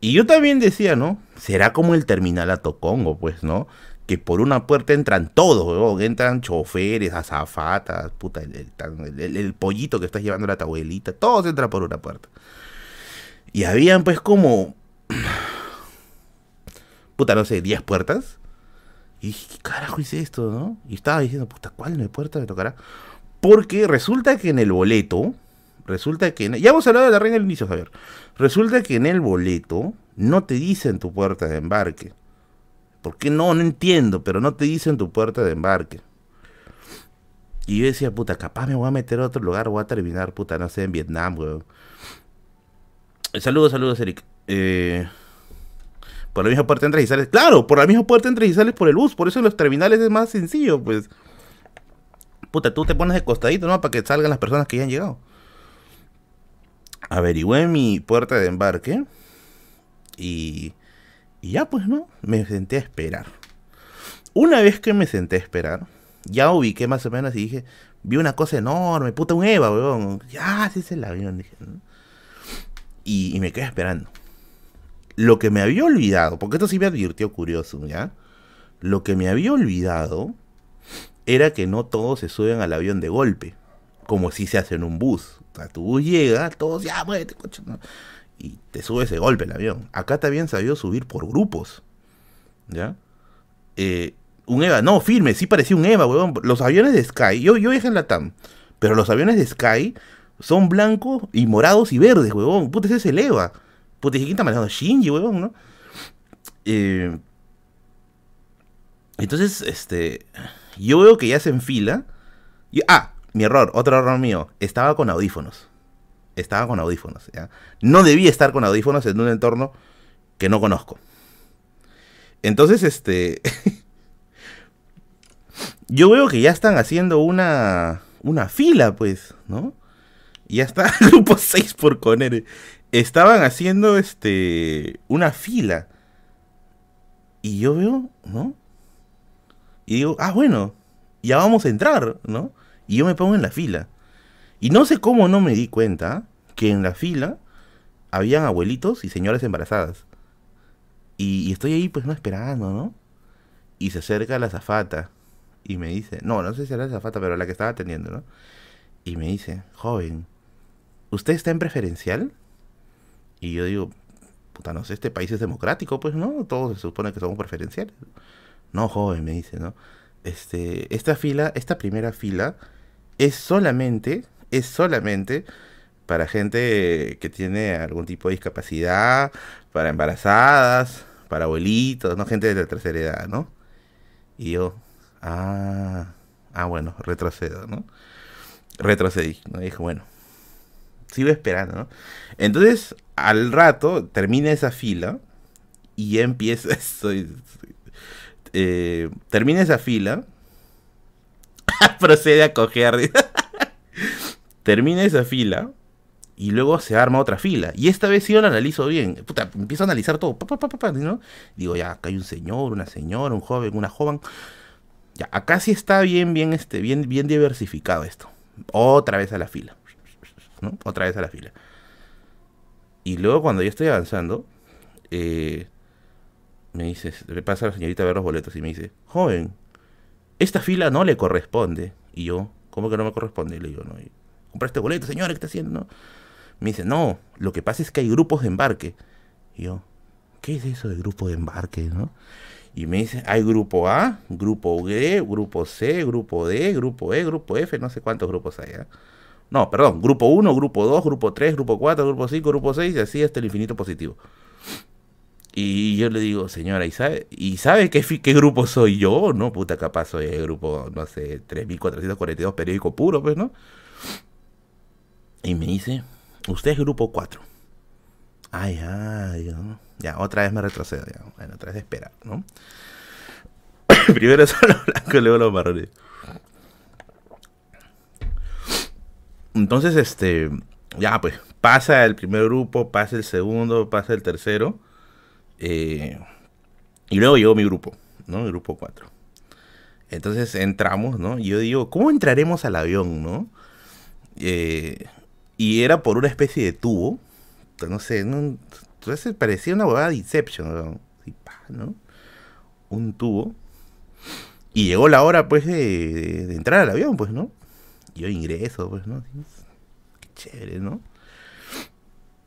[0.00, 1.18] Y yo también decía, ¿no?
[1.36, 3.68] Será como el terminal a Tocongo, pues, ¿no?
[4.06, 10.52] Que por una puerta entran todos, entran choferes, azafatas, puta, el, pollito que estás llevando
[10.52, 12.28] a tu abuelita, todos entran por una puerta.
[13.52, 14.74] Y habían pues como,
[17.16, 18.38] puta, no sé, 10 puertas.
[19.20, 20.76] Y dije, ¿qué carajo hice esto, no?
[20.88, 22.74] Y estaba diciendo, puta, ¿cuál de puerta me tocará?
[23.40, 25.34] Porque resulta que en el boleto,
[25.86, 27.92] resulta que, ya hemos hablado de la reina del inicio, Javier.
[28.36, 32.14] Resulta que en el boleto no te dicen tu puerta de embarque
[33.02, 33.52] ¿Por qué no?
[33.54, 36.00] No entiendo, pero no te dicen tu puerta de embarque.
[37.66, 40.32] Y yo decía, puta, capaz me voy a meter a otro lugar, voy a terminar,
[40.32, 41.64] puta, no sé, en Vietnam, weón.
[43.40, 44.24] Saludos, saludos, Eric.
[44.46, 45.08] Eh,
[46.32, 47.28] por la misma puerta entras y sales.
[47.28, 49.14] Claro, por la misma puerta entras y sales por el bus.
[49.14, 51.08] Por eso en los terminales es más sencillo, pues.
[52.50, 53.80] Puta, tú te pones de costadito, ¿no?
[53.80, 55.18] Para que salgan las personas que ya han llegado.
[57.08, 59.04] Averigüé mi puerta de embarque.
[60.16, 60.74] Y.
[61.42, 62.08] Y ya, pues, ¿no?
[62.22, 63.26] Me senté a esperar.
[64.32, 65.86] Una vez que me senté a esperar,
[66.24, 67.64] ya ubiqué más o menos y dije,
[68.04, 70.22] vi una cosa enorme, puta, un Eva, weón.
[70.30, 71.54] Ya, sí es el avión, dije.
[73.04, 74.08] Y, y me quedé esperando.
[75.16, 78.12] Lo que me había olvidado, porque esto sí me advirtió curioso, ¿ya?
[78.80, 80.34] Lo que me había olvidado
[81.26, 83.54] era que no todos se suben al avión de golpe,
[84.06, 85.40] como si se hace en un bus.
[85.52, 87.62] O sea, tu bus llega, todos, ya, muévete, coche,
[88.42, 89.88] y te subes de golpe el avión.
[89.92, 91.84] Acá te habían sabido subir por grupos,
[92.66, 92.96] ¿ya?
[93.76, 94.14] Eh,
[94.46, 96.34] un EVA, no, firme, sí parecía un EVA, weón.
[96.42, 98.32] Los aviones de Sky, yo, yo viajé en la TAM,
[98.80, 99.94] pero los aviones de Sky
[100.40, 102.72] son blancos y morados y verdes, weón.
[102.72, 103.52] Puta, ese es el EVA.
[104.00, 104.68] Puta, ¿quién está manejando?
[104.68, 105.54] Shinji, weón, ¿no?
[106.64, 107.16] Eh,
[109.18, 110.26] entonces, este.
[110.76, 112.06] Yo veo que ya se enfila.
[112.88, 114.48] Ah, mi error, otro error mío.
[114.58, 115.68] Estaba con audífonos.
[116.36, 117.50] Estaba con audífonos, ¿ya?
[117.80, 119.72] No debía estar con audífonos en un entorno
[120.38, 120.98] que no conozco.
[122.42, 123.40] Entonces, este.
[125.88, 128.02] yo veo que ya están haciendo una.
[128.22, 129.74] Una fila, pues, ¿no?
[130.48, 132.44] Ya está, grupo 6 por Conere.
[132.92, 135.00] Estaban haciendo este.
[135.08, 135.88] Una fila.
[137.42, 138.54] Y yo veo, ¿no?
[139.86, 140.74] Y digo, ah, bueno,
[141.22, 142.52] ya vamos a entrar, ¿no?
[142.86, 143.88] Y yo me pongo en la fila.
[144.62, 147.38] Y no sé cómo no me di cuenta que en la fila
[148.12, 150.06] habían abuelitos y señoras embarazadas.
[151.16, 152.94] Y, estoy ahí, pues, no esperando, ¿no?
[153.80, 155.10] Y se acerca la zafata
[155.64, 158.12] y me dice, no, no sé si era la zafata, pero la que estaba atendiendo,
[158.12, 158.22] ¿no?
[159.02, 160.26] Y me dice, joven,
[161.10, 162.30] ¿usted está en preferencial?
[163.40, 163.90] Y yo digo,
[164.52, 166.44] puta, no sé, este país es democrático, pues, ¿no?
[166.44, 167.96] Todos se supone que somos preferenciales.
[168.72, 169.74] No, joven, me dice, ¿no?
[170.22, 172.54] Este, esta fila, esta primera fila,
[173.18, 175.44] es solamente, es solamente
[176.06, 179.32] para gente que tiene algún tipo de discapacidad,
[179.72, 182.26] para embarazadas, para abuelitos, ¿no?
[182.26, 183.48] Gente de la tercera edad, ¿no?
[184.38, 184.74] Y yo,
[185.22, 186.12] ah,
[186.52, 187.84] ah, bueno, retrocedo, ¿no?
[188.78, 189.60] Retrocedí, ¿no?
[189.60, 190.04] Y dije, bueno,
[191.10, 191.88] sigo esperando, ¿no?
[192.38, 195.18] Entonces, al rato, termina esa fila
[195.96, 196.68] y ya empieza,
[198.52, 200.24] eh, termina esa fila,
[202.00, 203.10] procede a coger,
[204.62, 205.70] termina esa fila
[206.36, 207.72] y luego se arma otra fila.
[207.76, 209.16] Y esta vez sí yo la analizo bien.
[209.26, 210.36] Puta, empiezo a analizar todo.
[210.94, 211.20] ¿no?
[211.56, 214.20] Digo, ya, acá hay un señor, una señora, un joven, una joven.
[215.14, 218.28] Ya, acá sí está bien, bien, este, bien, bien diversificado esto.
[218.72, 219.76] Otra vez a la fila.
[220.60, 220.78] ¿no?
[220.84, 221.52] Otra vez a la fila.
[223.04, 224.46] Y luego cuando yo estoy avanzando,
[225.10, 225.66] eh,
[226.72, 229.52] me dice, le pasa a la señorita a ver los boletos y me dice, joven,
[230.38, 231.92] esta fila no le corresponde.
[232.14, 233.56] Y yo, ¿cómo que no me corresponde?
[233.56, 233.94] Y le digo, no,
[234.52, 235.88] compraste boleto, señora, ¿qué está haciendo?
[236.60, 238.94] Me dice, no, lo que pasa es que hay grupos de embarque.
[239.56, 239.82] Y yo,
[240.40, 242.10] ¿qué es eso de grupo de embarque, no?
[242.74, 247.56] Y me dice, hay grupo A, grupo B, grupo C, grupo D, grupo E, grupo
[247.56, 248.70] F, no sé cuántos grupos hay.
[248.70, 248.86] ¿eh?
[249.50, 252.98] No, perdón, grupo 1, grupo 2, grupo 3, grupo 4, grupo 5, grupo 6 y
[252.98, 254.16] así hasta el infinito positivo.
[255.54, 259.34] Y yo le digo, señora, ¿y sabe, ¿y sabe qué, qué grupo soy yo?
[259.34, 263.52] No, puta, capaz soy el grupo, no sé, 3442 periódico puro, pues, ¿no?
[265.42, 266.02] Y me dice,
[266.48, 267.40] usted es grupo 4.
[268.50, 269.54] Ay, ay,
[269.98, 271.22] ya, otra vez me retrocedo, ya.
[271.36, 272.44] Bueno, otra vez espera, ¿no?
[274.14, 275.88] Primero son los blancos, luego los marrones.
[279.54, 280.50] Entonces, este,
[280.98, 284.78] ya, pues, pasa el primer grupo, pasa el segundo, pasa el tercero
[285.58, 286.18] eh,
[287.08, 287.96] y luego llegó mi grupo,
[288.26, 288.40] ¿no?
[288.40, 289.06] Mi grupo 4.
[290.10, 291.38] Entonces entramos, ¿no?
[291.38, 293.46] Y yo digo, ¿cómo entraremos al avión, no?
[294.36, 295.06] Eh,
[295.62, 297.20] y era por una especie de tubo.
[297.88, 301.00] No sé, entonces parecía una huevada de Inception.
[302.88, 303.54] Un tubo.
[304.74, 307.52] Y llegó la hora, pues, de, entrar al avión, pues, ¿no?
[308.16, 309.22] Yo ingreso, pues, ¿no?
[310.18, 311.00] Qué chévere, ¿no?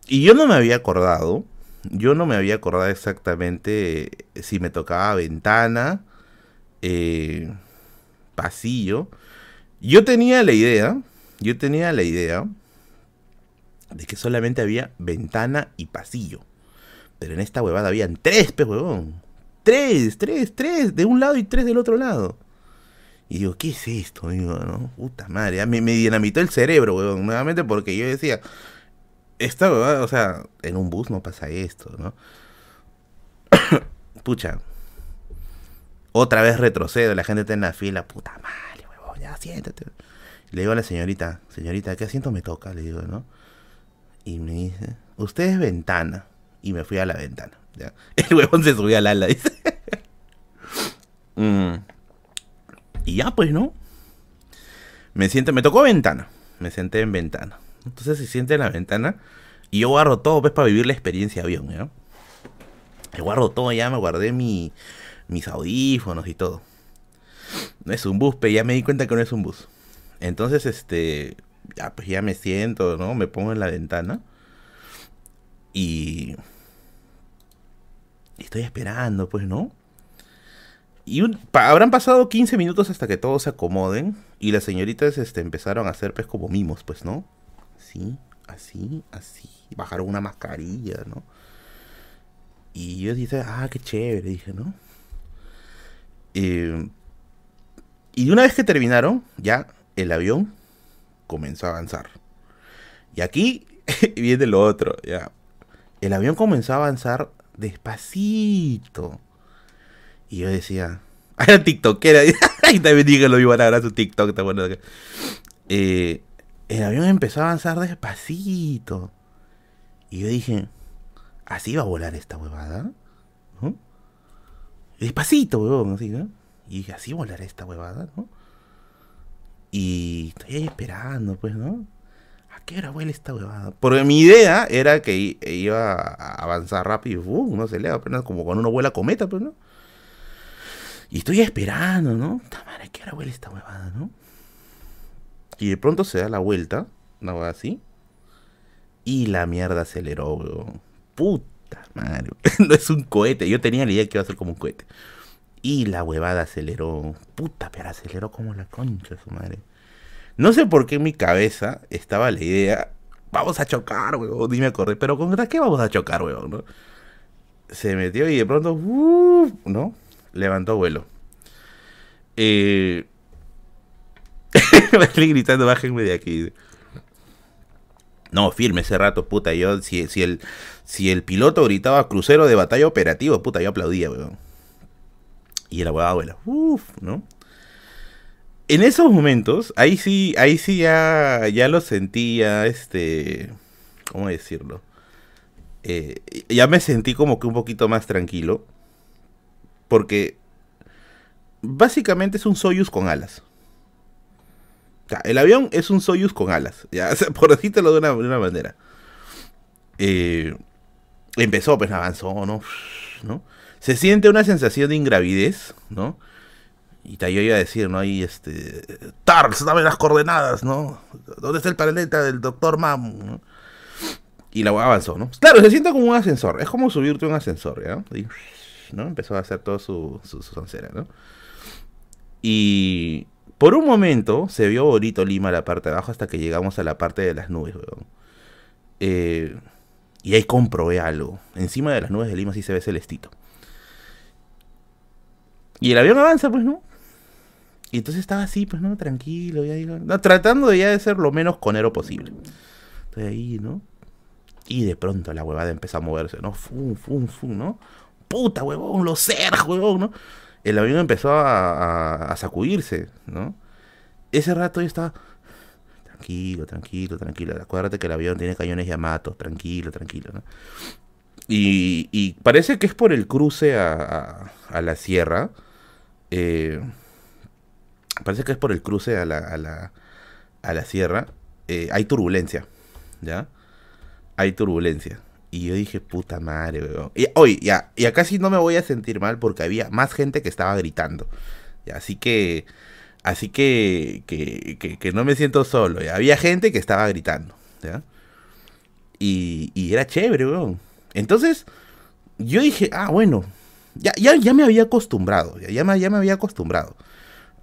[0.08, 1.46] Y yo no me había acordado
[1.92, 6.04] yo no me había acordado exactamente si me tocaba ventana,
[6.82, 7.54] eh,
[8.34, 9.08] pasillo.
[9.80, 11.00] Yo tenía la idea,
[11.40, 12.48] yo tenía la idea
[13.96, 16.42] de que solamente había ventana y pasillo.
[17.18, 19.22] Pero en esta huevada habían tres, pe huevón.
[19.64, 22.38] Tres, tres, tres, de un lado y tres del otro lado.
[23.30, 24.30] Y digo, ¿qué es esto?
[24.30, 24.92] Digo, ¿no?
[24.98, 28.42] Puta madre, me, me dinamitó el cerebro, weón, nuevamente porque yo decía,
[29.40, 32.14] esta o sea, en un bus no pasa esto, ¿no?
[34.24, 34.60] Pucha.
[36.12, 39.86] Otra vez retrocedo, la gente está en la fila, puta madre, huevón, ya siéntate.
[40.52, 42.74] Le digo a la señorita, señorita, ¿qué asiento me toca?
[42.74, 43.26] Le digo, ¿no?
[44.26, 46.26] Y me dice, usted es ventana.
[46.61, 47.57] Y me fui a la ventana.
[48.15, 49.52] El huevón se subió al ala, dice.
[51.38, 51.80] Mm.
[53.03, 53.73] Y ya, pues, ¿no?
[55.14, 56.30] Me siento, me tocó ventana.
[56.60, 57.60] Me senté en ventana.
[57.85, 59.18] Entonces se siente en la ventana
[59.69, 61.89] y yo guardo todo, pues, para vivir la experiencia avión, ¿no?
[63.14, 64.72] Me guardo todo, ya me guardé mi,
[65.27, 66.61] mis audífonos y todo.
[67.84, 69.68] No es un bus, pero ya me di cuenta que no es un bus.
[70.22, 71.35] Entonces, este,
[71.76, 73.16] ya pues ya me siento, ¿no?
[73.16, 74.22] Me pongo en la ventana
[75.76, 76.38] y,
[78.38, 79.72] estoy esperando, pues, ¿no?
[81.04, 81.22] Y
[81.52, 85.92] habrán pasado 15 minutos hasta que todos se acomoden y las señoritas este, empezaron a
[85.92, 87.26] hacer pues como mimos, pues, ¿no?
[87.78, 88.18] Así,
[88.48, 89.50] así, así.
[89.76, 91.24] Bajaron una mascarilla, ¿no?
[92.74, 94.74] Y yo dije, ah, qué chévere, dije, ¿no?
[96.34, 96.90] Eh,
[98.16, 99.68] y una vez que terminaron, ya
[99.98, 100.54] el avión
[101.27, 102.10] comenzó a avanzar.
[103.15, 103.68] Y aquí
[104.15, 105.31] viene lo otro, ya.
[106.02, 109.19] El avión comenzó a avanzar despacito.
[110.30, 111.02] Y yo decía,
[111.38, 112.22] era TikTokera.
[112.72, 114.30] y también dije lo iban a grabar su TikTok.
[114.30, 114.64] Está bueno.
[115.69, 116.23] Eh,
[116.68, 119.11] el avión empezó a avanzar despacito.
[120.10, 120.68] Y yo dije,
[121.45, 122.91] así va a volar esta huevada.
[124.99, 126.30] Despacito, huevón, así, ¿no?
[126.68, 128.30] Y dije, así volará esta huevada, ¿no?
[129.77, 131.85] Y estoy ahí esperando, pues, ¿no?
[132.56, 133.72] ¿A qué hora vuela esta huevada?
[133.72, 137.57] Porque mi idea era que iba a avanzar rápido, ¡uh!
[137.57, 139.53] no se le apenas como cuando uno vuela cometa, pues, ¿no?
[141.10, 142.39] Y estoy esperando, ¿no?
[142.53, 144.11] ¿a qué hora vuela esta huevada, no?
[145.60, 146.88] Y de pronto se da la vuelta,
[147.19, 147.81] una huevada así.
[149.03, 150.80] Y la mierda aceleró, weón.
[151.15, 152.30] Puta madre.
[152.60, 153.49] no es un cohete.
[153.49, 154.85] Yo tenía la idea que iba a ser como un cohete.
[155.66, 157.16] Y la huevada aceleró.
[157.34, 159.58] Puta, pero aceleró como la concha su madre.
[160.38, 162.92] No sé por qué en mi cabeza estaba la idea.
[163.32, 164.48] Vamos a chocar, weón.
[164.48, 165.00] Dime a correr.
[165.00, 166.52] Pero ¿contra qué vamos a chocar, weón?
[166.52, 166.64] ¿no?
[167.68, 168.80] Se metió y de pronto.
[169.66, 169.96] ¿No?
[170.34, 171.08] Levantó vuelo.
[172.38, 173.08] Eh.
[175.16, 176.54] Gritando, bájenme de aquí.
[178.30, 179.56] No, firme ese rato, puta.
[179.56, 180.42] Yo, si, si, el,
[180.84, 184.45] si el piloto gritaba crucero de batalla operativo, puta, yo aplaudía, weón.
[185.76, 187.22] Y el abogado abuela, uff, ¿no?
[188.69, 193.52] En esos momentos, ahí sí, ahí sí ya, ya lo sentía, este,
[194.10, 194.80] ¿cómo decirlo?
[195.84, 198.65] Eh, ya me sentí como que un poquito más tranquilo,
[199.89, 200.38] porque
[201.61, 203.43] básicamente es un Soyuz con alas.
[205.07, 208.15] O sea, el avión es un Soyuz con alas, ya, por decírtelo de una, de
[208.15, 208.77] una manera.
[209.97, 210.56] Eh,
[211.35, 212.34] empezó, pues avanzó.
[212.45, 212.61] ¿no?
[213.86, 216.18] Se siente una sensación de ingravidez, ¿no?
[217.03, 217.99] Y yo iba a decir, ¿no?
[217.99, 218.82] Ahí, este,
[219.24, 220.99] Tars, dame las coordenadas, ¿no?
[221.38, 223.41] ¿Dónde está el planeta del doctor Mam?
[224.52, 225.30] Y la avanzó, ¿no?
[225.40, 228.03] Claro, se siente como un ascensor, es como subirte a un ascensor, ¿ya?
[228.91, 229.03] ¿no?
[229.03, 230.40] Empezó a hacer todo su, su,
[230.95, 231.06] ¿no?
[232.41, 233.28] Y
[233.60, 236.84] por un momento se vio bonito Lima la parte de abajo hasta que llegamos a
[236.84, 238.07] la parte de las nubes, weón.
[238.99, 239.56] Eh,
[240.24, 241.40] y ahí comprobé algo.
[241.53, 243.30] Encima de las nubes de Lima sí se ve celestito.
[245.86, 246.82] Y el avión avanza, pues, ¿no?
[247.91, 248.98] Y entonces estaba así, pues, ¿no?
[248.98, 249.99] Tranquilo, ya digo.
[250.20, 252.34] Tratando de ya de ser lo menos conero posible.
[253.03, 253.84] Estoy ahí, ¿no?
[254.68, 256.53] Y de pronto la huevada empezó a moverse, ¿no?
[256.53, 257.78] Fum, fum, fum, ¿no?
[258.28, 260.12] Puta, huevón, lo ser, huevón, ¿no?
[260.64, 263.53] El avión empezó a, sacudirse, ¿no?
[264.32, 265.14] Ese rato yo estaba,
[266.03, 267.62] tranquilo, tranquilo, tranquilo.
[267.62, 270.41] Acuérdate que el avión tiene cañones Yamato, tranquilo, tranquilo, ¿no?
[271.48, 274.49] Y, y parece que es por el cruce a
[274.82, 275.52] la sierra
[276.31, 276.81] eh,
[278.23, 279.91] parece que es por el cruce a la, a la,
[280.61, 281.27] a la sierra.
[281.68, 282.65] Eh, hay turbulencia,
[283.22, 283.47] ¿ya?
[284.38, 285.19] Hay turbulencia.
[285.52, 287.11] Y yo dije, puta madre, weón.
[287.15, 287.91] Y hoy, ya,
[288.26, 291.27] sí no me voy a sentir mal porque había más gente que estaba gritando.
[291.93, 292.65] Así que,
[293.23, 295.99] así que, que, que, no me siento solo.
[296.11, 298.03] Había gente que estaba gritando, ¿ya?
[299.18, 300.80] Y, y era chévere, weón.
[301.14, 301.65] Entonces,
[302.38, 303.45] yo dije, ah, bueno,
[303.96, 306.96] ya, ya, ya me había acostumbrado, ya, ya, me, ya me había acostumbrado.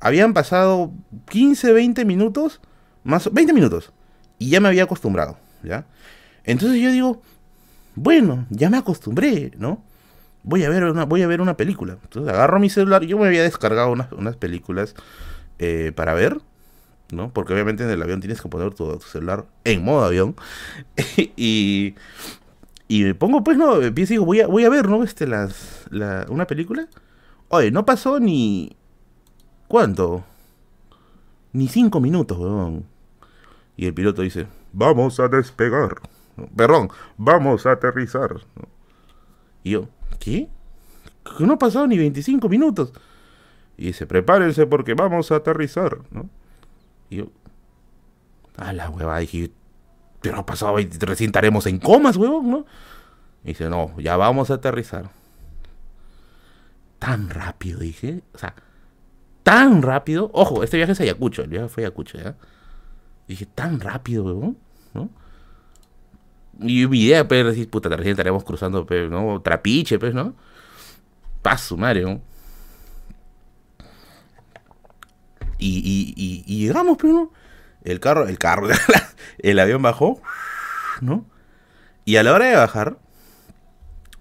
[0.01, 0.93] Habían pasado
[1.31, 2.61] 15, 20 minutos,
[3.05, 3.93] más 20 minutos,
[4.39, 5.87] y ya me había acostumbrado, ¿ya?
[6.45, 7.23] Entonces yo digo,
[7.95, 9.83] bueno, ya me acostumbré, ¿no?
[10.43, 11.99] Voy a ver una, voy a ver una película.
[12.03, 14.95] Entonces agarro mi celular, yo me había descargado unas, unas películas
[15.59, 16.41] eh, para ver,
[17.13, 17.33] ¿no?
[17.33, 20.35] Porque obviamente en el avión tienes que poner tu, celular en modo avión.
[21.37, 21.95] y,
[22.93, 25.03] y me pongo, pues, no, empiezo y digo, voy a, voy a ver, ¿no?
[25.03, 26.89] Este, las, la, una película.
[27.49, 28.77] Oye, no pasó ni...
[29.67, 30.25] ¿Cuánto?
[31.55, 32.85] Ni cinco minutos, weón.
[33.79, 36.03] Y el piloto dice, vamos a despegar.
[36.55, 38.43] Perdón, vamos a aterrizar.
[39.65, 39.89] Y yo,
[40.19, 40.51] ¿qué?
[41.39, 42.93] Que no ha pasado ni 25 minutos.
[43.79, 46.29] Y dice, prepárense porque vamos a aterrizar, ¿no?
[47.09, 47.29] Y yo,
[48.59, 49.51] a la hueva, dije,
[50.23, 52.67] pero ha pasado, recién estaremos en comas, huevón, ¿no?
[53.45, 55.11] Y dice, no, ya vamos a aterrizar.
[56.99, 58.55] Tan rápido, dije, o sea,
[59.43, 60.31] tan rápido.
[60.33, 62.37] Ojo, este viaje es Ayacucho, el viaje fue a Ayacucho, ¿ya?
[63.27, 64.57] dije, tan rápido, huevón,
[64.95, 65.11] ¿no?
[66.61, 69.41] Y mi idea, pues, decir, puta, recién estaremos cruzando, pues, ¿no?
[69.43, 70.35] Trapiche, pues, ¿no?
[71.41, 72.21] Paso, Mario.
[75.59, 77.33] Y, y, y, llegamos, pero pues, ¿no?
[77.85, 78.69] El carro, el carro,
[79.39, 80.21] el avión bajó,
[81.01, 81.27] ¿no?
[82.05, 82.99] Y a la hora de bajar,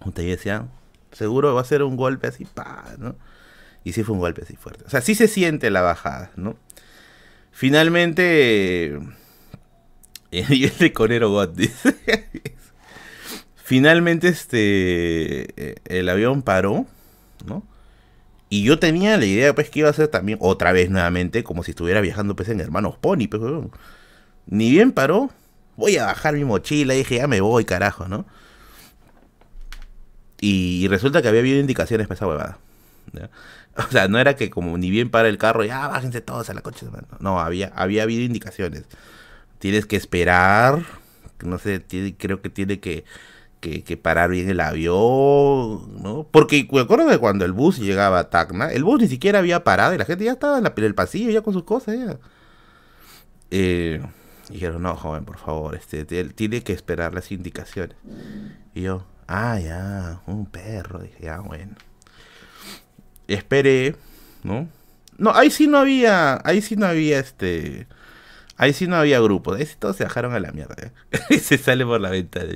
[0.06, 0.68] usted decía,
[1.12, 3.16] seguro va a ser un golpe así, pa, ¿no?
[3.84, 4.84] Y sí fue un golpe así fuerte.
[4.86, 6.56] O sea, sí se siente la bajada, ¿no?
[7.52, 9.00] Finalmente,
[10.32, 10.42] y
[11.54, 11.96] dice.
[13.56, 15.76] Finalmente, este.
[15.86, 16.86] El avión paró,
[17.46, 17.66] ¿no?
[18.50, 21.64] Y yo tenía la idea, pues, que iba a ser también, otra vez nuevamente, como
[21.64, 23.42] si estuviera viajando, pues, en Hermanos Pony, pues,
[24.48, 25.30] Ni bien paró,
[25.78, 28.26] voy a bajar mi mochila, y dije, ya me voy, carajo, ¿no?
[30.40, 32.58] Y, resulta que había habido indicaciones para esa huevada.
[33.78, 36.54] O sea, no era que como ni bien para el carro, ya bájense todos a
[36.54, 36.86] la coche.
[37.22, 38.84] No, había, había habido indicaciones
[39.62, 40.84] tienes que esperar,
[41.46, 41.84] no sé,
[42.18, 43.06] creo que tiene que,
[43.62, 46.28] que, parar bien el avión, ¿no?
[46.32, 49.64] Porque me acuerdo de cuando el bus llegaba a Tacna, el bus ni siquiera había
[49.64, 52.18] parado y la gente ya estaba en, la, el pasillo ya con sus cosas ya.
[53.52, 54.02] Eh,
[54.52, 57.96] dijeron, no, joven, por favor, este, tiene que esperar las indicaciones.
[58.74, 61.76] Y yo, ah, ya, un perro, dije, ya, bueno.
[63.28, 63.96] Esperé,
[64.44, 64.68] ¿no?
[65.18, 67.88] No, ahí sí no había, ahí sí no había este
[68.62, 69.56] Ahí sí no había grupo.
[69.56, 70.76] Ahí sí todos se bajaron a la mierda.
[70.78, 70.92] ¿eh?
[71.32, 72.54] y se sale por la ventana.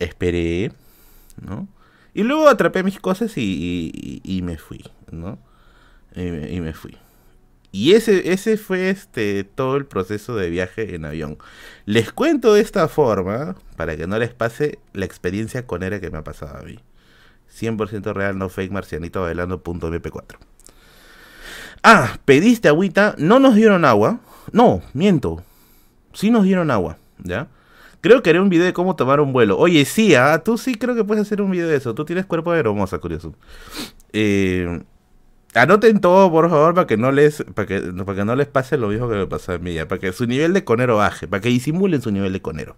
[0.00, 0.72] Esperé,
[1.40, 1.68] ¿no?
[2.14, 5.38] Y luego atrapé mis cosas y, y, me fui, ¿no?
[6.16, 6.98] Y me, fui.
[7.70, 11.38] Y ese, ese fue este todo el proceso de viaje en avión.
[11.84, 16.18] Les cuento de esta forma para que no les pase la experiencia conera que me
[16.18, 16.78] ha pasado a mí.
[17.52, 20.36] 100% real, no fake, marcianito bailando.mp4.
[21.82, 24.20] Ah, pediste agüita, no nos dieron agua,
[24.52, 25.42] no, miento.
[26.12, 27.48] Sí nos dieron agua, ¿ya?
[28.00, 29.58] Creo que haré un video de cómo tomar un vuelo.
[29.58, 30.42] Oye, sí, ¿ah?
[30.44, 31.94] tú sí creo que puedes hacer un video de eso.
[31.94, 33.34] Tú tienes cuerpo de hermosa, curioso.
[34.12, 34.82] Eh,
[35.58, 38.76] anoten todo, por favor, para que no les para que, para que no les pase
[38.76, 41.40] lo mismo que me pasó a mí, para que su nivel de conero baje, para
[41.40, 42.76] que disimulen su nivel de conero.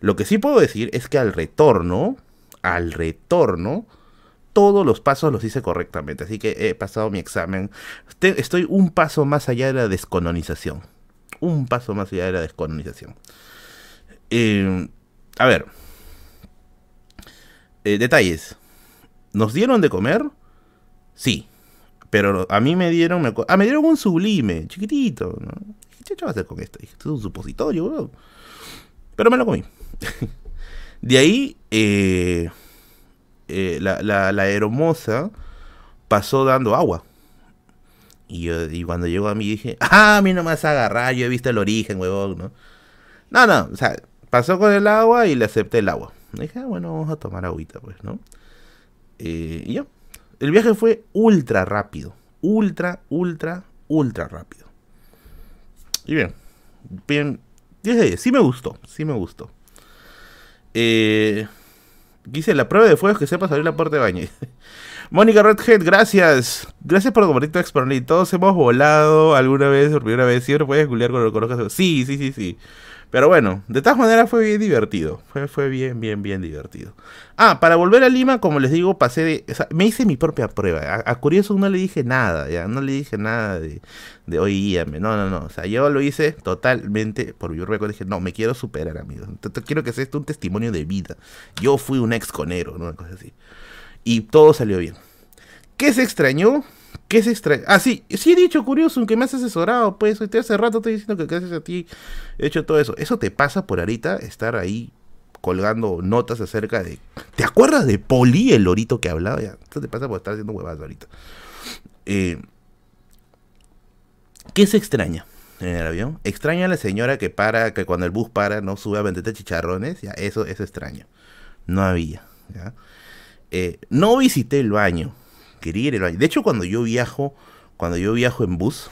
[0.00, 2.16] Lo que sí puedo decir es que al retorno,
[2.62, 3.86] al retorno,
[4.52, 6.24] todos los pasos los hice correctamente.
[6.24, 7.70] Así que he pasado mi examen.
[8.20, 10.82] Estoy un paso más allá de la descolonización
[11.40, 13.16] un paso más allá de la descolonización.
[14.30, 14.88] Eh,
[15.38, 15.66] a ver.
[17.84, 18.56] Eh, detalles.
[19.32, 20.22] ¿Nos dieron de comer?
[21.14, 21.48] Sí.
[22.10, 23.22] Pero a mí me dieron.
[23.22, 25.38] Me, ah, me dieron un sublime, chiquitito.
[25.40, 25.50] ¿no?
[26.04, 26.78] ¿Qué va a hacer con esto?
[26.82, 28.10] Esto es un supositorio,
[29.16, 29.62] Pero me lo comí.
[31.00, 32.50] de ahí, eh,
[33.80, 35.30] la, la, la hermosa
[36.08, 37.04] pasó dando agua.
[38.26, 40.72] Y, yo, y cuando llegó a mí dije, ah, a mí no me vas a
[40.72, 42.52] agarrar, yo he visto el origen, huevón, ¿no?
[43.30, 43.96] No, no, o sea,
[44.28, 46.12] pasó con el agua y le acepté el agua.
[46.32, 48.18] dije, ah, bueno, vamos a tomar agüita, pues, ¿no?
[49.18, 49.86] Eh, y ya.
[50.40, 52.14] El viaje fue ultra rápido.
[52.40, 54.66] Ultra, ultra, ultra rápido.
[56.06, 56.32] Y bien,
[57.06, 57.40] bien,
[57.82, 59.50] 10 de 10, sí me gustó, sí me gustó.
[60.72, 61.46] Eh,
[62.24, 64.26] dice, la prueba de fuego es que sepa abrir la puerta de baño.
[65.10, 66.68] Mónica Redhead, gracias.
[66.82, 68.06] Gracias por compartir tu experiencia.
[68.06, 70.44] Todos hemos volado alguna vez, por primera vez.
[70.44, 71.72] Siempre puedes googlear con lo conozcas.
[71.72, 72.58] Sí, sí, sí, sí.
[73.10, 75.20] Pero bueno, de todas maneras fue bien divertido.
[75.32, 76.94] Fue, fue bien, bien, bien divertido.
[77.36, 79.44] Ah, para volver a Lima, como les digo, pasé de.
[79.70, 81.02] me hice mi propia prueba.
[81.04, 82.68] A, Curioso no le dije nada, ya.
[82.68, 83.82] No le dije nada de,
[84.26, 85.46] de oye, No, no, no.
[85.46, 89.28] O sea, yo lo hice totalmente por mi propia Dije, no, me quiero superar, amigos.
[89.66, 91.16] Quiero que sea esto un testimonio de vida.
[91.60, 92.84] Yo fui un ex conero, ¿no?
[92.84, 93.32] Una cosa así.
[94.04, 94.94] Y todo salió bien.
[95.76, 96.62] ¿Qué se extrañó?
[97.08, 97.64] ¿Qué se extrañó?
[97.66, 101.16] Ah, sí, sí he dicho, curioso, que me has asesorado, pues, hace rato estoy diciendo
[101.16, 101.86] que gracias a ti
[102.38, 102.96] he hecho todo eso.
[102.98, 104.92] Eso te pasa por ahorita, estar ahí
[105.40, 106.98] colgando notas acerca de...
[107.34, 109.40] ¿Te acuerdas de Poli, el lorito que hablaba?
[109.40, 111.06] Ya, eso te pasa por estar haciendo huevadas ahorita.
[112.06, 112.40] Eh,
[114.54, 115.26] ¿Qué se extraña
[115.60, 116.18] en el avión?
[116.24, 119.32] Extraña a la señora que para, que cuando el bus para no sube a venderte
[119.32, 121.06] chicharrones, ya, eso es extraño.
[121.66, 122.22] No había,
[123.50, 125.14] eh, no visité el baño,
[125.60, 126.18] quería ir al baño.
[126.18, 127.34] De hecho, cuando yo viajo,
[127.76, 128.90] cuando yo viajo en bus.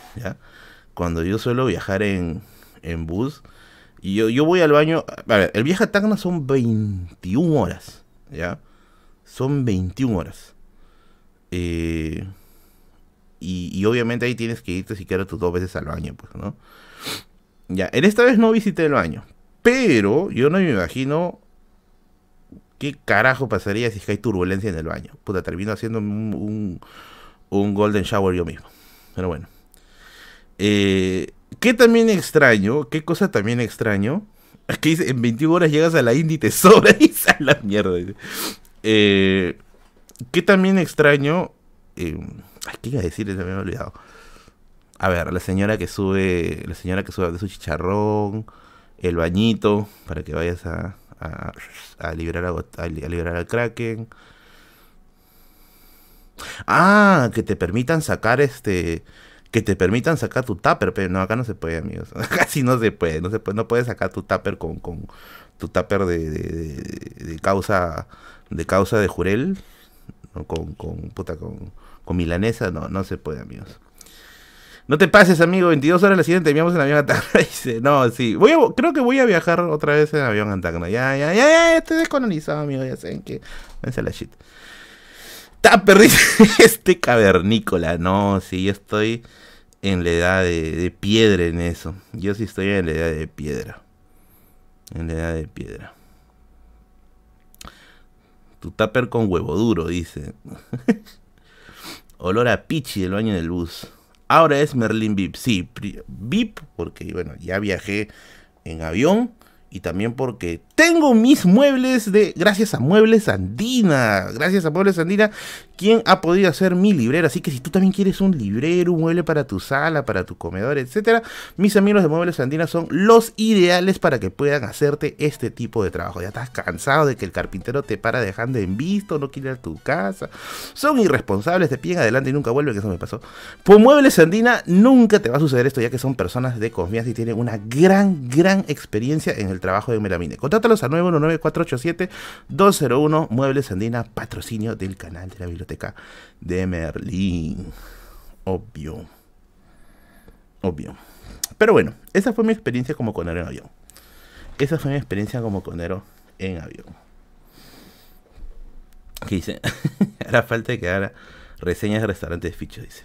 [0.95, 2.43] Cuando yo suelo viajar en,
[2.82, 3.43] en bus,
[4.01, 5.05] y yo, yo voy al baño,
[5.53, 8.61] el viaje a Tacna son 21 horas, ¿ya?
[9.24, 10.55] Son 21 horas.
[11.51, 12.27] Eh,
[13.40, 16.57] y, obviamente ahí tienes que irte siquiera tus dos veces al baño, pues, ¿no?
[17.69, 19.24] Ya, en esta vez no visité el baño.
[19.62, 21.40] Pero yo no me imagino
[22.79, 25.13] qué carajo pasaría si hay turbulencia en el baño.
[25.25, 26.81] Puta, termino haciendo un,
[27.51, 28.67] un, golden shower yo mismo.
[29.15, 29.47] Pero bueno.
[30.59, 32.89] Eh, ¿Qué también extraño?
[32.89, 34.27] ¿Qué cosa también extraño?
[34.69, 37.59] Es que en 21 horas llegas a la Indy y te sobra y sale la
[37.63, 37.99] mierda.
[38.83, 39.59] Eh,
[40.31, 41.53] ¿Qué también extraño?
[41.97, 42.19] Eh,
[42.83, 43.27] ¿Qué iba a decir?
[43.27, 43.93] Se me había olvidado.
[44.99, 48.47] A ver, la señora que sube, la señora que sube de su chicharrón,
[48.99, 54.09] el bañito, para que vayas a, a, liberar a, liberar al Kraken.
[56.66, 59.05] Ah, que te permitan sacar este
[59.51, 62.11] que te permitan sacar tu tupper, pero no, acá no se puede, amigos.
[62.36, 65.07] Casi no se puede, no se puede, no puedes sacar tu tupper con, con
[65.59, 66.31] tu tupper de,
[67.16, 68.09] de, causa
[68.51, 69.59] de causa de jurel,
[70.47, 71.73] con, con puta con
[72.09, 73.78] con milanesa, no, no se puede, amigos.
[74.89, 77.28] No te pases, amigo, 22 horas la siguiente enviamos en avión a Tacna.
[77.40, 78.35] Dice, no, sí.
[78.36, 80.89] Voy creo que voy a viajar otra vez en avión a Tacna.
[80.89, 82.82] Ya, ya, ya, ya, estoy descolonizado, amigo.
[82.82, 83.43] Ya saben que.
[83.82, 84.32] Vence la shit.
[85.60, 87.98] Tupper dice este cavernícola.
[87.98, 89.23] No, sí, yo estoy
[89.82, 91.94] en la edad de, de, piedra en eso.
[92.15, 93.82] Yo sí estoy en la edad de piedra.
[94.94, 95.93] En la edad de piedra.
[98.60, 100.32] Tu tupper con huevo duro, dice.
[102.16, 103.86] olor a pichi del baño del bus.
[104.29, 105.37] Ahora es Merlin VIP.
[105.37, 105.69] Sí,
[106.07, 108.09] VIP porque, bueno, ya viajé
[108.65, 109.33] en avión
[109.71, 115.31] y también porque tengo mis muebles de gracias a Muebles Andina, gracias a Muebles Andina,
[115.79, 117.29] quien ha podido hacer mi librero.
[117.29, 120.37] Así que si tú también quieres un librero, un mueble para tu sala, para tu
[120.37, 121.23] comedor, etcétera,
[121.57, 125.93] mis amigos de Muebles Andina son los ideales para que puedan hacerte este tipo de
[125.93, 126.21] trabajo.
[126.21, 129.55] Ya estás cansado de que el carpintero te para dejando en visto, no quiere ir
[129.55, 130.29] a tu casa,
[130.75, 133.21] son irresponsables, te piden adelante y nunca vuelven, que eso me pasó.
[133.63, 137.11] Por Muebles Andina nunca te va a suceder esto, ya que son personas de confianza
[137.11, 140.37] y tienen una gran, gran experiencia en el trabajo de melamine.
[140.37, 145.68] Contátalos a 919-487-201 Muebles Andina, patrocinio del canal de la biblioteca
[146.40, 147.73] de Merlín.
[148.45, 149.07] Obvio.
[150.62, 150.97] Obvio.
[151.57, 153.70] Pero bueno, esa fue mi experiencia como conero en avión.
[154.59, 156.03] Esa fue mi experiencia como conero
[156.39, 156.86] en avión.
[159.27, 159.61] ¿Qué dice?
[160.27, 161.12] Hará falta que haga
[161.59, 163.05] reseñas de restaurantes de fichos, dice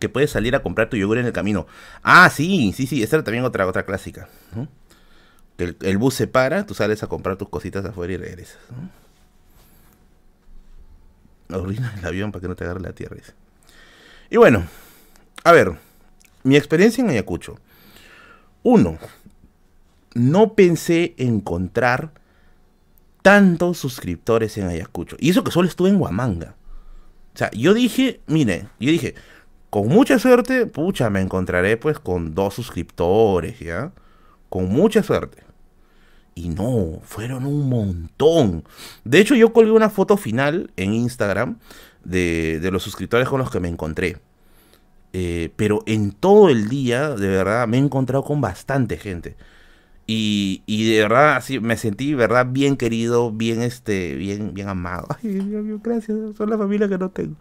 [0.00, 1.66] que puedes salir a comprar tu yogur en el camino.
[2.02, 4.28] Ah, sí, sí, sí, esa era también otra, otra clásica.
[5.58, 8.58] El, bus se para, tú sales a comprar tus cositas afuera y regresas.
[8.70, 8.88] ¿no?
[11.54, 13.16] El avión para que no te agarre la tierra.
[14.30, 14.66] Y bueno,
[15.44, 15.76] a ver,
[16.42, 17.58] mi experiencia en Ayacucho.
[18.62, 18.98] Uno,
[20.14, 22.12] no pensé encontrar
[23.22, 25.16] tantos suscriptores en Ayacucho.
[25.18, 26.54] Y eso que solo estuve en Huamanga.
[27.34, 29.14] O sea, yo dije, mire, yo dije,
[29.70, 33.92] con mucha suerte, pucha, me encontraré pues con dos suscriptores, ¿ya?
[34.48, 35.44] Con mucha suerte.
[36.34, 38.64] Y no, fueron un montón.
[39.04, 41.58] De hecho, yo colgué una foto final en Instagram
[42.04, 44.18] de, los suscriptores con los que me encontré.
[45.12, 49.36] Eh, pero en todo el día, de verdad, me he encontrado con bastante gente.
[50.12, 55.06] Y, y, de verdad, así me sentí, verdad, bien querido, bien, este, bien, bien amado.
[55.22, 57.36] Ay, Dios mío, gracias, son la familia que no tengo.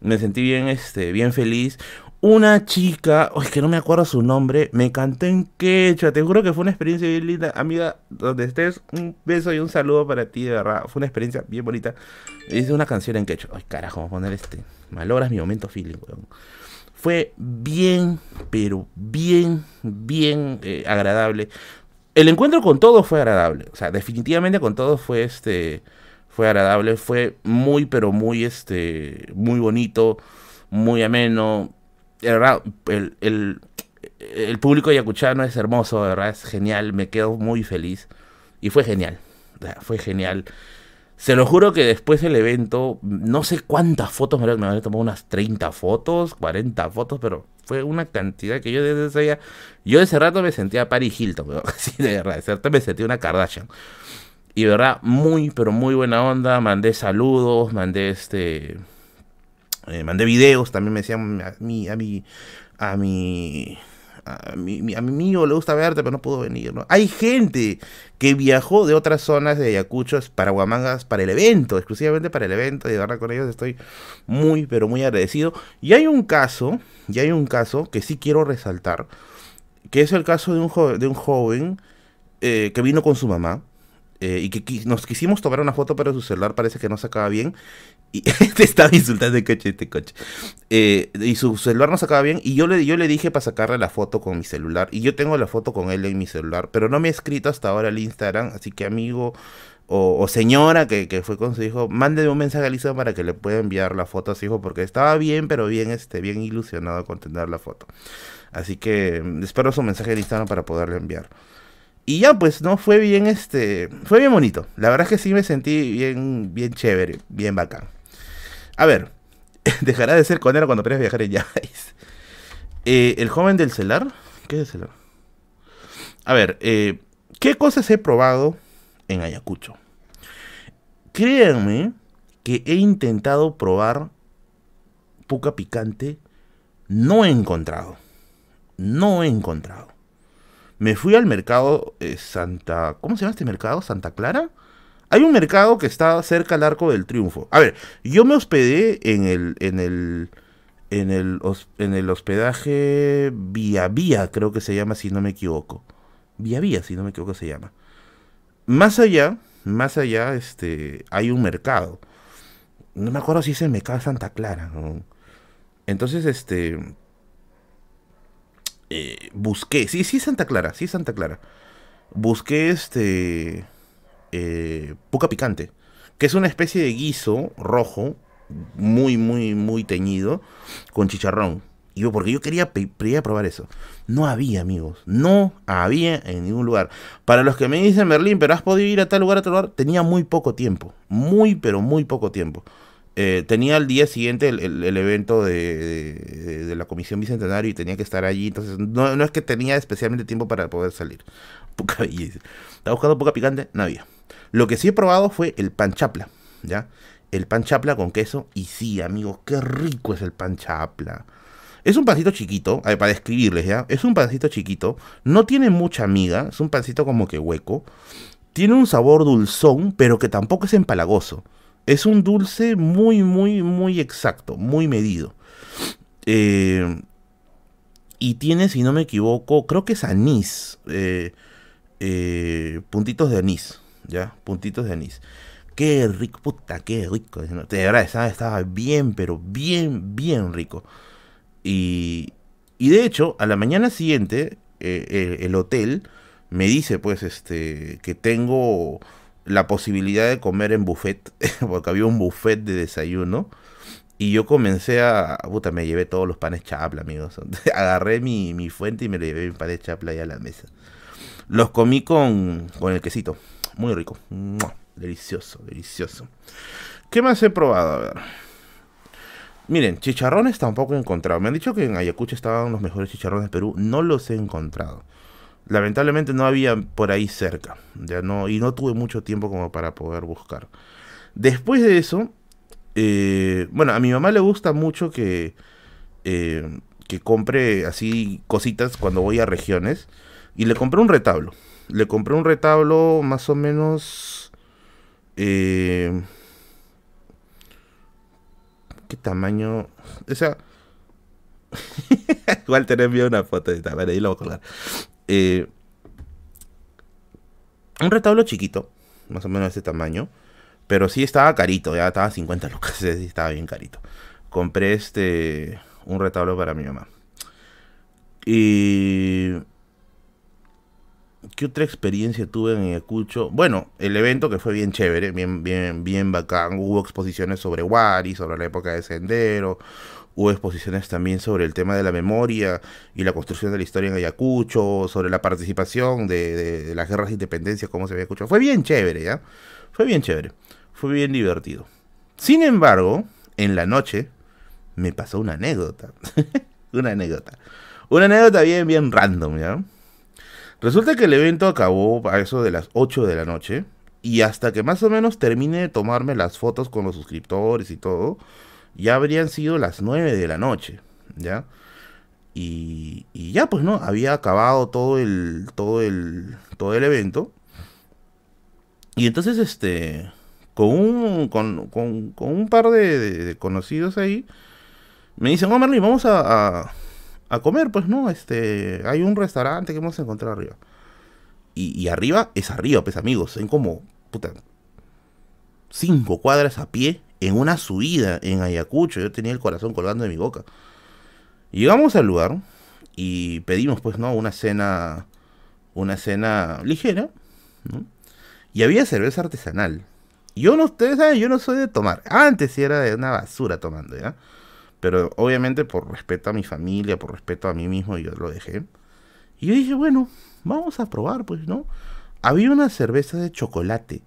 [0.00, 1.78] Me sentí bien, este, bien feliz.
[2.22, 6.10] Una chica, es que no me acuerdo su nombre, me cantó en quechua.
[6.10, 7.52] Te juro que fue una experiencia bien linda.
[7.54, 10.84] Amiga, donde estés, un beso y un saludo para ti, de verdad.
[10.88, 11.94] Fue una experiencia bien bonita.
[12.48, 13.50] Hice una canción en quechua.
[13.52, 14.60] Ay, carajo, vamos a poner este.
[14.90, 16.26] Malogras mi momento feeling, weón.
[16.94, 18.18] Fue bien,
[18.48, 21.50] pero bien, bien eh, agradable
[22.16, 23.66] el encuentro con todos fue agradable.
[23.72, 25.82] O sea, definitivamente con todos fue este.
[26.28, 26.96] Fue agradable.
[26.96, 29.26] Fue muy, pero muy este.
[29.34, 30.16] Muy bonito.
[30.70, 31.74] Muy ameno.
[32.22, 33.60] El, el,
[34.18, 36.94] el público yacuchano es hermoso, de verdad, es genial.
[36.94, 38.08] Me quedo muy feliz.
[38.62, 39.18] Y fue genial.
[39.82, 40.46] Fue genial.
[41.16, 45.24] Se lo juro que después del evento, no sé cuántas fotos, me, me tomado unas
[45.28, 49.38] 30 fotos, 40 fotos, pero fue una cantidad que yo desde ese día,
[49.84, 53.18] yo ese rato me sentía Paris Hilton, así de verdad, ese rato me sentía una
[53.18, 53.68] Kardashian.
[54.54, 58.78] Y de verdad, muy, pero muy buena onda, mandé saludos, mandé este,
[59.86, 62.24] Eh, mandé videos, también me decían a mi, a mi,
[62.78, 63.78] a mi,
[64.26, 66.74] a mi, a mi amigo le gusta verte, pero no pudo venir.
[66.74, 66.84] ¿no?
[66.88, 67.78] Hay gente
[68.18, 72.52] que viajó de otras zonas de Ayacucho para Huamangas para el evento, exclusivamente para el
[72.52, 73.76] evento, y de verdad con ellos estoy
[74.26, 75.52] muy, pero muy agradecido.
[75.80, 79.06] Y hay un caso, y hay un caso que sí quiero resaltar,
[79.90, 81.80] que es el caso de un, joven, de un joven
[82.40, 83.62] eh, que vino con su mamá.
[84.18, 87.28] Eh, y que nos quisimos tomar una foto, pero su celular parece que no sacaba
[87.28, 87.54] bien.
[88.12, 88.22] Y
[88.56, 90.14] te estaba insultando el coche, este coche.
[90.70, 92.40] Eh, y su celular no sacaba bien.
[92.42, 94.88] Y yo le, yo le dije para sacarle la foto con mi celular.
[94.90, 96.70] Y yo tengo la foto con él en mi celular.
[96.72, 98.52] Pero no me ha escrito hasta ahora el Instagram.
[98.54, 99.34] Así que amigo
[99.88, 103.22] o, señora que, que, fue con su hijo, mándeme un mensaje a Lisa para que
[103.22, 104.60] le pueda enviar la foto a su hijo.
[104.60, 107.86] Porque estaba bien, pero bien, este, bien ilusionado con tener la foto.
[108.52, 111.28] Así que mm, espero su mensaje de Instagram para poderle enviar.
[112.06, 112.76] Y ya pues, ¿no?
[112.76, 114.66] Fue bien, este, fue bien bonito.
[114.76, 117.95] La verdad es que sí me sentí bien, bien chévere, bien bacán.
[118.76, 119.10] A ver,
[119.80, 121.94] dejará de ser conero cuando quieras viajar en Yais.
[122.84, 124.12] Eh, el joven del celar.
[124.48, 124.90] ¿Qué es el celar?
[126.24, 127.00] A ver, eh,
[127.40, 128.56] ¿qué cosas he probado
[129.08, 129.74] en Ayacucho?
[131.12, 131.92] Créanme
[132.42, 134.10] que he intentado probar
[135.26, 136.18] puca picante.
[136.88, 137.96] No he encontrado.
[138.76, 139.88] No he encontrado.
[140.78, 142.98] Me fui al mercado eh, Santa...
[143.00, 143.80] ¿Cómo se llama este mercado?
[143.80, 144.50] ¿Santa Clara?
[145.08, 147.48] Hay un mercado que está cerca al Arco del Triunfo.
[147.50, 147.74] A ver,
[148.04, 149.56] yo me hospedé en el...
[149.60, 150.30] En el
[150.90, 151.40] en el,
[151.78, 155.84] en el hospedaje Vía Vía, creo que se llama, si no me equivoco.
[156.38, 157.72] Vía Vía, si no me equivoco, se llama.
[158.66, 162.00] Más allá, más allá, este, hay un mercado.
[162.94, 164.70] No me acuerdo si es el mercado Santa Clara.
[165.86, 166.78] Entonces, este,
[168.90, 171.40] eh, busqué, sí, sí Santa Clara, sí Santa Clara.
[172.12, 173.64] Busqué este
[174.32, 175.70] eh, puca picante,
[176.18, 178.16] que es una especie de guiso rojo,
[178.76, 180.40] muy, muy, muy teñido,
[180.92, 181.62] con chicharrón.
[181.94, 183.68] Y yo, porque yo quería, quería probar eso.
[184.06, 184.98] No había, amigos.
[185.06, 186.90] No había en ningún lugar.
[187.24, 189.52] Para los que me dicen, Berlín, pero has podido ir a tal lugar, a tal
[189.52, 190.92] lugar, tenía muy poco tiempo.
[191.08, 192.64] Muy, pero muy poco tiempo.
[193.18, 198.26] Eh, tenía al día siguiente el, evento de, la Comisión Bicentenario y tenía que estar
[198.26, 198.48] allí.
[198.48, 201.24] Entonces, no, es que tenía especialmente tiempo para poder salir.
[201.76, 202.40] Poca belleza.
[202.76, 204.06] Estaba buscando poca picante, no había.
[204.52, 206.28] Lo que sí he probado fue el pan chapla,
[206.62, 206.88] ¿ya?
[207.30, 208.48] El pan chapla con queso.
[208.54, 211.24] Y sí, amigos, qué rico es el pan chapla.
[211.84, 213.86] Es un pancito chiquito, para describirles, ¿ya?
[213.88, 214.96] Es un pancito chiquito.
[215.22, 217.84] No tiene mucha miga, es un pancito como que hueco.
[218.52, 221.44] Tiene un sabor dulzón, pero que tampoco es empalagoso.
[221.86, 225.34] Es un dulce muy, muy, muy exacto, muy medido.
[226.26, 227.00] Eh,
[228.18, 230.78] y tiene, si no me equivoco, creo que es anís.
[230.88, 231.32] Eh,
[232.00, 233.80] eh, puntitos de anís.
[234.08, 234.34] ¿Ya?
[234.44, 235.20] Puntitos de anís.
[235.74, 237.42] Qué rico, puta, qué rico.
[237.42, 240.84] De verdad, estaba, estaba bien, pero bien, bien rico.
[241.62, 242.32] Y,
[242.78, 246.08] y de hecho, a la mañana siguiente, el hotel
[246.50, 249.00] me dice, pues, este, que tengo
[249.44, 253.48] la posibilidad de comer en buffet, porque había un buffet de desayuno.
[254.18, 255.38] Y yo comencé a.
[255.44, 257.38] Puta, me llevé todos los panes chapla, amigos.
[257.74, 260.68] Agarré mi, mi fuente y me le llevé mi panes chapla ahí a la mesa.
[261.48, 263.36] Los comí con, con el quesito.
[263.76, 264.16] Muy rico.
[264.94, 266.26] Delicioso, delicioso.
[267.10, 267.92] ¿Qué más he probado?
[267.92, 268.14] A ver.
[269.68, 271.40] Miren, chicharrones tampoco he encontrado.
[271.40, 273.74] Me han dicho que en Ayacucho estaban los mejores chicharrones de Perú.
[273.76, 275.04] No los he encontrado
[275.68, 279.94] lamentablemente no había por ahí cerca, ya no, y no tuve mucho tiempo como para
[279.94, 280.68] poder buscar.
[281.34, 282.30] Después de eso,
[282.94, 285.54] eh, bueno, a mi mamá le gusta mucho que,
[286.24, 290.08] eh, que compre así cositas cuando voy a regiones,
[290.56, 291.52] y le compré un retablo.
[291.88, 294.52] Le compré un retablo más o menos...
[295.36, 296.22] Eh,
[299.08, 299.88] ¿Qué tamaño?
[300.30, 300.56] O sea...
[302.66, 304.60] Igual te enviado una foto de manera y lo voy a colgar.
[305.28, 305.68] Eh,
[308.00, 308.90] un retablo chiquito,
[309.28, 310.28] más o menos de este tamaño,
[310.86, 314.00] pero sí estaba carito, ya estaba 50 lucas, sí estaba bien carito.
[314.50, 317.08] Compré este un retablo para mi mamá.
[318.44, 319.54] Y
[321.54, 323.50] ¿Qué otra experiencia tuve en Ayacucho?
[323.50, 326.78] Bueno, el evento que fue bien chévere, bien, bien, bien bacán.
[326.78, 329.78] Hubo exposiciones sobre Wari, sobre la época de Sendero.
[330.34, 332.80] Hubo exposiciones también sobre el tema de la memoria
[333.14, 337.34] y la construcción de la historia en Ayacucho, sobre la participación de, las guerras de
[337.34, 338.48] independencia, cómo se había escuchado.
[338.48, 339.40] Fue bien chévere, ¿ya?
[339.92, 340.52] Fue bien chévere.
[340.92, 341.86] Fue bien divertido.
[342.36, 343.24] Sin embargo,
[343.56, 344.28] en la noche
[344.94, 346.12] me pasó una anécdota.
[346.92, 347.58] una anécdota.
[348.08, 349.82] Una anécdota bien, bien random, ¿ya?
[350.80, 353.84] Resulta que el evento acabó a eso de las 8 de la noche.
[354.22, 357.96] Y hasta que más o menos termine de tomarme las fotos con los suscriptores y
[357.96, 358.38] todo,
[358.96, 361.00] Ya habrían sido las 9 de la noche,
[361.36, 361.64] ¿ya?
[362.54, 363.96] Y, y ya pues, ¿no?
[363.96, 367.52] Había acabado todo el, todo el, todo el evento.
[369.14, 370.32] Y entonces, este,
[370.74, 374.46] con un, con, con, con un par de, conocidos ahí,
[375.36, 376.92] me dicen, oh Merlin, vamos a,
[377.60, 378.30] comer, pues, ¿no?
[378.30, 380.76] Este, hay un restaurante que hemos encontrado arriba.
[381.74, 384.52] Y, y arriba es arriba, pues, amigos, en como, puta,
[385.90, 389.20] cinco cuadras a pie, en una subida en Ayacucho.
[389.20, 390.64] Yo tenía el corazón colgando de mi boca.
[391.70, 392.58] Llegamos al lugar
[393.14, 394.34] y pedimos, pues, ¿no?
[394.34, 395.26] Una cena,
[395.94, 397.28] una cena ligera,
[397.84, 398.04] ¿no?
[398.72, 400.02] Y había cerveza artesanal.
[400.54, 402.22] Yo no, ustedes yo no soy de tomar.
[402.26, 404.34] Antes sí era de una basura tomando, ¿ya?
[405.06, 408.82] Pero obviamente por respeto a mi familia, por respeto a mí mismo, yo lo dejé.
[409.60, 410.28] Y yo dije, bueno,
[410.64, 411.86] vamos a probar, pues, ¿no?
[412.42, 414.22] Había una cerveza de chocolate.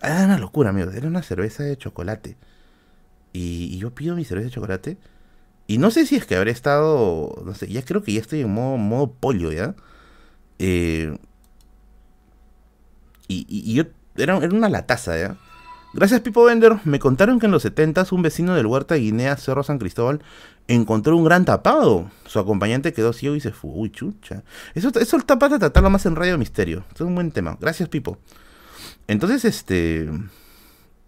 [0.00, 0.92] Era una locura, amigo.
[0.92, 2.36] Era una cerveza de chocolate.
[3.32, 4.96] Y, yo pido mi cerveza de chocolate.
[5.66, 7.42] Y no sé si es que habré estado.
[7.44, 9.74] No sé, ya creo que ya estoy en modo, modo pollo, ¿ya?
[10.60, 11.18] Eh,
[13.26, 15.36] y, yo, era, era, una lataza, ¿ya?
[15.96, 16.76] Gracias, Pipo Bender.
[16.84, 20.20] Me contaron que en los 70 un vecino del Huerta de Guinea, Cerro San Cristóbal,
[20.68, 22.10] encontró un gran tapado.
[22.26, 23.70] Su acompañante quedó ciego y se fue.
[23.72, 24.42] Uy, chucha.
[24.74, 26.84] Eso, eso tapa de tratarlo más en Radio Misterio.
[26.94, 27.56] es un buen tema.
[27.58, 28.18] Gracias, Pipo.
[29.08, 30.10] Entonces, este.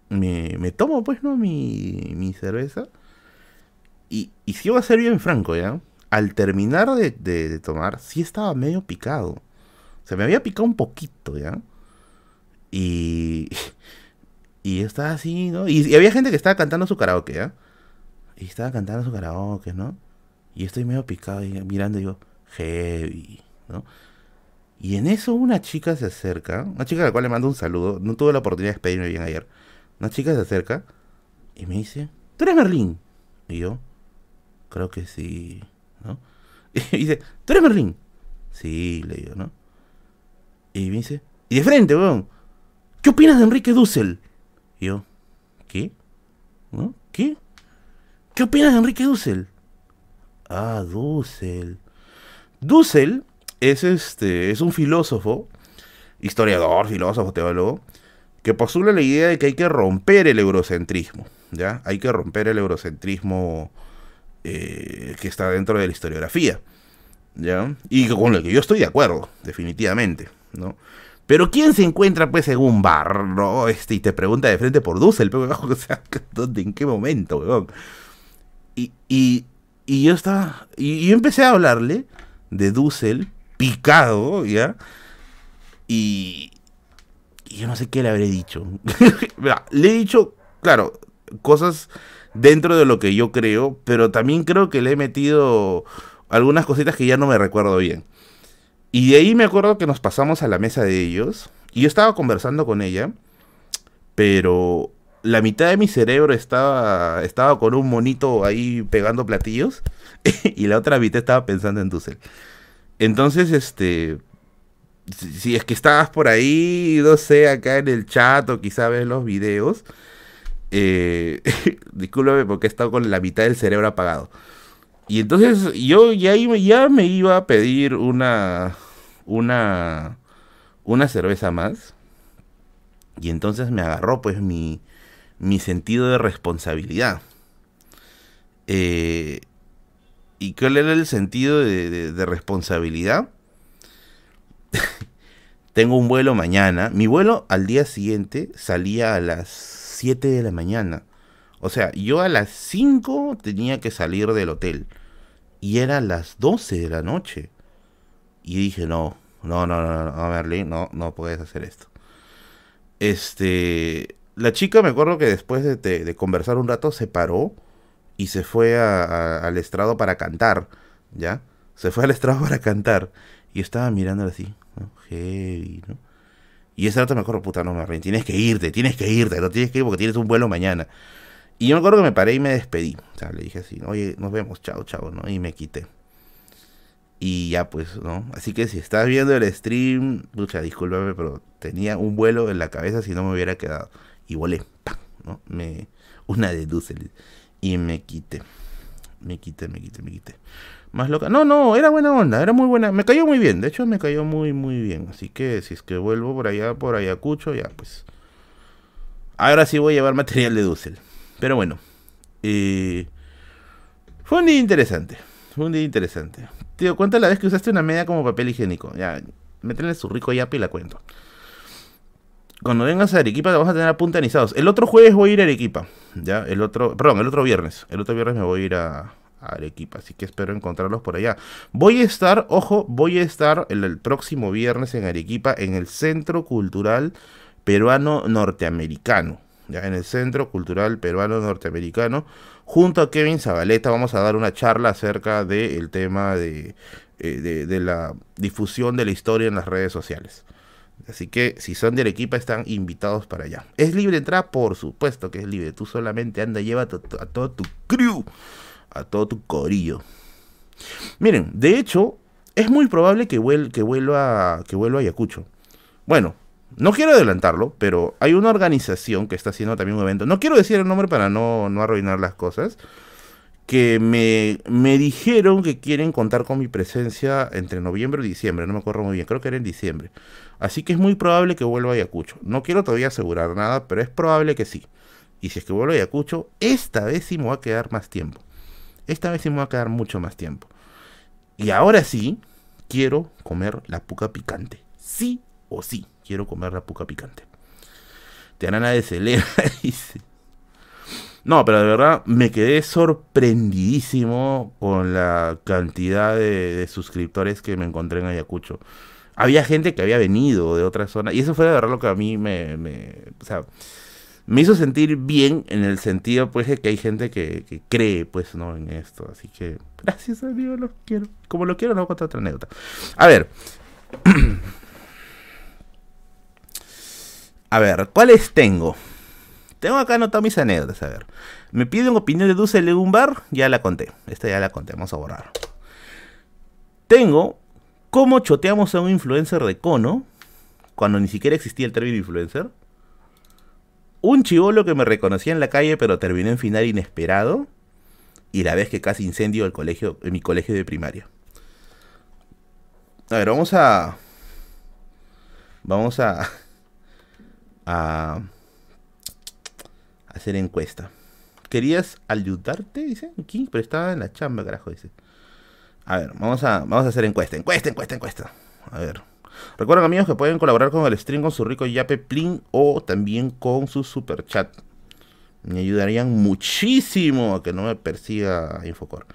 [0.08, 1.36] Me, tomo, pues, ¿no?
[1.36, 2.88] Mi, mi cerveza.
[4.08, 5.80] Y, y si iba a ser bien franco, ¿ya?
[6.08, 9.42] Al terminar de tomar, sí estaba medio picado.
[10.04, 11.58] Se me había picado un poquito, ¿ya?
[12.70, 13.50] Y,
[14.62, 15.68] y estaba así, ¿no?
[15.68, 17.54] Y, había gente que estaba cantando su karaoke, ¿ya?
[18.36, 19.96] Y estaba cantando su karaoke, ¿no?
[20.54, 22.18] Y estoy medio picado y mirando y digo,
[22.56, 23.84] heavy, ¿no?
[24.80, 27.54] Y en eso una chica se acerca, una chica a la cual le mando un
[27.54, 29.46] saludo, no tuve la oportunidad de despedirme bien ayer.
[29.98, 30.84] Una chica se acerca
[31.56, 32.98] y me dice, ¿tú eres Merlín?
[33.48, 33.78] Y yo,
[34.68, 35.62] creo que sí,
[36.04, 36.18] ¿no?
[36.92, 37.96] Y dice, ¿tú eres Merlín?
[38.52, 39.50] Sí, le digo, ¿no?
[40.72, 42.28] Y me dice, y de frente, weón,
[43.02, 44.18] ¿Qué opinas de Enrique Dussel?
[44.80, 45.04] Yo,
[45.66, 45.90] ¿qué?
[46.70, 46.94] ¿No?
[47.12, 47.36] ¿Qué?
[48.34, 49.48] ¿Qué opinas de Enrique Dussel?
[50.48, 51.78] Ah, Dussel.
[52.60, 53.24] Dussel
[53.60, 55.48] es este es un filósofo,
[56.20, 57.80] historiador, filósofo, teólogo,
[58.42, 61.82] que postula la idea de que hay que romper el eurocentrismo, ¿ya?
[61.84, 63.70] Hay que romper el eurocentrismo
[64.44, 66.60] eh, que está dentro de la historiografía,
[67.34, 67.74] ¿ya?
[67.88, 70.76] Y con el que yo estoy de acuerdo, definitivamente, ¿no?
[71.28, 73.68] Pero ¿quién se encuentra pues en un bar, ¿no?
[73.68, 76.02] Este, y te pregunta de frente por Dussel, pero, o sea,
[76.32, 77.66] ¿dónde, ¿en qué momento, weón?
[78.74, 79.44] Y, y,
[79.84, 82.06] y yo estaba, y, yo empecé a hablarle
[82.48, 83.28] de Dussel,
[83.58, 84.76] picado, ¿ya?
[85.86, 86.50] Y,
[87.46, 88.66] y yo no sé qué le habré dicho.
[89.70, 90.98] le he dicho, claro,
[91.42, 91.90] cosas
[92.32, 95.84] dentro de lo que yo creo, pero también creo que le he metido
[96.30, 98.04] algunas cositas que ya no me recuerdo bien.
[98.92, 101.50] Y de ahí me acuerdo que nos pasamos a la mesa de ellos.
[101.72, 103.10] Y yo estaba conversando con ella.
[104.14, 104.90] Pero
[105.22, 109.82] la mitad de mi cerebro estaba, estaba con un monito ahí pegando platillos.
[110.44, 112.18] y la otra mitad estaba pensando en Dussel.
[112.98, 114.18] Entonces, este.
[115.16, 119.06] Si, es que estabas por ahí, no sé, acá en el chat o quizá ves
[119.06, 119.84] los videos.
[120.70, 121.40] Eh,
[121.92, 124.30] discúlpame porque he estado con la mitad del cerebro apagado.
[125.08, 128.76] Y entonces yo ya, ya me iba a pedir una,
[129.24, 130.18] una,
[130.84, 131.94] una cerveza más.
[133.20, 134.80] Y entonces me agarró pues mi,
[135.38, 137.22] mi sentido de responsabilidad.
[138.66, 139.40] Eh,
[140.38, 143.30] ¿Y cuál era el sentido de, de responsabilidad?
[145.72, 146.90] Tengo un vuelo mañana.
[146.90, 151.02] Mi vuelo al día siguiente salía a las 7 de la mañana.
[151.60, 154.86] O sea, yo a las 5 tenía que salir del hotel.
[155.60, 157.50] Y era las 12 de la noche.
[158.42, 161.86] Y dije, no, no, no, no, no, Merlin, no, no puedes hacer esto.
[163.00, 167.52] Este, la chica me acuerdo que después de, conversar un rato se paró
[168.16, 170.68] y se fue al estrado para cantar,
[171.12, 171.42] ¿ya?
[171.74, 173.10] Se fue al estrado para cantar.
[173.52, 174.54] Y estaba mirando así.
[175.08, 175.96] Heavy, ¿no?
[176.76, 179.50] Y ese rato me acuerdo, puta, no, Merlin, tienes que irte, tienes que irte, no
[179.50, 180.86] tienes que ir porque tienes un vuelo mañana.
[181.58, 182.96] Y yo me acuerdo que me paré y me despedí.
[183.14, 185.28] O sea, le dije así, oye, nos vemos, chao, chao, ¿no?
[185.28, 185.86] Y me quité.
[187.20, 188.24] Y ya pues, ¿no?
[188.32, 192.68] Así que si estás viendo el stream, pucha, discúlpame, pero tenía un vuelo en la
[192.68, 193.90] cabeza si no me hubiera quedado.
[194.28, 194.96] Y volé, ¡pam!
[195.24, 195.40] ¿no?
[195.48, 195.88] Me,
[196.26, 196.66] una de
[197.60, 198.42] Y me quité.
[199.20, 200.36] Me quité, me quité, me quité.
[200.92, 201.28] Más loca.
[201.28, 202.92] No, no, era buena onda, era muy buena.
[202.92, 205.08] Me cayó muy bien, de hecho me cayó muy, muy bien.
[205.10, 208.04] Así que si es que vuelvo por allá, por Ayacucho, ya pues.
[209.36, 210.98] Ahora sí voy a llevar material de Dussel.
[211.38, 211.78] Pero bueno,
[212.42, 213.08] Eh,
[214.22, 215.18] fue un día interesante.
[215.54, 216.48] Fue un día interesante.
[216.76, 218.92] Tío, cuenta la vez que usaste una media como papel higiénico.
[218.94, 219.20] Ya,
[219.62, 221.00] métele su rico yape y la cuento.
[222.62, 224.54] Cuando vengas a Arequipa te vamos a tener apuntanizados.
[224.56, 225.86] El otro jueves voy a ir a Arequipa.
[226.14, 227.86] Ya, el otro, perdón, el otro viernes.
[227.88, 231.36] El otro viernes me voy a ir a, Arequipa, así que espero encontrarlos por allá.
[231.72, 236.44] Voy a estar, ojo, voy a estar el, próximo viernes en Arequipa en el Centro
[236.44, 237.12] Cultural
[237.62, 239.40] Peruano Norteamericano.
[239.68, 242.26] Ya en el Centro Cultural Peruano Norteamericano,
[242.64, 246.74] junto a Kevin Zabaleta, vamos a dar una charla acerca del tema de,
[247.18, 250.44] eh, de, de la difusión de la historia en las redes sociales.
[251.06, 253.64] Así que si son de Arequipa están invitados para allá.
[253.76, 254.50] ¿Es libre entrar?
[254.50, 255.72] Por supuesto que es libre.
[255.72, 258.24] Tú solamente anda, lleva a, todo tu crew
[258.90, 260.02] a todo tu corillo.
[261.18, 262.18] Miren, de hecho,
[262.54, 263.36] es muy probable que,
[263.72, 265.44] que, vuelva, que vuelva a Ayacucho.
[266.06, 266.34] Bueno,
[266.78, 270.26] no quiero adelantarlo, pero hay una organización que está haciendo también un evento.
[270.26, 272.78] No quiero decir el nombre para no, no arruinar las cosas.
[273.66, 278.66] Que me, me, dijeron que quieren contar con mi presencia entre noviembre y diciembre.
[278.66, 280.10] No me acuerdo muy bien, creo que era en diciembre.
[280.58, 282.36] Así que es muy probable que vuelva a Ayacucho.
[282.40, 284.86] No quiero todavía asegurar nada, pero es probable que sí.
[285.42, 288.08] Y si es que vuelvo a Ayacucho, esta vez sí me va a quedar más
[288.08, 288.40] tiempo.
[289.06, 290.68] Esta vez sí me va a quedar mucho más tiempo.
[291.58, 292.38] Y ahora sí,
[292.88, 294.82] quiero comer la puca picante.
[294.96, 297.44] Sí o sí, quiero comer la puca picante.
[298.58, 299.02] Te harán a de
[299.82, 300.20] dice.
[301.42, 308.20] No, pero de verdad me quedé sorprendidísimo con la cantidad de, suscriptores que me encontré
[308.20, 308.78] en Ayacucho.
[309.36, 311.32] Había gente que había venido de otra zona.
[311.32, 312.74] Y eso fue de verdad lo que a mí me,
[313.40, 313.62] o sea,
[314.44, 318.54] me hizo sentir bien en el sentido pues de que hay gente que, cree pues
[318.54, 322.26] no en esto así que gracias a Dios lo quiero como lo quiero no contar
[322.26, 322.66] otra anécdota
[323.16, 323.50] a ver
[327.70, 328.96] a ver cuáles tengo
[329.80, 331.26] tengo acá anotadas mis anécdotas a ver
[331.72, 335.16] me piden opinión de Dulce Legumbar ya la conté esta ya la conté vamos a
[335.16, 335.50] borrar
[337.06, 337.58] tengo
[338.10, 340.24] cómo choteamos a un influencer de cono
[340.94, 342.70] cuando ni siquiera existía el término influencer
[344.20, 347.66] un chivolo que me reconocía en la calle pero terminó en final inesperado.
[348.50, 351.28] Y la vez que casi incendio el colegio, en mi colegio de primaria.
[353.30, 354.16] A ver, vamos a.
[355.82, 356.48] Vamos a.
[357.90, 358.42] A.
[360.26, 361.10] Hacer encuesta.
[361.70, 363.02] ¿Querías ayudarte?
[363.02, 363.32] Dice.
[363.46, 363.66] ¿Quién?
[363.66, 365.10] Pero estaba en la chamba, carajo, dice.
[366.04, 367.56] A ver, vamos a, vamos a hacer encuesta.
[367.56, 368.52] Encuesta, encuesta, encuesta.
[368.90, 369.22] A ver.
[369.78, 373.50] Recuerden amigos que pueden colaborar con el stream con su rico yape plin o también
[373.50, 374.68] con su super chat.
[375.62, 379.26] Me ayudarían muchísimo a que no me persiga Infocor.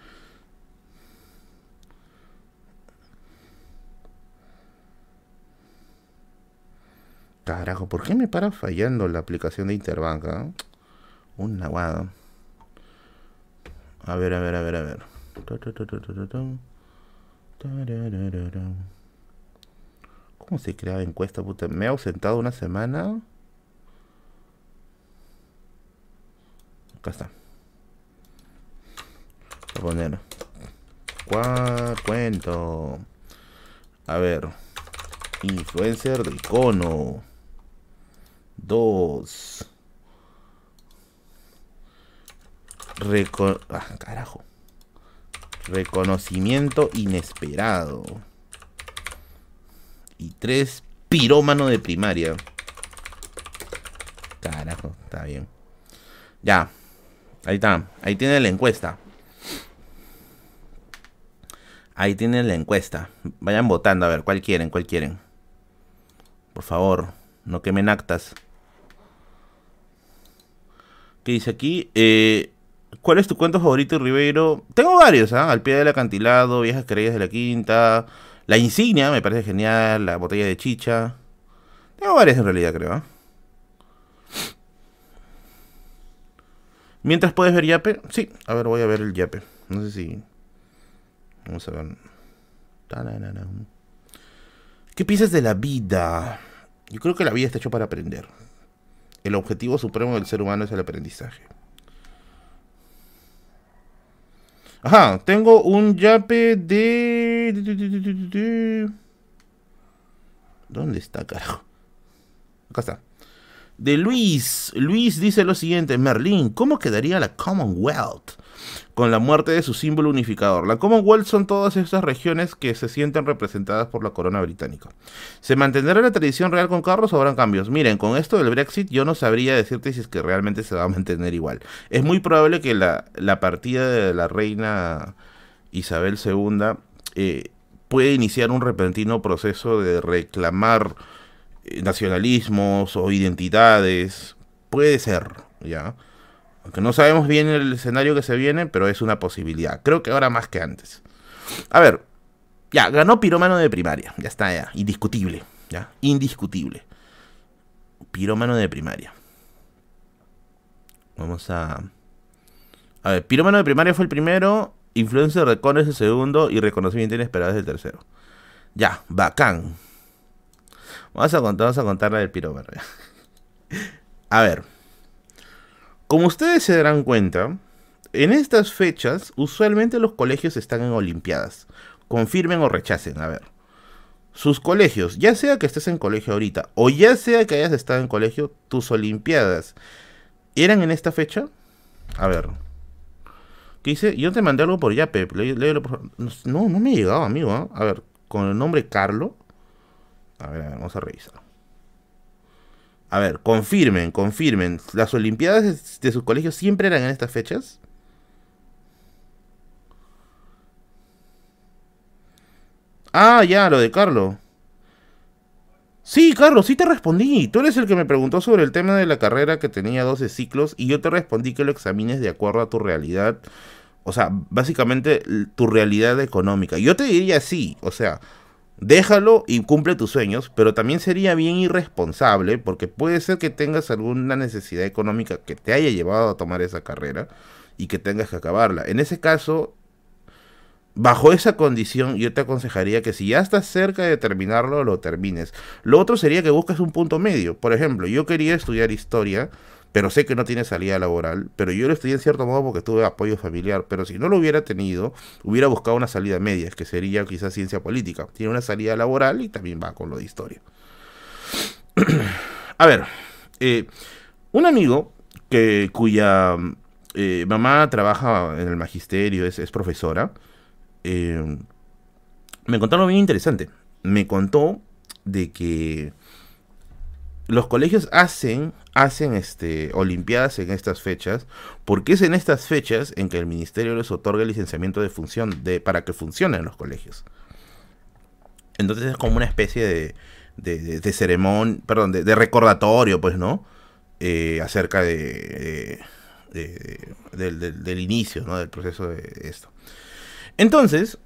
[7.43, 10.49] Carajo, ¿por qué me para fallando la aplicación de Interbanca?
[11.37, 12.07] Un aguado.
[14.05, 14.99] A ver, a ver, a ver, a ver.
[20.37, 21.67] ¿Cómo se creaba encuesta, puta?
[21.67, 23.19] Me he ausentado una semana.
[26.97, 27.29] Acá está.
[29.73, 30.19] Voy a poner.
[31.25, 32.99] ¿Cuál cuento?
[34.07, 34.47] A ver.
[35.41, 37.32] Influencer del cono.
[38.57, 39.69] Dos.
[42.97, 44.43] Reco ah, carajo.
[45.67, 48.03] Reconocimiento inesperado
[50.17, 52.35] y tres pirómano de primaria.
[54.41, 55.47] Carajo, está bien.
[56.41, 56.69] Ya.
[57.45, 57.87] Ahí está.
[58.01, 58.97] Ahí tiene la encuesta.
[61.95, 63.09] Ahí tienen la encuesta.
[63.39, 65.19] Vayan votando a ver cuál quieren, cuál quieren.
[66.53, 67.13] Por favor,
[67.45, 68.33] no quemen actas.
[71.23, 71.89] ¿Qué dice aquí?
[71.95, 72.51] Eh,
[73.01, 74.63] ¿Cuál es tu cuento favorito, Ribeiro?
[74.73, 75.51] Tengo varios, ¿ah?
[75.51, 78.05] Al pie del acantilado, Viejas Querellas de la Quinta,
[78.45, 81.15] la insignia me parece genial, la botella de chicha.
[81.97, 82.97] Tengo varias en realidad, creo.
[82.97, 83.01] ¿eh?
[87.03, 88.01] Mientras puedes ver Yape.
[88.09, 89.41] Sí, a ver, voy a ver el Yape.
[89.69, 90.23] No sé si.
[91.45, 91.97] Vamos a ver.
[94.95, 96.39] ¿Qué piensas de la vida?
[96.89, 98.27] Yo creo que la vida está hecha para aprender.
[99.23, 101.43] El objetivo supremo del ser humano es el aprendizaje.
[104.81, 107.53] Ajá, tengo un yape de...
[110.67, 111.63] ¿Dónde está, carajo?
[112.69, 112.99] Acá está.
[113.77, 114.73] De Luis.
[114.75, 118.31] Luis dice lo siguiente, Merlín, ¿cómo quedaría la Commonwealth
[118.93, 120.67] con la muerte de su símbolo unificador.
[120.67, 124.89] La Commonwealth son todas estas regiones que se sienten representadas por la corona británica.
[125.41, 127.69] ¿Se mantendrá la tradición real con Carlos o habrán cambios?
[127.69, 130.83] Miren, con esto del Brexit yo no sabría decirte si es que realmente se va
[130.83, 131.61] a mantener igual.
[131.89, 133.05] Es muy probable que la,
[133.39, 135.15] partida de la reina
[135.71, 136.77] Isabel II
[137.15, 137.45] eh,
[137.87, 140.95] pueda iniciar un repentino proceso de reclamar
[141.63, 144.35] eh, nacionalismos o identidades.
[144.69, 145.95] Puede ser, ¿ya?
[146.63, 149.81] Aunque no sabemos bien el escenario que se viene, pero es una posibilidad.
[149.83, 151.01] Creo que ahora más que antes.
[151.69, 152.01] A ver,
[152.71, 154.13] ya, ganó Pirómano de primaria.
[154.17, 154.71] Ya está, ya.
[154.73, 155.43] Indiscutible.
[155.69, 156.83] Ya, indiscutible.
[158.11, 159.13] Pirómano de primaria.
[161.17, 161.83] Vamos a.
[163.03, 164.73] A ver, Pirómano de primaria fue el primero.
[164.95, 166.49] Influencer de Cones el segundo.
[166.49, 167.99] Y reconocimiento inesperado es el tercero.
[168.73, 169.75] Ya, bacán.
[171.13, 172.67] Vamos a contar, vamos a contar la del Pirómano.
[174.29, 174.72] a ver.
[176.13, 177.57] Como ustedes se darán cuenta,
[178.13, 181.65] en estas fechas usualmente los colegios están en Olimpiadas.
[182.07, 183.41] Confirmen o rechacen, a ver.
[184.31, 187.99] Sus colegios, ya sea que estés en colegio ahorita o ya sea que hayas estado
[187.99, 189.73] en colegio, tus Olimpiadas,
[190.53, 191.47] ¿eran en esta fecha?
[192.15, 192.47] A ver.
[193.81, 194.15] ¿Qué dice?
[194.15, 195.33] Yo te mandé algo por ya, Pep.
[195.33, 197.51] No, no me ha llegado, amigo.
[197.51, 197.69] ¿ah?
[197.73, 199.35] A ver, con el nombre Carlo.
[200.37, 201.42] A ver, a ver, vamos a revisar.
[203.13, 204.81] A ver, confirmen, confirmen.
[204.93, 207.79] ¿Las Olimpiadas de sus colegios siempre eran en estas fechas?
[213.13, 214.35] Ah, ya, lo de Carlos.
[216.01, 217.47] Sí, Carlos, sí te respondí.
[217.47, 220.27] Tú eres el que me preguntó sobre el tema de la carrera que tenía 12
[220.27, 223.37] ciclos y yo te respondí que lo examines de acuerdo a tu realidad.
[224.03, 225.23] O sea, básicamente
[225.55, 226.77] tu realidad económica.
[226.77, 228.19] Yo te diría sí, o sea,
[228.77, 233.91] déjalo y cumple tus sueños, pero también sería bien irresponsable porque puede ser que tengas
[233.91, 237.27] alguna necesidad económica que te haya llevado a tomar esa carrera
[237.77, 238.83] y que tengas que acabarla.
[238.85, 239.73] En ese caso,
[240.95, 245.53] bajo esa condición, yo te aconsejaría que si ya estás cerca de terminarlo, lo termines.
[245.83, 247.57] Lo otro sería que busques un punto medio.
[247.57, 249.49] Por ejemplo, yo quería estudiar historia
[249.93, 252.81] pero sé que no tiene salida laboral, pero yo lo estudié en cierto modo porque
[252.81, 255.13] tuve apoyo familiar, pero si no lo hubiera tenido,
[255.43, 258.27] hubiera buscado una salida media, que sería quizás ciencia política.
[258.33, 260.61] Tiene una salida laboral y también va con lo de historia.
[262.79, 263.05] A ver,
[263.59, 263.85] eh,
[264.51, 265.13] un amigo
[265.47, 266.57] que, cuya
[267.13, 270.33] eh, mamá trabaja en el magisterio, es, profesora,
[271.03, 271.57] eh,
[272.65, 273.69] me contó algo bien interesante.
[274.01, 274.81] Me contó
[275.23, 276.13] de que
[277.47, 281.45] los colegios hacen, hacen este, olimpiadas en estas fechas,
[281.85, 285.63] porque es en estas fechas en que el ministerio les otorga el licenciamiento de función,
[285.63, 287.25] de, para que funcionen los colegios.
[288.77, 290.15] Entonces es como una especie de,
[290.57, 293.65] de, de, ceremonia, perdón, de, recordatorio, pues, ¿no?
[294.19, 295.99] Eh, acerca de,
[296.51, 298.57] del, inicio, ¿no?
[298.57, 299.69] Del proceso de esto.
[300.57, 301.17] Entonces,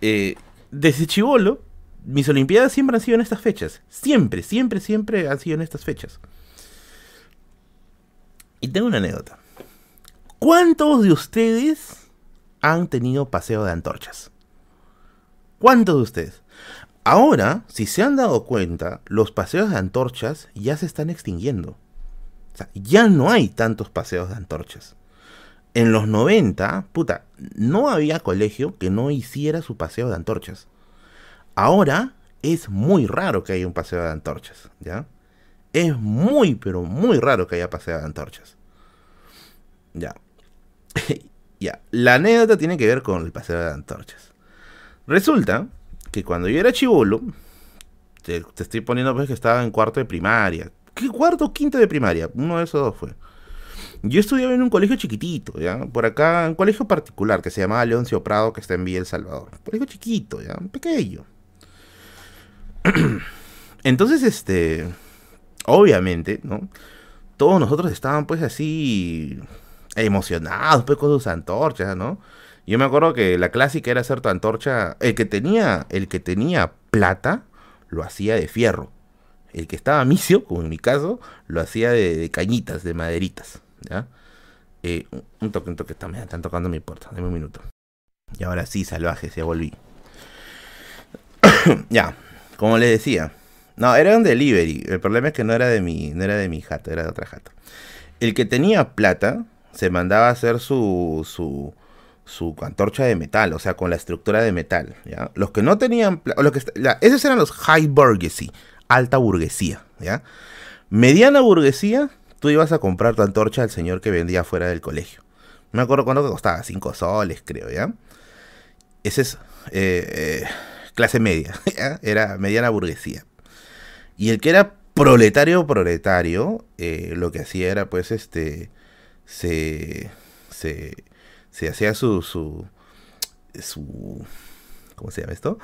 [0.00, 0.34] eh,
[0.70, 1.62] desde Chivolo,
[2.06, 3.82] mis Olimpiadas siempre han sido en estas fechas.
[3.88, 6.20] Siempre, siempre, siempre han sido en estas fechas.
[8.60, 9.38] Y tengo una anécdota.
[10.38, 12.08] ¿Cuántos de ustedes
[12.60, 14.30] han tenido paseo de antorchas?
[15.58, 16.42] ¿Cuántos de ustedes?
[17.02, 21.70] Ahora, si se han dado cuenta, los paseos de antorchas ya se están extinguiendo.
[21.70, 24.94] O sea, ya no hay tantos paseos de antorchas.
[25.74, 27.24] En los 90, puta,
[27.54, 30.68] no había colegio que no hiciera su paseo de antorchas.
[31.56, 35.06] Ahora es muy raro que haya un paseo de antorchas, ¿ya?
[35.72, 38.56] Es muy, pero muy raro que haya paseo de antorchas.
[39.94, 40.14] Ya.
[41.60, 41.80] ya.
[41.90, 44.32] La anécdota tiene que ver con el paseo de antorchas.
[45.06, 45.66] Resulta
[46.12, 47.22] que cuando yo era chivolo,
[48.22, 50.70] te, estoy poniendo pues que estaba en cuarto de primaria.
[50.94, 52.30] ¿Qué cuarto o quinto de primaria?
[52.34, 53.14] Uno de esos dos fue.
[54.02, 55.86] Yo estudiaba en un colegio chiquitito, ¿ya?
[55.86, 59.06] Por acá, un colegio particular que se llamaba Leoncio Prado, que está en Villa El
[59.06, 59.48] Salvador.
[59.52, 60.54] Un colegio chiquito, ¿ya?
[60.70, 61.24] Pequeño.
[63.82, 64.88] Entonces, este,
[65.66, 66.68] obviamente, ¿no?
[67.36, 69.38] Todos nosotros estaban pues así
[69.94, 72.18] emocionados pues con sus antorchas, ¿no?
[72.66, 76.18] Yo me acuerdo que la clásica era hacer tu antorcha, el que tenía, el que
[76.18, 77.44] tenía plata,
[77.88, 78.90] lo hacía de fierro.
[79.52, 84.08] El que estaba misio, como en mi caso, lo hacía de, cañitas, de maderitas, ¿ya?
[84.82, 85.06] Eh,
[85.40, 87.60] un toque, un toque, están, están tocando mi puerta, dame un minuto.
[88.38, 89.72] Y ahora sí, salvaje, se volví.
[91.88, 92.16] ya,
[92.56, 93.32] como les decía.
[93.76, 94.84] No, era un delivery.
[94.88, 97.10] El problema es que no era de mi, no era de mi jato, era de
[97.10, 97.52] otra jato.
[98.20, 101.74] El que tenía plata se mandaba a hacer su, su,
[102.24, 104.96] su antorcha de metal, o sea, con la estructura de metal.
[105.04, 105.30] ¿ya?
[105.34, 108.50] Los que no tenían plata, esos eran los high burguesy,
[108.88, 109.82] alta burguesía.
[110.00, 110.22] ¿ya?
[110.88, 112.08] Mediana burguesía,
[112.40, 115.22] tú ibas a comprar tu antorcha al señor que vendía fuera del colegio.
[115.72, 117.92] me acuerdo cuando costaba 5 soles, creo, ¿ya?
[119.02, 119.34] Ese es
[119.72, 120.48] eh, eh,
[120.96, 121.54] clase media,
[122.02, 123.24] era mediana burguesía.
[124.16, 128.70] Y el que era proletario, proletario, eh, lo que hacía era, pues, este,
[129.24, 130.10] se,
[130.50, 131.04] se,
[131.52, 132.66] se hacía su, su,
[133.60, 134.26] su,
[134.96, 135.58] ¿cómo se llama esto?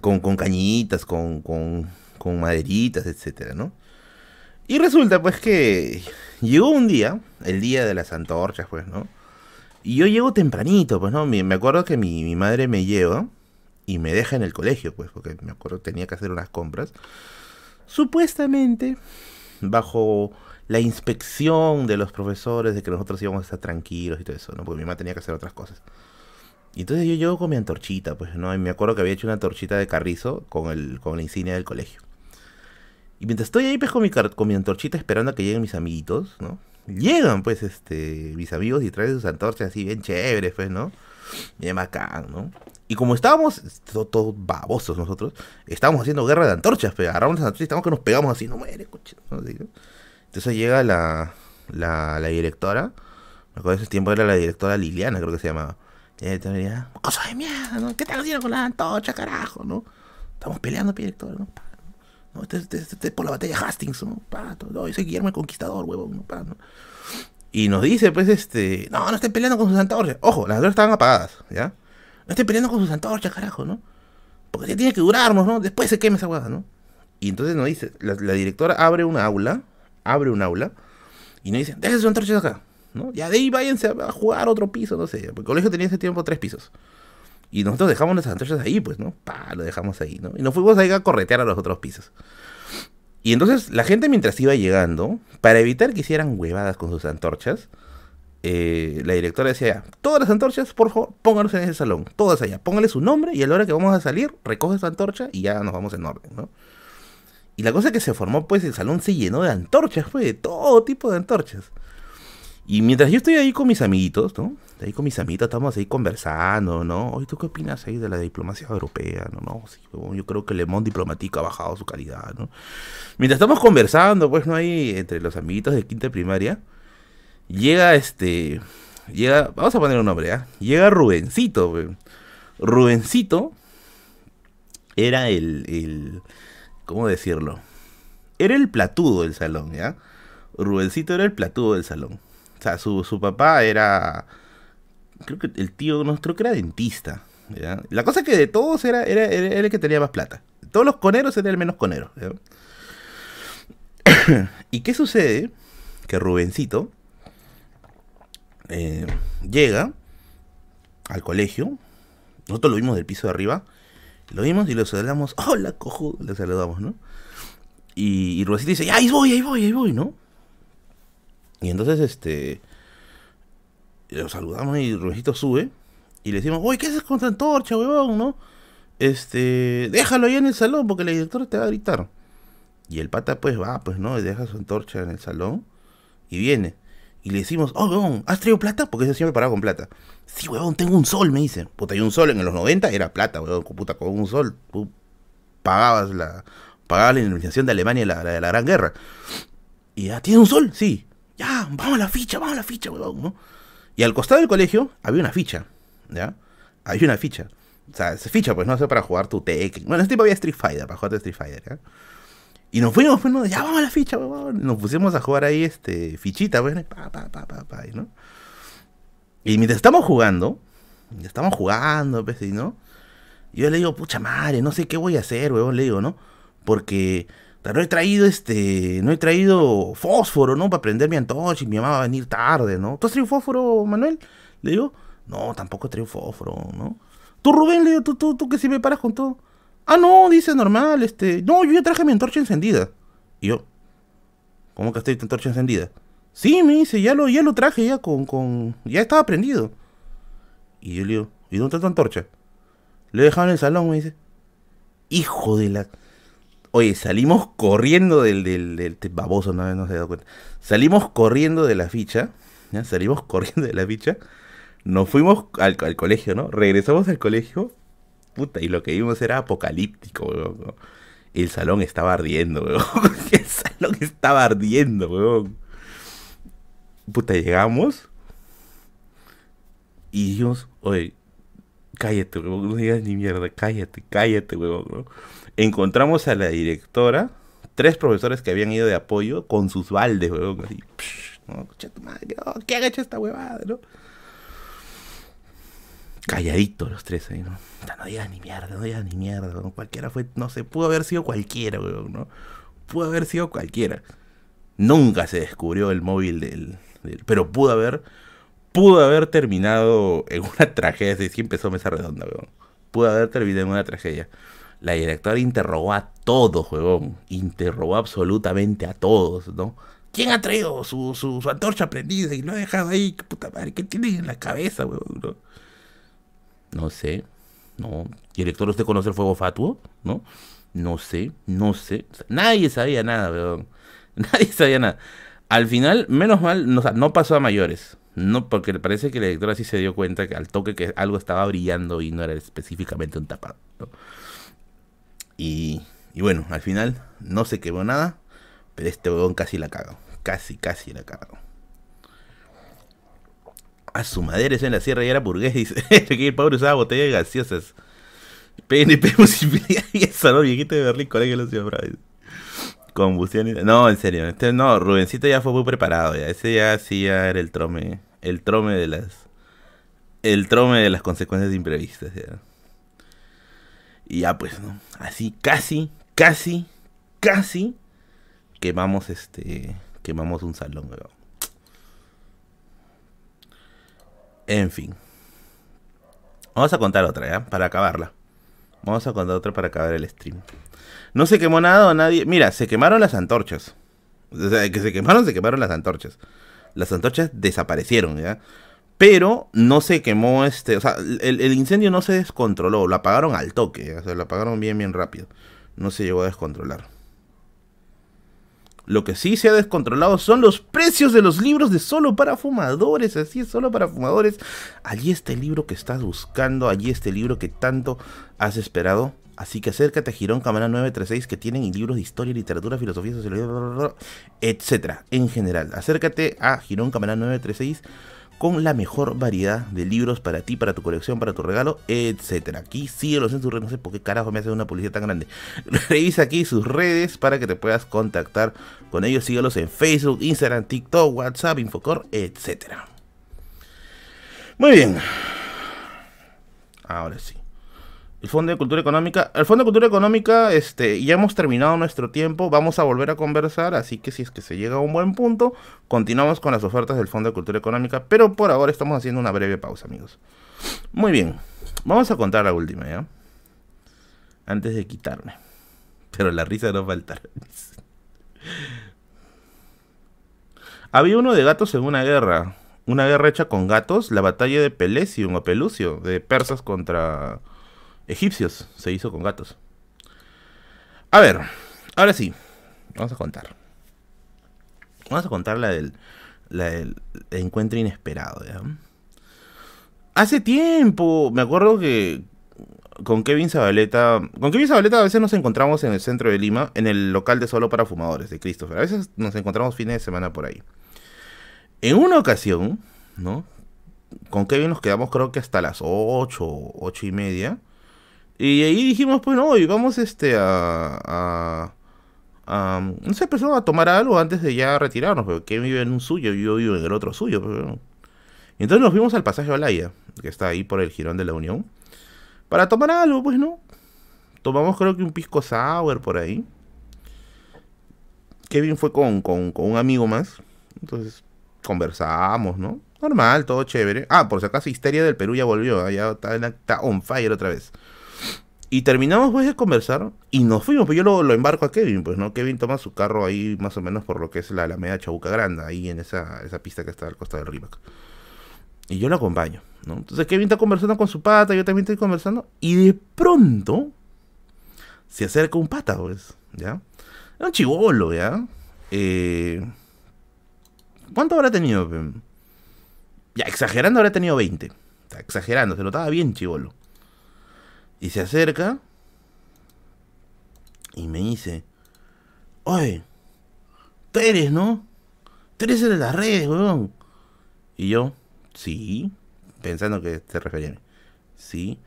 [0.00, 3.72] con, con, cañitas, con, con, con maderitas, etcétera, ¿no?
[4.66, 6.02] Y resulta pues que
[6.40, 9.08] llegó un día, el día de las antorchas, pues, ¿no?
[9.82, 11.26] Y yo llego tempranito, pues, ¿no?
[11.26, 13.26] Me acuerdo que mi, madre me lleva
[13.86, 16.92] y me deja en el colegio, pues, porque me acuerdo tenía que hacer unas compras.
[17.86, 18.96] Supuestamente,
[19.60, 20.32] bajo
[20.68, 24.52] la inspección de los profesores de que nosotros íbamos a estar tranquilos y todo eso,
[24.52, 24.64] ¿no?
[24.64, 25.82] Porque mi mamá tenía que hacer otras cosas.
[26.74, 28.54] Y entonces yo llego con mi antorchita, pues, ¿no?
[28.54, 31.54] Y me acuerdo que había hecho una antorchita de carrizo con, el, con la insignia
[31.54, 32.00] del colegio.
[33.20, 35.74] Y mientras estoy ahí, pues, con mi, con mi antorchita esperando a que lleguen mis
[35.74, 36.58] amiguitos, ¿no?
[36.86, 40.90] Llegan, pues, este, mis amigos y traen sus antorchas así bien chéveres, pues, ¿no?
[41.58, 42.50] Bien bacán, ¿no?
[42.92, 43.62] Y como estábamos,
[44.10, 45.32] todos babosos nosotros,
[45.66, 48.46] estábamos haciendo guerra de antorchas, pues, agarramos las antorchas y estábamos que nos pegamos así,
[48.46, 49.16] no muere, coche.
[49.30, 51.32] Entonces llega la,
[51.70, 52.92] la, directora,
[53.54, 55.78] me acuerdo de ese tiempo era la directora Liliana, creo que se llamaba.
[56.20, 57.96] Y ella decía, cosa de mierda, ¿no?
[57.96, 59.86] ¿Qué estás haciendo con la antorcha, carajo, no?
[60.34, 61.48] Estamos peleando, directora, ¿no?
[62.34, 64.20] No, este, este, este, es por la batalla Hastings, ¿no?
[64.28, 66.22] Pato, no, soy Guillermo el Conquistador, huevón, ¿no?
[66.24, 66.58] Pa, ¿no?
[67.52, 70.18] Y nos dice, pues, este, no, no estén peleando con sus antorchas.
[70.20, 71.72] Ojo, las antorchas estaban apagadas, ¿ya?
[72.26, 73.80] No estén peleando con sus antorchas, carajo, ¿no?
[74.50, 75.60] Porque ya tiene que durarnos, ¿no?
[75.60, 76.64] Después se queme esa hueá, ¿no?
[77.20, 79.62] Y entonces nos dice, la, directora abre una aula,
[80.04, 80.72] abre un aula,
[81.42, 82.62] y nos dice, dejen sus antorchas acá,
[82.94, 83.12] ¿no?
[83.12, 85.20] Ya de ahí váyanse a jugar otro piso, no sé.
[85.28, 86.72] Porque el colegio tenía ese tiempo tres pisos.
[87.50, 89.14] Y nosotros dejamos las antorchas ahí, pues, ¿no?
[89.24, 90.32] Pa, lo dejamos ahí, ¿no?
[90.36, 92.12] Y nos fuimos ahí a corretear a los otros pisos.
[93.22, 97.68] Y entonces la gente mientras iba llegando, para evitar que hicieran huevadas con sus antorchas,
[98.42, 102.58] eh, la directora decía, todas las antorchas, por favor, pónganlas en ese salón, todas allá,
[102.58, 105.42] pónganle su nombre y a la hora que vamos a salir, recoge esa antorcha y
[105.42, 106.48] ya nos vamos en orden, ¿no?
[107.54, 110.24] Y la cosa es que se formó, pues el salón se llenó de antorchas, fue
[110.24, 111.70] de todo tipo de antorchas.
[112.66, 114.56] Y mientras yo estoy ahí con mis amiguitos, ¿no?
[114.80, 117.10] Ahí con mis amiguitos estamos ahí conversando, ¿no?
[117.10, 119.28] Oye, ¿tú qué opinas ahí de la diplomacia europea?
[119.32, 122.48] No, no, sí, yo creo que Le Monde Diplomático ha bajado su calidad, ¿no?
[123.18, 124.54] Mientras estamos conversando, pues, ¿no?
[124.54, 126.60] Ahí entre los amiguitos de quinta primaria,
[127.48, 128.60] llega este,
[129.12, 130.46] llega, vamos a poner un nombre, ¿ah?
[130.60, 131.74] Llega Rubencito.
[132.58, 133.52] Rubencito
[134.96, 136.22] era el, el,
[136.84, 137.60] ¿cómo decirlo?
[138.38, 139.96] Era el platudo del salón, ¿ya?
[140.56, 142.20] Rubencito era el platudo del salón.
[142.58, 144.26] O sea, su, su papá era.
[145.24, 147.22] Creo que el tío, no, creo que era dentista.
[147.90, 150.42] La cosa es que de todos era, era, el que tenía más plata.
[150.70, 152.12] todos los coneros era el menos conero.
[154.70, 155.50] ¿Y qué sucede?
[156.06, 156.90] Que Rubencito
[158.68, 159.06] eh,
[159.48, 159.92] llega
[161.08, 161.78] al colegio.
[162.48, 163.64] Nosotros lo vimos del piso de arriba.
[164.30, 165.34] Lo vimos y lo saludamos.
[165.48, 166.16] Hola, cojo.
[166.20, 166.94] Le saludamos, ¿no?
[167.94, 170.14] Y, y Rubencito dice, ahí voy, ahí voy, ahí voy, ¿no?
[171.60, 172.60] Y entonces, este.
[174.08, 175.70] Lo saludamos y Rubensito sube.
[176.24, 178.36] Y le decimos, oye, ¿qué haces con tu antorcha, huevón, no?
[178.98, 179.88] Este.
[179.90, 182.08] Déjalo ahí en el salón porque la directora te va a gritar.
[182.88, 184.18] Y el pata, pues va, pues, ¿no?
[184.18, 185.64] Y deja su antorcha en el salón.
[186.28, 186.74] Y viene.
[187.22, 188.86] Y le decimos, oh, huevón, ¿has traído plata?
[188.86, 189.88] Porque ese siempre paraba con plata.
[190.26, 191.66] Sí, huevón, tengo un sol, me dice.
[191.76, 194.56] Puta, hay un sol en los 90 era plata, huevón, puta, con un sol.
[194.72, 194.90] Tú
[195.62, 196.44] pagabas la,
[196.86, 198.92] pagabas la indemnización de Alemania la, la, la Gran Guerra.
[199.94, 200.72] Y ya, ¿tiene un sol?
[200.74, 203.34] Sí ya, vamos a la ficha, vamos a la ficha, weón.
[203.96, 205.66] Y al costado del colegio había una ficha,
[206.08, 206.34] ¿ya?
[206.84, 207.48] Había una ficha.
[207.92, 209.84] O sea, se ficha, pues, no sé, para jugar tu Tekken.
[209.86, 211.78] Bueno, ese tipo había Street Fighter, para jugar Street Fighter, ¿ya?
[212.72, 213.44] Y nos fuimos, pues, ¿no?
[213.44, 214.64] ya vamos a la ficha, weón.
[214.64, 218.08] Nos pusimos a jugar ahí, este, fichita, pues, pa, pa, pa, pa, pa, ¿no?
[219.44, 220.58] Y mientras estamos jugando,
[221.22, 222.74] estamos jugando, pues, ¿no?
[223.52, 226.16] yo le digo, pucha madre, no sé qué voy a hacer, weón, le digo, ¿no?
[226.64, 227.26] Porque
[227.62, 230.70] no he traído este, no he traído fósforo, ¿no?
[230.70, 232.96] Para prender mi antorcha y mi mamá va a venir tarde, ¿no?
[232.98, 234.18] ¿Tú has traído fósforo, Manuel?
[234.62, 234.92] Le digo,
[235.26, 236.96] no, tampoco he traído fósforo, ¿no?
[237.42, 239.38] Tú, Rubén, le digo, tú, tú, tú que si me paras con todo.
[239.86, 242.90] Ah, no, dice normal, este, no, yo ya traje mi antorcha encendida.
[243.40, 243.64] Y yo,
[244.74, 245.90] ¿cómo que has tu antorcha encendida?
[246.32, 249.72] Sí, me dice, ya lo, ya lo traje ya con, con, ya estaba prendido.
[250.80, 252.26] Y yo le digo, ¿y dónde está tu antorcha?
[253.12, 254.14] Le he dejado en el salón, me dice.
[255.08, 255.88] Hijo de la...
[256.70, 260.24] Oye, salimos corriendo del, del, del baboso, no, no se dado cuenta.
[260.60, 262.30] Salimos corriendo de la ficha,
[262.70, 262.84] ¿ya?
[262.84, 264.16] Salimos corriendo de la ficha.
[264.84, 266.48] Nos fuimos al, colegio, ¿no?
[266.50, 267.72] Regresamos al colegio.
[268.34, 270.74] Puta, y lo que vimos era apocalíptico, weón.
[271.34, 272.82] El salón estaba ardiendo, weón.
[273.32, 275.56] El salón estaba ardiendo, weón.
[277.12, 278.08] Puta, llegamos.
[280.10, 281.14] Y dijimos, oye,
[281.98, 284.56] cállate, huevón, no digas ni mierda, cállate, cállate.
[284.56, 285.06] ¿no?
[285.56, 287.30] Encontramos a la directora,
[287.74, 292.02] tres profesores que habían ido de apoyo con sus baldes, huevón, así, psh, no, tu
[292.02, 293.80] madre, no, ¿qué han hecho esta huevada, no?
[296.26, 297.58] Calladitos los tres ahí, ¿no?
[297.98, 299.70] No digas ni mierda, no digas ni mierda, ¿no?
[299.70, 302.28] Cualquiera fue, no sé, pudo haber sido cualquiera, huevón, ¿no?
[302.86, 304.02] Pudo haber sido cualquiera.
[304.76, 306.78] Nunca se descubrió el móvil del,
[307.26, 308.02] pero pudo haber
[308.72, 311.28] pudo haber terminado en una tragedia.
[311.28, 312.48] Si empezó Mesa Redonda, weón.
[312.90, 314.28] Pudo haber terminado en una tragedia.
[314.80, 317.16] La directora interrogó a todos, weón.
[317.28, 319.76] Interrogó absolutamente a todos, ¿no?
[320.12, 323.12] ¿Quién ha traído su, su, antorcha prendida y lo ha dejado ahí?
[323.12, 323.72] ¿Qué puta madre?
[323.72, 325.20] ¿Qué tiene en la cabeza, weón?
[325.22, 325.36] No,
[326.72, 327.24] no sé.
[327.78, 328.06] No.
[328.34, 329.78] ¿Director, usted conoce el fuego fatuo?
[330.04, 330.22] ¿No?
[330.74, 332.06] No sé, no sé.
[332.28, 333.66] nadie sabía nada, weón.
[334.14, 334.98] Nadie sabía nada.
[335.48, 337.96] Al final, menos mal, no, pasó a mayores.
[338.14, 341.16] No, porque parece que la directora sí se dio cuenta que al toque que algo
[341.16, 343.56] estaba brillando y no era específicamente un tapado.
[345.36, 345.82] Y,
[346.14, 348.18] bueno, al final no se quemó nada,
[348.74, 349.98] pero este huevón casi la cagó.
[350.22, 351.38] Casi, casi la cagó.
[353.94, 355.82] A su madre es en la sierra y era burgués, dice.
[356.08, 357.74] que el pobre usaba botellas gaseosas.
[358.66, 360.40] PNP musibilidad y eso, ¿no?
[360.40, 361.96] Viejito de Berlín, colegio de los
[362.92, 363.52] Combustión.
[363.64, 364.28] No, en serio.
[364.28, 366.14] Este, no, Rubencito ya fue muy preparado.
[366.14, 366.28] Ya.
[366.28, 368.00] Ese ya sí ya era el trome.
[368.20, 369.26] El trome de las.
[370.22, 372.12] El trome de las consecuencias imprevistas.
[374.06, 374.78] Y ya pues, ¿no?
[374.98, 376.66] Así, casi, casi,
[377.20, 377.74] casi
[378.60, 379.74] quemamos este.
[380.02, 381.21] Quemamos un salón, weón.
[384.46, 384.94] En fin.
[386.54, 387.46] Vamos a contar otra, ¿ya?
[387.46, 388.12] Para acabarla.
[388.82, 390.40] Vamos a contar otra para acabar el stream.
[391.14, 392.26] No se quemó nada o nadie.
[392.26, 393.74] Mira, se quemaron las antorchas.
[394.30, 396.18] O sea, que se quemaron, se quemaron las antorchas.
[396.74, 398.40] Las antorchas desaparecieron, ¿ya?
[398.98, 400.76] Pero no se quemó este.
[400.76, 402.86] O sea, el, incendio no se descontroló.
[402.86, 403.96] Lo apagaron al toque.
[403.96, 405.26] O sea, lo apagaron bien, bien rápido.
[405.76, 406.86] No se llegó a descontrolar.
[408.92, 412.36] Lo que sí se ha descontrolado son los precios de los libros de solo para
[412.36, 413.16] fumadores.
[413.16, 414.38] Así es, solo para fumadores.
[414.84, 416.68] Allí está el libro que estás buscando.
[416.68, 417.96] Allí está el libro que tanto
[418.36, 419.14] has esperado.
[419.34, 423.94] Así que acércate a Girón Cámara 936 que tienen libros de historia, literatura, filosofía, sociología,
[424.42, 425.70] etcétera, en general.
[425.72, 427.82] Acércate a Girón Cámara 936
[428.38, 432.60] con la mejor variedad de libros para ti, para tu colección, para tu regalo, etcétera.
[432.60, 435.02] Aquí síguelos en sus redes, no sé por qué carajo me hace una publicidad tan
[435.02, 435.26] grande.
[435.88, 438.54] Revisa aquí sus redes para que te puedas contactar
[438.90, 439.24] con ellos.
[439.24, 442.86] Síguelos en Facebook, Instagram, TikTok, WhatsApp, Infocor, etcétera.
[444.58, 444.98] Muy bien.
[446.84, 447.41] Ahora sí
[448.22, 449.32] el Fondo de Cultura Económica.
[449.34, 453.16] El Fondo de Cultura Económica, este, ya hemos terminado nuestro tiempo, vamos a volver a
[453.16, 455.54] conversar, así que si es que se llega a un buen punto,
[455.88, 459.32] continuamos con las ofertas del Fondo de Cultura Económica, pero por ahora estamos haciendo una
[459.32, 460.20] breve pausa, amigos.
[460.92, 461.34] Muy bien,
[461.84, 463.04] vamos a contar la última, ¿ya?
[464.46, 465.34] Antes de quitarme.
[466.16, 467.22] Pero la risa no faltará.
[470.92, 472.54] Había uno de gatos en una guerra.
[472.84, 477.40] Una guerra hecha con gatos, la batalla de Pelesium o Pelucio, de persas contra
[478.08, 479.56] egipcios se hizo con gatos.
[481.10, 481.40] A ver,
[481.96, 482.32] ahora sí,
[482.94, 483.54] vamos a contar.
[485.10, 485.92] Vamos a contar la del,
[487.30, 488.44] encuentro inesperado.
[490.14, 492.22] Hace tiempo, me acuerdo que
[493.04, 496.70] con Kevin Zabaleta, con Kevin Zabaleta a veces nos encontramos en el centro de Lima,
[496.74, 498.78] en el local de solo para fumadores de Christopher.
[498.78, 500.62] A veces nos encontramos fines de semana por ahí.
[501.80, 502.78] En una ocasión,
[503.16, 503.44] ¿no?
[504.30, 507.58] Con Kevin nos quedamos creo que hasta las 8, 8 y media.
[508.38, 511.72] Y ahí dijimos, pues no, y vamos este a,
[512.46, 516.00] a, no sé, empezamos a tomar algo antes de ya retirarnos, porque vive en un
[516.00, 517.42] suyo y yo vivo en el otro suyo.
[517.42, 517.56] Pues,
[518.58, 521.32] y entonces nos fuimos al pasaje Olaya, que está ahí por el Girón de la
[521.34, 521.64] Unión,
[522.48, 523.60] para tomar algo, pues no.
[524.42, 526.44] Tomamos creo que un pisco sour por ahí.
[528.48, 530.42] Kevin fue con, con, con un amigo más.
[530.80, 531.24] Entonces
[531.64, 532.80] conversamos, ¿no?
[533.00, 534.06] Normal, todo chévere.
[534.10, 537.48] Ah, por si acaso Histeria del Perú ya volvió, ya está, está on fire otra
[537.48, 537.72] vez.
[538.72, 542.16] Y terminamos pues de conversar y nos fuimos, pues yo lo, embarco a Kevin, pues
[542.16, 544.98] no, Kevin toma su carro ahí más o menos por lo que es la Alameda
[544.98, 547.78] Chabuca Grande, ahí en esa, esa pista que está al costado del Rimac.
[548.88, 549.98] Y yo lo acompaño, ¿no?
[549.98, 553.90] Entonces Kevin está conversando con su pata, yo también estoy conversando, y de pronto
[555.06, 556.80] se acerca un pata, pues, ¿ya?
[557.38, 558.42] Era un chivolo, ¿ya?
[558.90, 559.70] Eh,
[561.12, 561.90] ¿Cuánto habrá tenido?
[563.34, 564.72] Ya, exagerando habrá tenido 20.
[565.18, 566.72] exagerando, se lo estaba bien chivolo.
[568.02, 568.80] Y se acerca
[570.92, 571.62] y me dice,
[572.64, 573.04] oye,
[574.10, 574.84] tú eres, ¿no?
[575.56, 576.92] Tú eres el de las redes, weón.
[577.76, 578.12] Y yo,
[578.54, 579.12] sí,
[579.62, 580.78] pensando que se refería a mí.
[581.36, 581.78] Sí.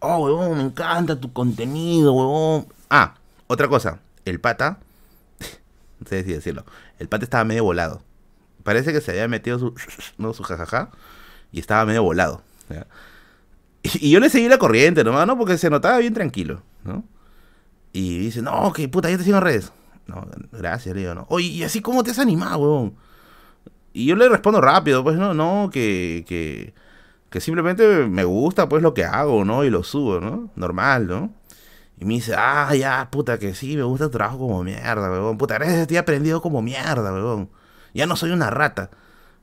[0.00, 2.66] Oh, huevón, me encanta tu contenido, huevón.
[2.90, 3.14] Ah,
[3.46, 4.00] otra cosa.
[4.26, 4.80] El pata,
[6.00, 6.66] no sé si decirlo,
[6.98, 8.02] el pata estaba medio volado.
[8.62, 9.74] Parece que se había metido su,
[10.18, 10.90] no, su jajaja
[11.50, 12.42] y estaba medio volado.
[14.00, 15.36] Y, yo le seguí la corriente nomás, ¿no?
[15.38, 17.04] Porque se notaba bien tranquilo, ¿no?
[17.92, 19.72] Y dice, no, que puta, ya te sigo en redes.
[20.06, 21.26] No, gracias, le digo, no.
[21.30, 22.94] Oye, ¿y así cómo te has animado, huevón?
[23.92, 26.74] Y yo le respondo rápido, pues no, no, que, que,
[27.30, 29.64] que simplemente me gusta pues lo que hago, ¿no?
[29.64, 30.50] Y lo subo, ¿no?
[30.54, 31.32] Normal, ¿no?
[31.98, 35.38] Y me dice, ah, ya, puta, que sí, me gusta el trabajo como mierda, weón.
[35.38, 37.50] Puta, gracias estoy aprendido como mierda, weón.
[37.94, 38.90] Ya no soy una rata.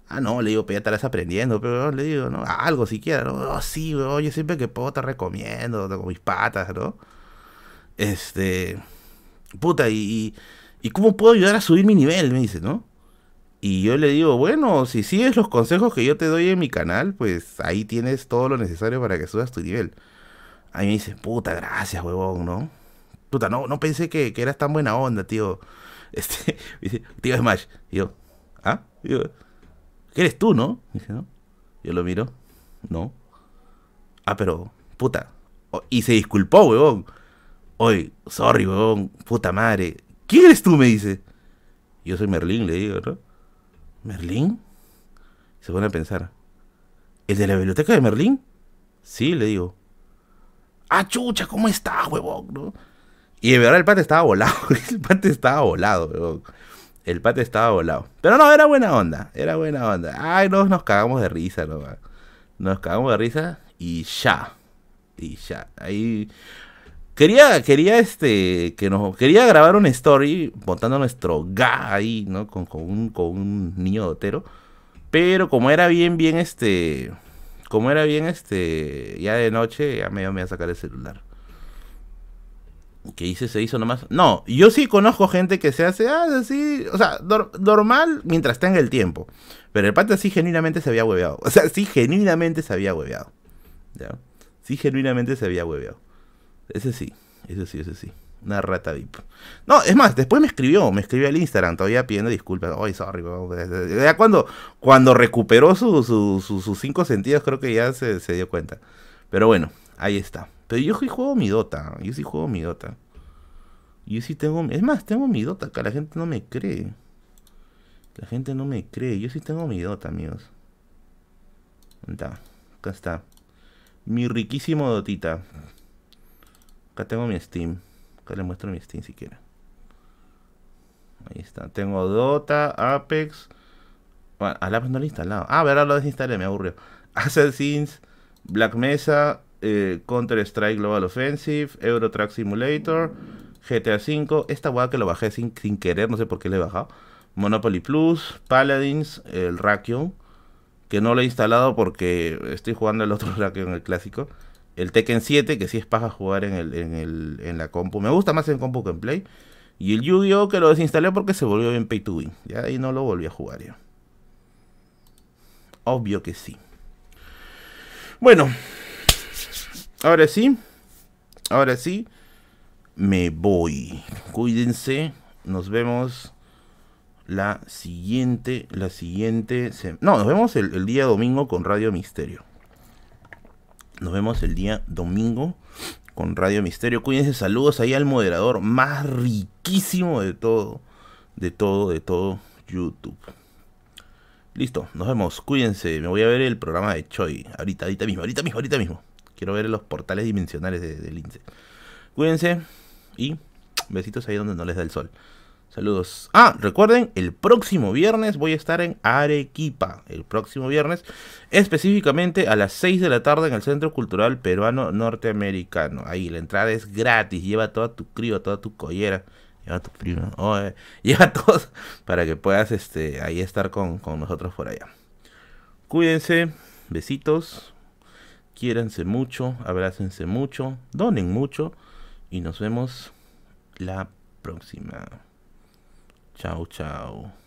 [0.09, 2.43] Ah, no, le digo, pero ya estarás aprendiendo, pero le digo, ¿no?
[2.45, 3.33] Algo siquiera, ¿no?
[3.33, 6.97] Oh, sí, weón, yo siempre que puedo te recomiendo, con mis patas, ¿no?
[7.97, 8.79] Este,
[9.59, 10.35] puta, y,
[10.81, 12.31] y, ¿cómo puedo ayudar a subir mi nivel?
[12.31, 12.85] Me dice, ¿no?
[13.61, 16.69] Y yo le digo, bueno, si sigues los consejos que yo te doy en mi
[16.69, 19.93] canal, pues ahí tienes todo lo necesario para que subas tu nivel.
[20.73, 22.69] Ahí me dice, puta, gracias, huevón, ¿no?
[23.29, 25.59] Puta, no, no pensé que, que eras tan buena onda, tío.
[26.13, 27.65] Este, me dice, tío Smash.
[27.89, 28.13] Y yo,
[28.63, 28.81] ¿ah?
[29.03, 29.31] Y ¿qué
[30.21, 30.79] eres tú, no?
[30.93, 31.25] dice, ¿no?
[31.83, 32.31] Yo lo miro,
[32.89, 33.11] no.
[34.25, 35.29] Ah, pero, puta.
[35.89, 37.05] y se disculpó, huevón.
[37.77, 39.97] Oye, sorry, huevón, puta madre.
[40.27, 40.77] ¿Quién eres tú?
[40.77, 41.21] Me dice.
[42.05, 43.17] Yo soy Merlín, le digo, ¿no?
[44.03, 44.59] ¿Merlín?
[45.59, 46.31] Se pone a pensar.
[47.27, 48.41] ¿El de la biblioteca de Merlín?
[49.01, 49.75] Sí, le digo.
[50.89, 52.47] Ah, chucha, ¿cómo está, huevón?
[52.51, 52.73] ¿No?
[53.41, 54.53] Y de verdad el pate estaba volado.
[54.89, 56.43] El pate estaba volado, huevón.
[57.05, 58.07] El pate estaba volado.
[58.21, 59.29] Pero no, era buena onda.
[59.33, 60.15] Era buena onda.
[60.19, 61.81] Ay, nos, nos cagamos de risa, ¿no?
[62.57, 64.53] Nos cagamos de risa y ya.
[65.17, 65.67] Y ya.
[65.77, 66.29] Ahí
[67.15, 72.47] Quería, quería este, que nos, quería grabar una story montando nuestro ga ahí, ¿no?
[72.47, 74.43] Con, un, con un niño dotero.
[75.11, 77.11] Pero como era bien, bien este,
[77.69, 81.21] como era bien este, ya de noche, ya me, me a sacar el celular.
[83.15, 83.47] ¿Qué hice?
[83.47, 84.05] Se hizo nomás.
[84.09, 87.19] No, yo sí conozco gente que se hace ah, así, o sea,
[87.59, 89.27] normal mientras tenga el tiempo.
[89.71, 91.39] Pero el pata sí genuinamente se había hueveado.
[91.41, 93.31] O sea, sí genuinamente se había hueveado.
[93.95, 94.17] ¿Ya?
[94.61, 95.99] Sí genuinamente se había hueveado.
[96.69, 97.13] Ese sí,
[97.47, 98.11] ese sí, ese sí.
[98.45, 99.17] Una rata VIP.
[99.65, 102.75] No, es más, después me escribió, me escribió al Instagram todavía pidiendo disculpas.
[102.77, 103.23] Ay, sorry,
[104.03, 104.47] ya cuando,
[104.79, 108.79] cuando recuperó sus su, cinco sentidos, creo que ya se, dio cuenta.
[109.29, 110.49] Pero bueno, ahí está.
[110.73, 112.97] Pero yo sí juego mi Dota, yo sí juego mi Dota.
[114.07, 116.95] Yo sí tengo, es más, tengo mi Dota, acá la gente no me cree.
[118.15, 120.49] La gente no me cree, yo sí tengo mi Dota, amigos.
[122.07, 122.39] Está,
[122.79, 123.21] acá está.
[124.05, 125.43] Mi riquísimo Dotita.
[126.93, 127.77] Acá tengo mi Steam.
[128.23, 129.37] Acá le muestro mi Steam si quiere.
[131.29, 131.69] Ahí está.
[131.69, 133.47] Tengo Dota, Apex.
[134.39, 135.45] Bueno, al Apex no lo he instalado.
[135.49, 136.73] Ah, verá, lo desinstalé, me aburrió.
[137.13, 138.01] Assassins,
[138.45, 143.13] Black Mesa, eh, Counter Strike Global Offensive, Euro Truck Simulator,
[143.67, 144.45] GTA V.
[144.49, 146.89] Esta weá que lo bajé sin, sin querer, no sé por qué le he bajado.
[147.35, 150.13] Monopoly Plus, Paladins, el Rakion.
[150.89, 154.27] Que no lo he instalado porque estoy jugando el otro Rakion, el clásico
[154.75, 158.01] el Tekken 7, que sí es paja jugar en, el, en, el, en la compu.
[158.01, 159.23] Me gusta más en compu que en Play.
[159.79, 160.49] Y el Yu-Gi-Oh!
[160.49, 162.31] que lo desinstalé porque se volvió bien pay to win.
[162.45, 163.59] Ya ahí no lo volví a jugar.
[165.83, 166.57] Obvio que sí.
[168.19, 168.49] Bueno.
[170.03, 170.57] Ahora sí.
[171.49, 172.07] Ahora sí.
[172.95, 174.03] Me voy.
[174.33, 175.13] Cuídense.
[175.45, 176.33] Nos vemos
[177.25, 178.67] la siguiente.
[178.69, 179.71] La siguiente.
[180.01, 182.43] No, nos vemos el, el día domingo con Radio Misterio.
[184.01, 185.55] Nos vemos el día domingo
[186.15, 187.01] con Radio Misterio.
[187.01, 190.81] Cuídense, saludos ahí al moderador más riquísimo de todo,
[191.37, 193.17] de todo, de todo YouTube.
[194.53, 196.01] Listo, nos vemos, cuídense.
[196.01, 197.47] Me voy a ver el programa de Choi.
[197.57, 199.01] Ahorita, ahorita mismo, ahorita mismo, ahorita mismo.
[199.35, 201.41] Quiero ver los portales dimensionales de, de Lince.
[202.15, 202.61] Cuídense
[203.17, 203.37] y
[203.89, 205.09] besitos ahí donde no les da el sol.
[205.73, 206.29] Saludos.
[206.33, 210.03] Ah, recuerden, el próximo viernes voy a estar en Arequipa.
[210.07, 211.03] El próximo viernes,
[211.49, 216.03] específicamente a las 6 de la tarde en el Centro Cultural Peruano Norteamericano.
[216.05, 217.41] Ahí la entrada es gratis.
[217.43, 219.23] Lleva toda tu crío, toda tu collera.
[219.65, 220.31] Lleva tu primo.
[221.01, 221.59] lleva todo
[222.05, 224.89] para que puedas este, ahí estar con, con nosotros por allá.
[225.87, 226.53] Cuídense.
[226.89, 227.73] Besitos.
[228.63, 229.57] Quiéranse mucho.
[229.65, 230.77] Abrácense mucho.
[230.93, 231.73] Donen mucho.
[232.29, 233.11] Y nos vemos
[233.75, 234.07] la
[234.41, 235.05] próxima.
[236.35, 237.42] Chao, chao.